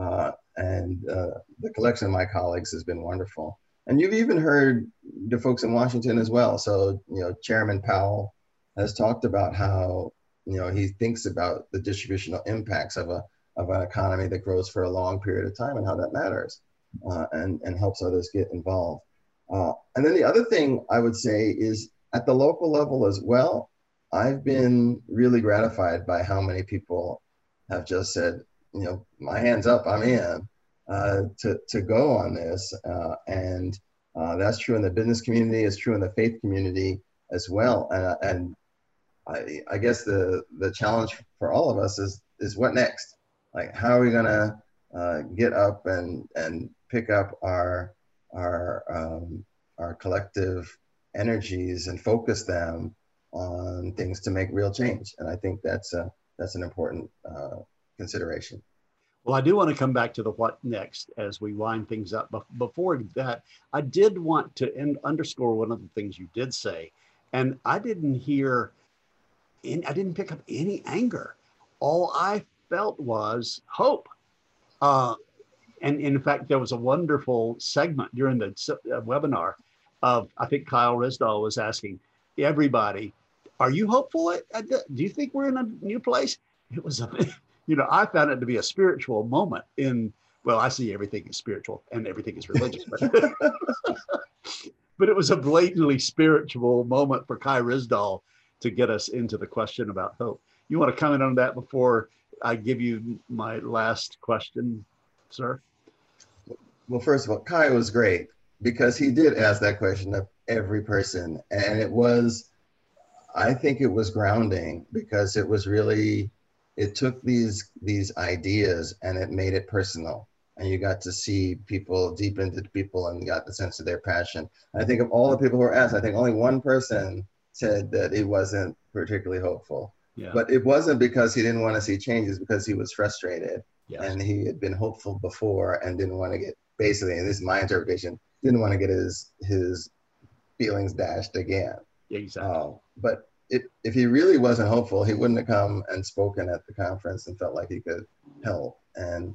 Uh, 0.01 0.33
and 0.57 1.07
uh, 1.09 1.39
the 1.61 1.71
collection 1.75 2.07
of 2.07 2.13
my 2.13 2.25
colleagues 2.25 2.73
has 2.73 2.83
been 2.83 3.03
wonderful. 3.03 3.61
And 3.91 4.01
you've 4.01 4.15
even 4.15 4.39
heard 4.39 4.91
the 5.29 5.39
folks 5.39 5.65
in 5.65 5.75
Washington 5.75 6.17
as 6.17 6.31
well. 6.31 6.57
So, 6.57 7.03
you 7.09 7.21
know, 7.21 7.35
Chairman 7.43 7.83
Powell 7.83 8.33
has 8.77 8.95
talked 8.95 9.27
about 9.27 9.55
how 9.55 10.13
you 10.47 10.57
know, 10.57 10.69
he 10.73 10.89
thinks 10.89 11.27
about 11.27 11.71
the 11.73 11.81
distributional 11.81 12.43
impacts 12.47 12.97
of 12.97 13.09
a 13.09 13.23
of 13.57 13.69
an 13.69 13.83
economy 13.83 14.27
that 14.29 14.45
grows 14.45 14.69
for 14.69 14.85
a 14.85 14.91
long 14.91 15.21
period 15.21 15.47
of 15.47 15.57
time 15.57 15.77
and 15.77 15.87
how 15.87 15.95
that 15.97 16.13
matters, 16.13 16.61
uh, 17.09 17.27
and 17.33 17.61
and 17.63 17.79
helps 17.79 18.03
others 18.03 18.31
get 18.33 18.49
involved. 18.53 19.03
Uh, 19.53 19.73
and 19.97 20.05
then 20.05 20.15
the 20.15 20.25
other 20.25 20.45
thing 20.45 20.85
I 20.91 20.99
would 20.99 21.17
say 21.17 21.51
is 21.51 21.91
at 22.15 22.27
the 22.27 22.35
local 22.35 22.71
level 22.71 23.07
as 23.07 23.21
well. 23.23 23.71
I've 24.13 24.43
been 24.43 25.01
really 25.09 25.41
gratified 25.41 26.05
by 26.05 26.25
how 26.25 26.41
many 26.41 26.65
people 26.65 27.23
have 27.71 27.87
just 27.87 28.13
said, 28.13 28.41
you 28.75 28.83
know, 28.83 29.07
my 29.21 29.39
hands 29.39 29.69
up, 29.69 29.87
I'm 29.87 30.03
in 30.03 30.49
uh, 30.91 31.23
to 31.39 31.59
to 31.69 31.83
go 31.83 32.17
on 32.17 32.35
this, 32.35 32.75
uh, 32.85 33.15
and 33.29 33.79
uh, 34.17 34.37
that's 34.37 34.59
true 34.59 34.75
in 34.75 34.83
the 34.83 34.91
business 34.91 35.21
community. 35.21 35.65
It's 35.65 35.77
true 35.77 35.95
in 35.95 36.01
the 36.01 36.13
faith 36.17 36.41
community 36.41 37.01
as 37.31 37.49
well, 37.49 37.89
and 37.93 38.17
and 38.23 38.57
I, 39.29 39.75
I 39.75 39.79
guess 39.79 40.05
the 40.05 40.43
the 40.59 40.73
challenge 40.73 41.17
for 41.39 41.53
all 41.53 41.71
of 41.71 41.79
us 41.79 41.99
is 41.99 42.21
is 42.41 42.57
what 42.57 42.75
next? 42.75 43.17
Like 43.55 43.75
how 43.75 43.99
are 43.99 44.01
we 44.01 44.11
gonna 44.11 44.61
uh, 44.97 45.23
get 45.37 45.53
up 45.53 45.87
and 45.87 46.29
and 46.35 46.71
pick 46.91 47.09
up 47.09 47.39
our 47.43 47.95
our 48.35 48.85
um, 48.91 49.45
our 49.79 49.95
collective 49.95 50.77
energies 51.15 51.87
and 51.87 52.01
focus 52.01 52.45
them 52.45 52.95
on 53.33 53.95
things 53.97 54.21
to 54.23 54.31
make 54.31 54.49
real 54.53 54.73
change? 54.73 55.15
And 55.19 55.29
I 55.29 55.37
think 55.37 55.61
that's 55.63 55.95
a 55.95 56.11
that's 56.39 56.57
an 56.57 56.65
important 56.65 57.11
uh, 57.25 57.59
consideration. 57.97 58.63
Well, 59.25 59.37
I 59.37 59.41
do 59.43 59.55
want 59.55 59.69
to 59.71 59.77
come 59.77 59.93
back 59.93 60.15
to 60.15 60.23
the 60.23 60.31
what 60.31 60.59
next 60.65 61.11
as 61.19 61.41
we 61.41 61.53
wind 61.53 61.89
things 61.89 62.13
up. 62.13 62.29
But 62.31 62.43
before 62.59 63.03
that, 63.15 63.43
I 63.73 63.83
did 63.83 64.19
want 64.19 64.57
to 64.57 64.97
underscore 65.05 65.55
one 65.55 65.71
of 65.71 65.83
the 65.83 65.89
things 65.95 66.19
you 66.19 66.29
did 66.35 66.55
say, 66.55 66.91
and 67.33 67.59
I 67.65 67.79
didn't 67.79 68.15
hear 68.15 68.73
in, 69.63 69.85
I 69.87 69.93
didn't 69.93 70.15
pick 70.15 70.33
up 70.33 70.41
any 70.49 70.83
anger. 70.87 71.37
All 71.81 72.13
I 72.15 72.45
felt 72.71 72.99
was 72.99 73.61
hope. 73.67 74.09
Uh, 74.81 75.15
and 75.83 76.01
in 76.01 76.21
fact, 76.21 76.49
there 76.49 76.59
was 76.59 76.73
a 76.73 76.77
wonderful 76.77 77.57
segment 77.59 78.15
during 78.15 78.39
the 78.39 78.47
uh, 78.47 79.01
webinar 79.03 79.55
of, 80.03 80.31
I 80.39 80.47
think 80.47 80.67
Kai 80.67 80.87
Ryssdal 80.87 81.43
was 81.43 81.59
asking 81.59 82.01
everybody, 82.39 83.13
are 83.59 83.71
you 83.71 83.87
hopeful? 83.87 84.35
Do 84.67 85.03
you 85.03 85.09
think 85.11 85.35
we're 85.35 85.49
in 85.49 85.59
a 85.59 85.69
new 85.83 86.01
place? 86.01 86.39
It 86.75 86.83
was, 86.83 87.01
a, 87.01 87.11
you 87.71 87.77
know, 87.77 87.87
I 87.89 88.05
found 88.05 88.33
it 88.33 88.41
to 88.41 88.47
be 88.47 88.57
a 88.57 88.63
spiritual 88.65 89.23
moment 89.23 89.65
in, 89.77 90.13
well, 90.43 90.59
I 90.59 90.69
see 90.69 90.93
everything 90.93 91.25
is 91.29 91.37
spiritual 91.37 91.85
and 91.93 92.05
everything 92.05 92.37
is 92.37 92.49
religious, 92.49 92.83
but, 92.85 93.01
but 94.99 95.09
it 95.09 95.15
was 95.15 95.31
a 95.31 95.37
blatantly 95.37 96.01
spiritual 96.01 96.83
moment 96.83 97.29
for 97.29 97.37
Kai 97.37 97.61
Ryssdal 97.61 98.23
to 98.59 98.71
get 98.71 98.91
us 98.91 99.07
into 99.07 99.39
the 99.39 99.47
question 99.47 99.89
about 99.89 100.17
hope. 100.19 100.43
You 100.69 100.81
want 100.81 100.93
to 100.93 101.01
comment 101.01 101.23
on 101.23 101.37
that 101.37 101.55
before 101.55 102.09
I 102.43 102.57
give 102.57 102.81
you 102.81 103.21
my 103.29 103.59
last 103.59 104.19
question, 104.21 104.85
sir? 105.31 105.61
Well, 106.89 107.01
first 107.01 107.27
of 107.27 107.31
all, 107.31 107.39
Kai 107.39 107.71
was 107.71 107.89
great 107.89 108.31
because 108.63 108.99
he 108.99 109.13
did 109.13 109.39
ask 109.39 109.61
that 109.61 109.79
question 109.79 110.13
of 110.17 110.27
every 110.49 110.83
person. 110.83 111.41
And 111.53 111.79
it 111.79 111.93
was, 111.93 112.51
I 113.33 113.55
think 113.55 113.81
it 113.81 113.87
was 113.87 114.11
grounding 114.11 114.87
because 114.93 115.37
it 115.37 115.49
was 115.49 115.69
really, 115.69 116.33
it 116.77 116.95
took 116.95 117.23
these 117.23 117.71
these 117.83 118.17
ideas 118.17 118.95
and 119.03 119.19
it 119.19 119.31
made 119.31 119.55
it 119.55 119.69
personal. 119.69 120.29
And 120.57 120.69
you 120.69 120.79
got 120.79 121.01
to 121.03 121.13
see 121.13 121.57
people 121.67 122.15
deep 122.15 122.39
into 122.39 122.63
people 122.75 123.09
and 123.09 123.27
got 123.27 123.47
the 123.47 123.55
sense 123.55 123.81
of 123.81 123.87
their 123.87 124.01
passion. 124.01 124.49
I 124.75 124.85
think 124.85 125.01
of 125.01 125.11
all 125.11 125.31
the 125.31 125.39
people 125.39 125.59
who 125.59 125.65
were 125.65 125.75
asked, 125.75 125.95
I 125.95 126.01
think 126.01 126.17
only 126.17 126.35
one 126.35 126.61
person 126.61 127.27
said 127.53 127.91
that 127.93 128.13
it 128.13 128.25
wasn't 128.25 128.77
particularly 128.93 129.43
hopeful. 129.43 129.95
Yeah. 130.17 130.33
But 130.35 130.51
it 130.51 130.65
wasn't 130.65 131.01
because 131.01 131.35
he 131.35 131.41
didn't 131.41 131.63
want 131.63 131.77
to 131.77 131.81
see 131.81 131.97
changes, 131.97 132.39
because 132.39 132.67
he 132.67 132.75
was 132.75 132.93
frustrated. 132.93 133.63
Yes. 133.89 134.03
And 134.03 134.21
he 134.21 134.45
had 134.45 134.61
been 134.61 134.75
hopeful 134.75 135.19
before 135.21 135.75
and 135.85 135.99
didn't 135.99 136.19
want 136.19 136.33
to 136.33 136.39
get 136.39 136.55
basically, 136.79 137.19
and 137.19 137.27
this 137.27 137.37
is 137.37 137.43
my 137.43 137.61
interpretation, 137.61 138.21
didn't 138.43 138.61
want 138.61 138.73
to 138.73 138.79
get 138.79 138.91
his 138.91 139.33
his 139.41 139.91
feelings 140.59 140.93
dashed 140.93 141.37
again. 141.37 141.75
Yeah, 142.11 142.19
exactly. 142.19 142.53
Uh, 142.53 142.71
but 142.99 143.30
it, 143.51 143.63
if 143.85 143.95
he 143.95 144.07
really 144.07 144.39
wasn't 144.39 144.69
hopeful, 144.69 145.05
he 145.05 145.15
wouldn't 145.15 145.39
have 145.39 145.49
come 145.49 145.83
and 145.89 146.05
spoken 146.05 146.49
at 146.49 146.67
the 146.67 146.75
conference 146.75 147.27
and 147.27 147.39
felt 147.39 147.55
like 147.55 147.69
he 147.69 147.81
could 147.81 148.05
help. 148.45 148.79
And 148.97 149.35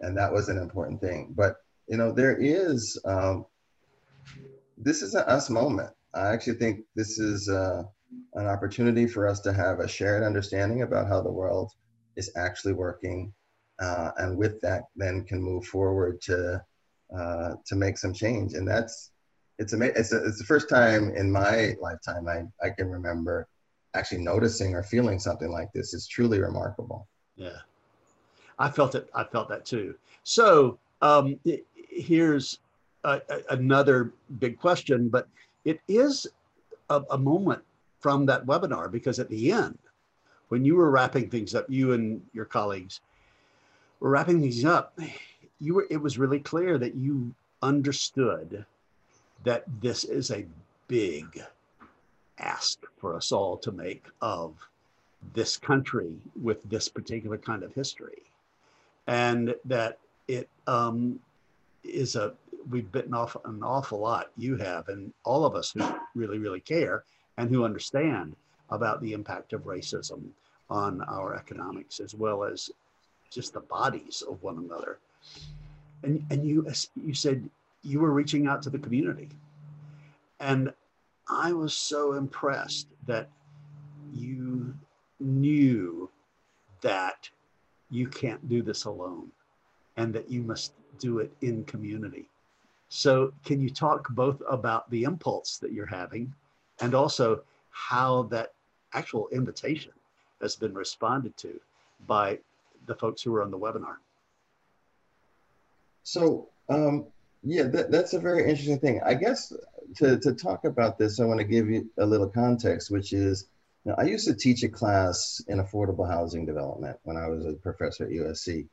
and 0.00 0.16
that 0.16 0.32
was 0.32 0.48
an 0.48 0.58
important 0.58 1.00
thing. 1.00 1.34
But 1.36 1.56
you 1.88 1.96
know, 1.96 2.12
there 2.12 2.36
is 2.36 2.98
um, 3.04 3.46
this 4.78 5.02
is 5.02 5.14
an 5.14 5.24
us 5.24 5.50
moment. 5.50 5.90
I 6.14 6.28
actually 6.28 6.58
think 6.58 6.80
this 6.94 7.18
is 7.18 7.48
uh, 7.48 7.82
an 8.34 8.46
opportunity 8.46 9.06
for 9.06 9.26
us 9.26 9.40
to 9.40 9.52
have 9.52 9.80
a 9.80 9.88
shared 9.88 10.22
understanding 10.22 10.82
about 10.82 11.08
how 11.08 11.20
the 11.20 11.32
world 11.32 11.72
is 12.16 12.30
actually 12.36 12.72
working, 12.72 13.32
uh, 13.80 14.12
and 14.18 14.36
with 14.38 14.60
that, 14.62 14.84
then 14.96 15.24
can 15.24 15.42
move 15.42 15.64
forward 15.66 16.20
to 16.22 16.62
uh, 17.16 17.54
to 17.66 17.74
make 17.74 17.98
some 17.98 18.14
change. 18.14 18.54
And 18.54 18.66
that's 18.66 19.10
it's 19.58 19.72
amazing. 19.72 19.96
It's, 19.96 20.12
it's 20.12 20.38
the 20.38 20.44
first 20.44 20.68
time 20.68 21.12
in 21.16 21.30
my 21.30 21.74
lifetime 21.80 22.28
I, 22.28 22.44
I 22.64 22.70
can 22.70 22.90
remember 22.90 23.48
actually 23.96 24.22
noticing 24.22 24.74
or 24.74 24.82
feeling 24.82 25.18
something 25.18 25.50
like 25.50 25.72
this. 25.72 25.94
is 25.94 26.06
truly 26.06 26.40
remarkable. 26.40 27.08
Yeah, 27.36 27.58
I 28.58 28.70
felt 28.70 28.94
it. 28.94 29.08
I 29.14 29.24
felt 29.24 29.48
that 29.48 29.64
too. 29.64 29.94
So 30.22 30.78
um, 31.02 31.38
here's 31.74 32.58
a, 33.04 33.20
a, 33.28 33.40
another 33.50 34.12
big 34.38 34.58
question, 34.58 35.08
but 35.08 35.28
it 35.64 35.80
is 35.88 36.26
a, 36.90 37.02
a 37.10 37.18
moment 37.18 37.62
from 38.00 38.26
that 38.26 38.46
webinar 38.46 38.90
because 38.90 39.18
at 39.18 39.28
the 39.28 39.50
end, 39.50 39.78
when 40.48 40.64
you 40.64 40.76
were 40.76 40.90
wrapping 40.90 41.28
things 41.28 41.54
up, 41.54 41.66
you 41.68 41.92
and 41.92 42.22
your 42.32 42.44
colleagues 42.44 43.00
were 44.00 44.10
wrapping 44.10 44.40
things 44.40 44.64
up, 44.64 44.98
you 45.60 45.74
were 45.74 45.86
it 45.90 45.96
was 45.96 46.18
really 46.18 46.38
clear 46.40 46.78
that 46.78 46.94
you 46.94 47.34
understood 47.62 48.64
that 49.44 49.64
this 49.80 50.04
is 50.04 50.30
a 50.30 50.46
big 50.88 51.42
ask 52.38 52.78
for 52.98 53.14
us 53.14 53.32
all 53.32 53.56
to 53.58 53.72
make 53.72 54.04
of 54.20 54.54
this 55.34 55.56
country 55.56 56.12
with 56.40 56.62
this 56.64 56.88
particular 56.88 57.38
kind 57.38 57.62
of 57.62 57.74
history. 57.74 58.22
And 59.06 59.54
that 59.64 59.98
it 60.28 60.48
um, 60.66 61.20
is 61.84 62.16
a 62.16 62.34
we've 62.70 62.90
bitten 62.90 63.14
off 63.14 63.36
an 63.44 63.62
awful 63.62 64.00
lot. 64.00 64.30
You 64.36 64.56
have, 64.56 64.88
and 64.88 65.12
all 65.24 65.44
of 65.44 65.54
us 65.54 65.70
who 65.70 65.84
really, 66.14 66.38
really 66.38 66.60
care 66.60 67.04
and 67.36 67.48
who 67.50 67.64
understand 67.64 68.34
about 68.70 69.00
the 69.00 69.12
impact 69.12 69.52
of 69.52 69.62
racism 69.62 70.22
on 70.68 71.00
our 71.02 71.36
economics 71.36 72.00
as 72.00 72.14
well 72.14 72.42
as 72.42 72.70
just 73.30 73.52
the 73.52 73.60
bodies 73.60 74.22
of 74.28 74.42
one 74.42 74.58
another. 74.58 74.98
And 76.02 76.24
and 76.30 76.44
you 76.44 76.66
you 76.96 77.14
said 77.14 77.48
you 77.82 78.00
were 78.00 78.12
reaching 78.12 78.46
out 78.46 78.62
to 78.62 78.70
the 78.70 78.78
community, 78.78 79.28
and 80.40 80.72
I 81.28 81.52
was 81.52 81.74
so 81.74 82.12
impressed 82.14 82.88
that 83.06 83.28
you 84.12 84.74
knew 85.18 86.10
that 86.82 87.28
you 87.90 88.08
can't 88.08 88.48
do 88.48 88.62
this 88.62 88.84
alone 88.84 89.30
and 89.96 90.14
that 90.14 90.30
you 90.30 90.42
must 90.42 90.74
do 90.98 91.18
it 91.18 91.32
in 91.40 91.64
community. 91.64 92.28
So, 92.88 93.32
can 93.44 93.60
you 93.60 93.70
talk 93.70 94.08
both 94.10 94.40
about 94.48 94.88
the 94.90 95.02
impulse 95.02 95.58
that 95.58 95.72
you're 95.72 95.86
having 95.86 96.32
and 96.80 96.94
also 96.94 97.42
how 97.70 98.24
that 98.24 98.52
actual 98.92 99.28
invitation 99.32 99.92
has 100.40 100.54
been 100.54 100.74
responded 100.74 101.36
to 101.38 101.60
by 102.06 102.38
the 102.86 102.94
folks 102.94 103.22
who 103.22 103.32
were 103.32 103.42
on 103.42 103.50
the 103.50 103.58
webinar? 103.58 103.96
So, 106.04 106.48
um, 106.68 107.06
yeah, 107.46 107.62
that, 107.64 107.90
that's 107.90 108.12
a 108.12 108.18
very 108.18 108.48
interesting 108.48 108.78
thing. 108.78 109.00
I 109.04 109.14
guess 109.14 109.52
to, 109.96 110.18
to 110.18 110.34
talk 110.34 110.64
about 110.64 110.98
this, 110.98 111.20
I 111.20 111.24
want 111.24 111.38
to 111.38 111.46
give 111.46 111.70
you 111.70 111.88
a 111.98 112.04
little 112.04 112.28
context, 112.28 112.90
which 112.90 113.12
is 113.12 113.46
you 113.84 113.92
know, 113.92 113.96
I 113.98 114.04
used 114.04 114.26
to 114.26 114.34
teach 114.34 114.64
a 114.64 114.68
class 114.68 115.40
in 115.46 115.58
affordable 115.58 116.10
housing 116.10 116.44
development 116.44 116.98
when 117.04 117.16
I 117.16 117.28
was 117.28 117.46
a 117.46 117.52
professor 117.52 118.04
at 118.04 118.10
USC. 118.10 118.66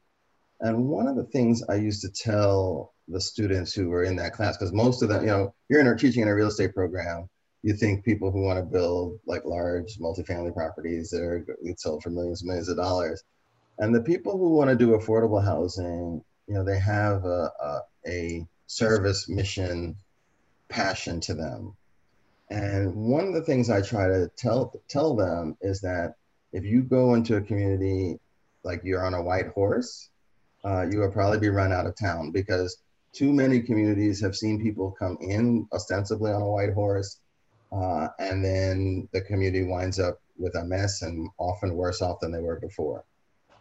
And 0.59 0.87
one 0.87 1.07
of 1.07 1.15
the 1.15 1.25
things 1.25 1.61
I 1.69 1.75
used 1.75 2.01
to 2.01 2.09
tell 2.09 2.93
the 3.07 3.21
students 3.21 3.73
who 3.73 3.89
were 3.89 4.03
in 4.03 4.15
that 4.15 4.33
class, 4.33 4.57
because 4.57 4.73
most 4.73 5.03
of 5.03 5.09
them, 5.09 5.21
you 5.21 5.27
know, 5.27 5.53
you're 5.69 5.81
in 5.81 5.87
our 5.87 5.95
teaching 5.95 6.23
in 6.23 6.29
a 6.29 6.33
real 6.33 6.47
estate 6.47 6.73
program, 6.73 7.29
you 7.61 7.75
think 7.75 8.03
people 8.03 8.31
who 8.31 8.41
want 8.41 8.57
to 8.57 8.63
build 8.65 9.19
like 9.27 9.45
large 9.45 9.97
multifamily 9.99 10.53
properties 10.53 11.11
that 11.11 11.21
are 11.21 11.45
sold 11.77 12.01
for 12.01 12.09
millions 12.09 12.41
and 12.41 12.47
millions 12.47 12.69
of 12.69 12.77
dollars. 12.77 13.23
And 13.77 13.93
the 13.93 14.01
people 14.01 14.37
who 14.37 14.49
want 14.49 14.71
to 14.71 14.75
do 14.75 14.97
affordable 14.97 15.43
housing, 15.43 16.23
you 16.47 16.55
know, 16.55 16.63
they 16.63 16.79
have 16.79 17.23
a, 17.23 17.51
a, 17.61 17.79
a 18.07 18.47
service 18.67 19.29
mission 19.29 19.95
passion 20.69 21.19
to 21.21 21.33
them. 21.33 21.75
And 22.49 22.95
one 22.95 23.27
of 23.27 23.33
the 23.33 23.43
things 23.43 23.69
I 23.69 23.81
try 23.81 24.07
to 24.07 24.29
tell 24.35 24.73
tell 24.87 25.15
them 25.15 25.57
is 25.61 25.81
that 25.81 26.15
if 26.51 26.63
you 26.63 26.83
go 26.83 27.13
into 27.15 27.35
a 27.35 27.41
community 27.41 28.19
like 28.63 28.81
you're 28.83 29.05
on 29.05 29.13
a 29.13 29.21
white 29.21 29.47
horse, 29.47 30.09
uh, 30.63 30.85
you 30.89 30.99
will 30.99 31.11
probably 31.11 31.39
be 31.39 31.49
run 31.49 31.71
out 31.71 31.87
of 31.87 31.95
town 31.95 32.31
because 32.31 32.77
too 33.11 33.31
many 33.31 33.61
communities 33.61 34.21
have 34.21 34.35
seen 34.35 34.61
people 34.61 34.95
come 34.97 35.17
in 35.21 35.67
ostensibly 35.71 36.31
on 36.31 36.41
a 36.41 36.49
white 36.49 36.73
horse, 36.73 37.19
uh, 37.71 38.07
and 38.19 38.43
then 38.43 39.07
the 39.11 39.21
community 39.21 39.63
winds 39.63 39.99
up 39.99 40.19
with 40.37 40.55
a 40.55 40.63
mess 40.63 41.01
and 41.01 41.29
often 41.37 41.75
worse 41.75 42.01
off 42.01 42.19
than 42.19 42.31
they 42.31 42.39
were 42.39 42.59
before. 42.59 43.03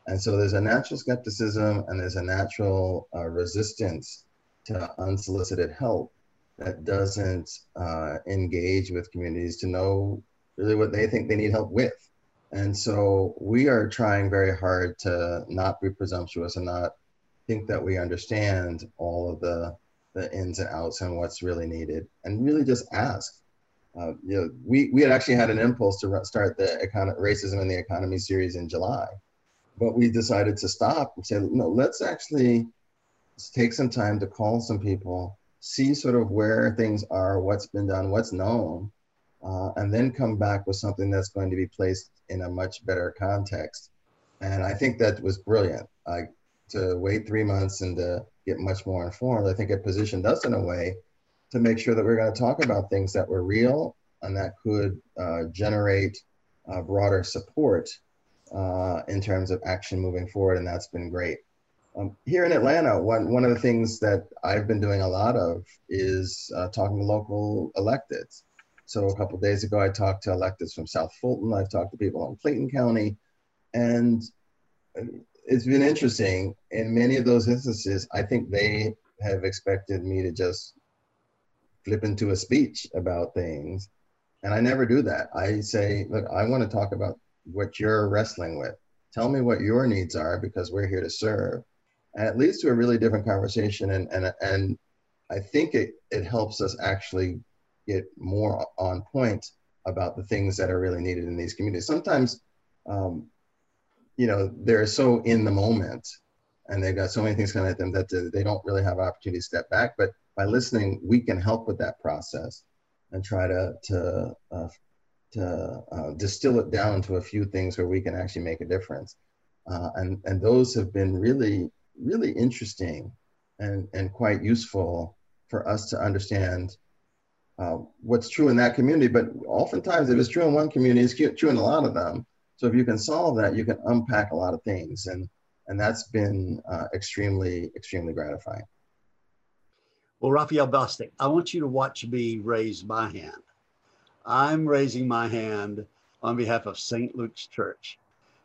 And 0.07 0.20
so 0.20 0.36
there's 0.36 0.55
a 0.55 0.61
natural 0.61 0.98
skepticism 0.98 1.84
and 1.88 2.00
there's 2.00 2.16
a 2.16 2.22
natural 2.22 3.09
uh, 3.14 3.26
resistance 3.26 4.24
to 4.66 4.90
unsolicited 4.98 5.70
help 5.78 6.12
that 6.58 6.84
doesn't 6.84 7.50
uh, 7.76 8.18
engage 8.26 8.90
with 8.90 9.10
communities 9.10 9.58
to 9.58 9.66
know 9.66 10.22
really 10.56 10.74
what 10.74 10.92
they 10.92 11.06
think 11.06 11.28
they 11.28 11.36
need 11.36 11.50
help 11.50 11.70
with. 11.70 11.94
And 12.52 12.76
so 12.76 13.34
we 13.40 13.68
are 13.68 13.88
trying 13.88 14.28
very 14.28 14.56
hard 14.56 14.98
to 15.00 15.44
not 15.48 15.80
be 15.80 15.90
presumptuous 15.90 16.56
and 16.56 16.66
not 16.66 16.92
think 17.46 17.66
that 17.68 17.82
we 17.82 17.98
understand 17.98 18.84
all 18.98 19.32
of 19.32 19.40
the, 19.40 19.76
the 20.14 20.32
ins 20.36 20.58
and 20.58 20.68
outs 20.68 21.00
and 21.00 21.16
what's 21.16 21.42
really 21.42 21.66
needed 21.66 22.06
and 22.24 22.44
really 22.44 22.64
just 22.64 22.86
ask. 22.92 23.32
Uh, 23.98 24.12
you 24.24 24.36
know, 24.36 24.50
we, 24.64 24.90
we 24.92 25.02
had 25.02 25.10
actually 25.10 25.34
had 25.34 25.50
an 25.50 25.58
impulse 25.58 26.00
to 26.00 26.20
start 26.24 26.56
the 26.56 26.86
econ- 26.86 27.18
racism 27.18 27.60
in 27.60 27.68
the 27.68 27.78
economy 27.78 28.18
series 28.18 28.56
in 28.56 28.68
July, 28.68 29.06
but 29.78 29.94
we 29.94 30.10
decided 30.10 30.56
to 30.56 30.68
stop 30.68 31.14
and 31.16 31.26
say, 31.26 31.38
no, 31.40 31.68
let's 31.68 32.00
actually 32.00 32.66
take 33.55 33.72
some 33.72 33.91
time 33.91 34.18
to 34.20 34.26
call 34.26 34.61
some 34.61 34.78
people, 34.78 35.39
see 35.61 35.95
sort 35.95 36.14
of 36.14 36.30
where 36.30 36.74
things 36.76 37.05
are, 37.11 37.41
what's 37.41 37.66
been 37.66 37.87
done, 37.87 38.11
what's 38.11 38.33
known, 38.33 38.91
uh, 39.45 39.70
and 39.76 39.93
then 39.93 40.12
come 40.12 40.37
back 40.37 40.66
with 40.66 40.76
something 40.76 41.11
that's 41.11 41.28
going 41.28 41.51
to 41.51 41.57
be 41.57 41.66
placed 41.66 42.11
in 42.28 42.43
a 42.43 42.49
much 42.49 42.85
better 42.87 43.14
context. 43.18 43.91
And 44.41 44.62
I 44.62 44.74
think 44.74 44.99
that 44.99 45.22
was 45.22 45.39
brilliant. 45.39 45.89
I, 46.07 46.22
to 46.70 46.97
wait 46.97 47.26
three 47.26 47.45
months 47.45 47.80
and 47.80 47.97
to 47.97 48.24
get 48.47 48.59
much 48.59 48.87
more 48.87 49.05
informed, 49.07 49.49
I 49.49 49.55
think 49.55 49.70
it 49.70 49.85
positioned 49.85 50.26
us 50.26 50.45
in 50.45 50.55
a 50.55 50.62
way 50.62 50.97
to 51.51 51.59
make 51.59 51.78
sure 51.78 51.95
that 51.95 52.05
we're 52.05 52.16
going 52.16 52.33
to 52.33 52.41
talk 52.41 52.64
about 52.64 52.91
things 52.91 53.12
that 53.12 53.28
were 53.28 53.45
real 53.45 53.95
and 54.22 54.37
that 54.37 54.55
could 54.62 55.01
uh, 55.20 55.45
generate 55.53 56.16
uh, 56.72 56.80
broader 56.80 57.22
support 57.22 57.89
uh, 58.55 59.03
in 59.09 59.20
terms 59.20 59.51
of 59.51 59.61
action 59.64 60.01
moving 60.01 60.28
forward. 60.28 60.57
And 60.59 60.66
that's 60.66 60.89
been 60.89 61.11
great. 61.11 61.39
Um, 61.95 62.16
here 62.24 62.45
in 62.45 62.53
Atlanta, 62.53 63.01
one, 63.01 63.30
one 63.30 63.45
of 63.45 63.51
the 63.51 63.59
things 63.59 63.99
that 64.01 64.26
I've 64.43 64.66
been 64.66 64.80
doing 64.80 65.03
a 65.03 65.09
lot 65.09 65.36
of 65.36 65.64
is 65.90 66.51
uh, 66.57 66.68
talking 66.68 66.99
to 66.99 67.05
local 67.05 67.70
electeds. 67.76 68.45
So 68.86 69.09
a 69.09 69.16
couple 69.16 69.38
days 69.38 69.62
ago, 69.62 69.78
I 69.78 69.90
talked 69.90 70.22
to 70.24 70.30
electeds 70.30 70.72
from 70.74 70.86
South 70.86 71.12
Fulton. 71.20 71.53
I've 71.53 71.70
talked 71.70 71.93
to 71.93 71.99
people 71.99 72.28
in 72.28 72.36
Clayton 72.36 72.70
County, 72.70 73.16
and 73.74 74.22
it's 75.47 75.66
been 75.66 75.82
interesting. 75.82 76.55
In 76.70 76.95
many 76.95 77.16
of 77.16 77.26
those 77.26 77.49
instances, 77.49 78.09
I 78.12 78.22
think 78.22 78.51
they 78.51 78.95
have 79.20 79.45
expected 79.45 80.03
me 80.03 80.22
to 80.22 80.32
just 80.32 80.74
flip 81.84 82.05
into 82.05 82.30
a 82.30 82.36
speech 82.36 82.86
about 82.95 83.34
things, 83.34 83.90
and 84.43 84.55
I 84.55 84.61
never 84.61 84.86
do 84.86 85.03
that. 85.03 85.28
I 85.34 85.61
say, 85.61 86.07
look, 86.09 86.24
I 86.34 86.45
want 86.45 86.62
to 86.62 86.74
talk 86.74 86.93
about 86.93 87.18
what 87.45 87.78
you're 87.78 88.09
wrestling 88.09 88.59
with. 88.59 88.76
Tell 89.12 89.28
me 89.28 89.43
what 89.43 89.61
your 89.61 89.86
needs 89.86 90.16
are 90.16 90.38
because 90.40 90.72
we're 90.72 90.88
here 90.88 91.03
to 91.03 91.11
serve 91.11 91.64
and 92.14 92.28
it 92.28 92.36
leads 92.36 92.58
to 92.58 92.68
a 92.68 92.74
really 92.74 92.98
different 92.98 93.26
conversation 93.26 93.90
and 93.92 94.08
and 94.12 94.32
and 94.40 94.78
i 95.30 95.38
think 95.38 95.74
it 95.74 95.94
it 96.10 96.24
helps 96.24 96.60
us 96.60 96.76
actually 96.82 97.40
get 97.86 98.04
more 98.16 98.66
on 98.78 99.02
point 99.12 99.44
about 99.86 100.16
the 100.16 100.22
things 100.24 100.56
that 100.56 100.70
are 100.70 100.80
really 100.80 101.00
needed 101.00 101.24
in 101.24 101.36
these 101.36 101.54
communities. 101.54 101.86
Sometimes 101.86 102.40
um, 102.88 103.26
you 104.16 104.26
know 104.26 104.52
they're 104.64 104.86
so 104.86 105.22
in 105.22 105.44
the 105.44 105.50
moment 105.50 106.06
and 106.68 106.82
they've 106.82 106.96
got 106.96 107.10
so 107.10 107.22
many 107.22 107.34
things 107.34 107.52
coming 107.52 107.70
at 107.70 107.78
them 107.78 107.92
that 107.92 108.30
they 108.32 108.42
don't 108.42 108.64
really 108.64 108.82
have 108.82 108.98
opportunity 108.98 109.38
to 109.38 109.42
step 109.42 109.68
back. 109.70 109.94
But 109.98 110.10
by 110.36 110.44
listening 110.44 111.00
we 111.04 111.20
can 111.20 111.40
help 111.40 111.66
with 111.66 111.78
that 111.78 112.00
process 112.00 112.62
and 113.10 113.24
try 113.24 113.46
to 113.48 113.74
to 113.84 114.32
uh, 114.50 114.68
to 115.32 115.82
uh, 115.90 116.10
distill 116.16 116.60
it 116.60 116.70
down 116.70 117.02
to 117.02 117.16
a 117.16 117.22
few 117.22 117.44
things 117.44 117.78
where 117.78 117.88
we 117.88 118.00
can 118.00 118.14
actually 118.14 118.42
make 118.42 118.60
a 118.60 118.66
difference. 118.66 119.16
Uh, 119.70 119.90
and 119.96 120.20
and 120.24 120.40
those 120.40 120.74
have 120.74 120.92
been 120.92 121.16
really 121.16 121.70
really 122.03 122.32
interesting 122.32 123.12
and, 123.59 123.88
and 123.92 124.12
quite 124.12 124.42
useful 124.42 125.16
for 125.48 125.68
us 125.68 125.88
to 125.90 125.98
understand 125.98 126.76
uh, 127.59 127.78
what's 128.00 128.28
true 128.28 128.48
in 128.48 128.57
that 128.57 128.74
community. 128.74 129.09
But 129.09 129.26
oftentimes, 129.46 130.11
if 130.11 130.18
it's 130.18 130.28
true 130.28 130.44
in 130.44 130.55
one 130.55 130.70
community, 130.70 131.00
it's 131.00 131.38
true 131.38 131.50
in 131.50 131.57
a 131.57 131.62
lot 131.62 131.84
of 131.84 131.94
them. 131.94 132.26
So 132.57 132.66
if 132.66 132.74
you 132.74 132.84
can 132.84 132.98
solve 132.98 133.36
that, 133.36 133.55
you 133.55 133.64
can 133.64 133.78
unpack 133.86 134.32
a 134.32 134.36
lot 134.36 134.55
of 134.55 134.62
things, 134.62 135.07
and 135.07 135.28
and 135.68 135.78
that's 135.78 136.05
been 136.05 136.61
uh, 136.70 136.84
extremely 136.94 137.70
extremely 137.76 138.12
gratifying. 138.12 138.62
Well, 140.20 140.32
Raphael 140.32 140.68
Bostic, 140.68 141.11
I 141.18 141.26
want 141.26 141.53
you 141.53 141.61
to 141.61 141.66
watch 141.66 142.07
me 142.07 142.38
raise 142.38 142.84
my 142.84 143.11
hand. 143.11 143.42
I'm 144.24 144.66
raising 144.66 145.09
my 145.09 145.26
hand 145.26 145.84
on 146.22 146.36
behalf 146.36 146.66
of 146.66 146.78
St. 146.78 147.16
Luke's 147.16 147.48
Church 147.48 147.98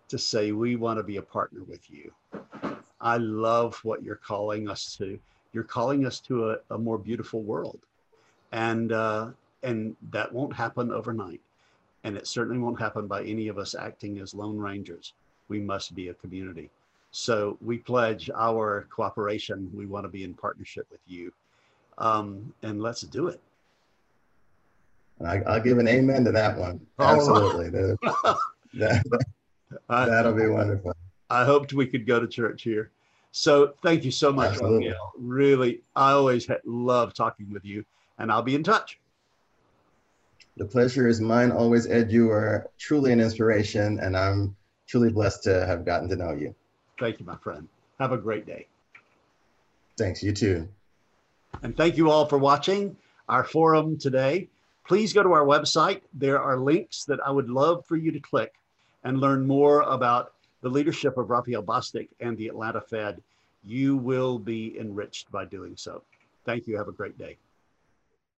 to 0.09 0.17
say 0.17 0.51
we 0.51 0.75
want 0.75 0.97
to 0.97 1.03
be 1.03 1.17
a 1.17 1.21
partner 1.21 1.61
with 1.63 1.87
you. 1.91 2.11
I 3.07 3.15
love 3.15 3.79
what 3.83 4.03
you're 4.03 4.17
calling 4.17 4.69
us 4.69 4.97
to. 4.97 5.17
You're 5.53 5.63
calling 5.63 6.05
us 6.05 6.19
to 6.21 6.49
a, 6.49 6.57
a 6.71 6.77
more 6.77 6.97
beautiful 6.97 7.41
world, 7.41 7.79
and 8.51 8.91
uh, 8.91 9.29
and 9.63 9.95
that 10.11 10.33
won't 10.33 10.53
happen 10.53 10.91
overnight, 10.91 11.39
and 12.03 12.17
it 12.17 12.27
certainly 12.27 12.59
won't 12.59 12.77
happen 12.77 13.07
by 13.07 13.23
any 13.23 13.47
of 13.47 13.57
us 13.57 13.75
acting 13.75 14.19
as 14.19 14.33
lone 14.33 14.57
rangers. 14.57 15.13
We 15.47 15.61
must 15.61 15.95
be 15.95 16.09
a 16.09 16.15
community. 16.15 16.69
So 17.11 17.57
we 17.61 17.77
pledge 17.77 18.29
our 18.35 18.89
cooperation. 18.89 19.71
We 19.73 19.85
want 19.85 20.03
to 20.03 20.09
be 20.09 20.25
in 20.25 20.33
partnership 20.33 20.85
with 20.91 20.99
you, 21.07 21.31
um, 21.99 22.53
and 22.61 22.81
let's 22.81 23.03
do 23.03 23.27
it. 23.27 23.39
I, 25.25 25.37
will 25.37 25.61
give 25.61 25.77
an 25.77 25.87
amen 25.87 26.25
to 26.25 26.33
that 26.33 26.57
one. 26.57 26.85
Absolutely, 26.99 27.69
that, 27.69 27.97
that, 28.73 29.03
that'll 29.87 30.33
be 30.33 30.47
wonderful. 30.47 30.93
I 31.29 31.45
hoped 31.45 31.71
we 31.71 31.87
could 31.87 32.05
go 32.05 32.19
to 32.19 32.27
church 32.27 32.63
here. 32.63 32.91
So 33.37 33.73
thank 33.83 34.03
you 34.03 34.09
so 34.09 34.33
much, 34.33 34.53
Absolutely. 34.53 34.87
Raphael. 34.87 35.13
Really, 35.15 35.81
I 35.95 36.13
always 36.13 36.49
love 36.65 37.13
talking 37.13 37.51
with 37.51 37.63
you, 37.63 37.85
and 38.17 38.31
I'll 38.31 38.41
be 38.41 38.55
in 38.55 38.63
touch. 38.63 38.99
The 40.57 40.65
pleasure 40.65 41.07
is 41.07 41.21
mine 41.21 41.51
always, 41.51 41.85
Ed. 41.85 42.11
You 42.11 42.31
are 42.31 42.67
truly 42.79 43.13
an 43.13 43.21
inspiration, 43.21 43.99
and 43.99 44.17
I'm 44.17 44.55
truly 44.87 45.11
blessed 45.11 45.43
to 45.43 45.67
have 45.67 45.85
gotten 45.85 46.09
to 46.09 46.15
know 46.15 46.31
you. 46.31 46.55
Thank 46.99 47.19
you, 47.19 47.27
my 47.27 47.35
friend. 47.35 47.67
Have 47.99 48.11
a 48.11 48.17
great 48.17 48.47
day. 48.47 48.65
Thanks. 49.99 50.23
You 50.23 50.31
too. 50.31 50.67
And 51.61 51.77
thank 51.77 51.95
you 51.95 52.09
all 52.09 52.25
for 52.25 52.39
watching 52.39 52.97
our 53.29 53.43
forum 53.43 53.99
today. 53.99 54.49
Please 54.87 55.13
go 55.13 55.21
to 55.21 55.31
our 55.33 55.45
website. 55.45 56.01
There 56.11 56.41
are 56.41 56.57
links 56.57 57.05
that 57.05 57.19
I 57.23 57.29
would 57.29 57.51
love 57.51 57.85
for 57.85 57.97
you 57.97 58.11
to 58.11 58.19
click 58.19 58.55
and 59.03 59.19
learn 59.19 59.45
more 59.45 59.81
about 59.81 60.33
the 60.67 60.73
leadership 60.73 61.17
of 61.17 61.29
Raphael 61.29 61.63
Bostic 61.63 62.09
and 62.19 62.37
the 62.37 62.49
Atlanta 62.49 62.81
Fed. 62.81 63.21
You 63.63 63.95
will 63.95 64.37
be 64.37 64.77
enriched 64.77 65.31
by 65.31 65.45
doing 65.45 65.77
so. 65.77 66.03
Thank 66.43 66.67
you. 66.67 66.75
Have 66.75 66.89
a 66.89 66.91
great 66.91 67.17
day. 67.17 67.37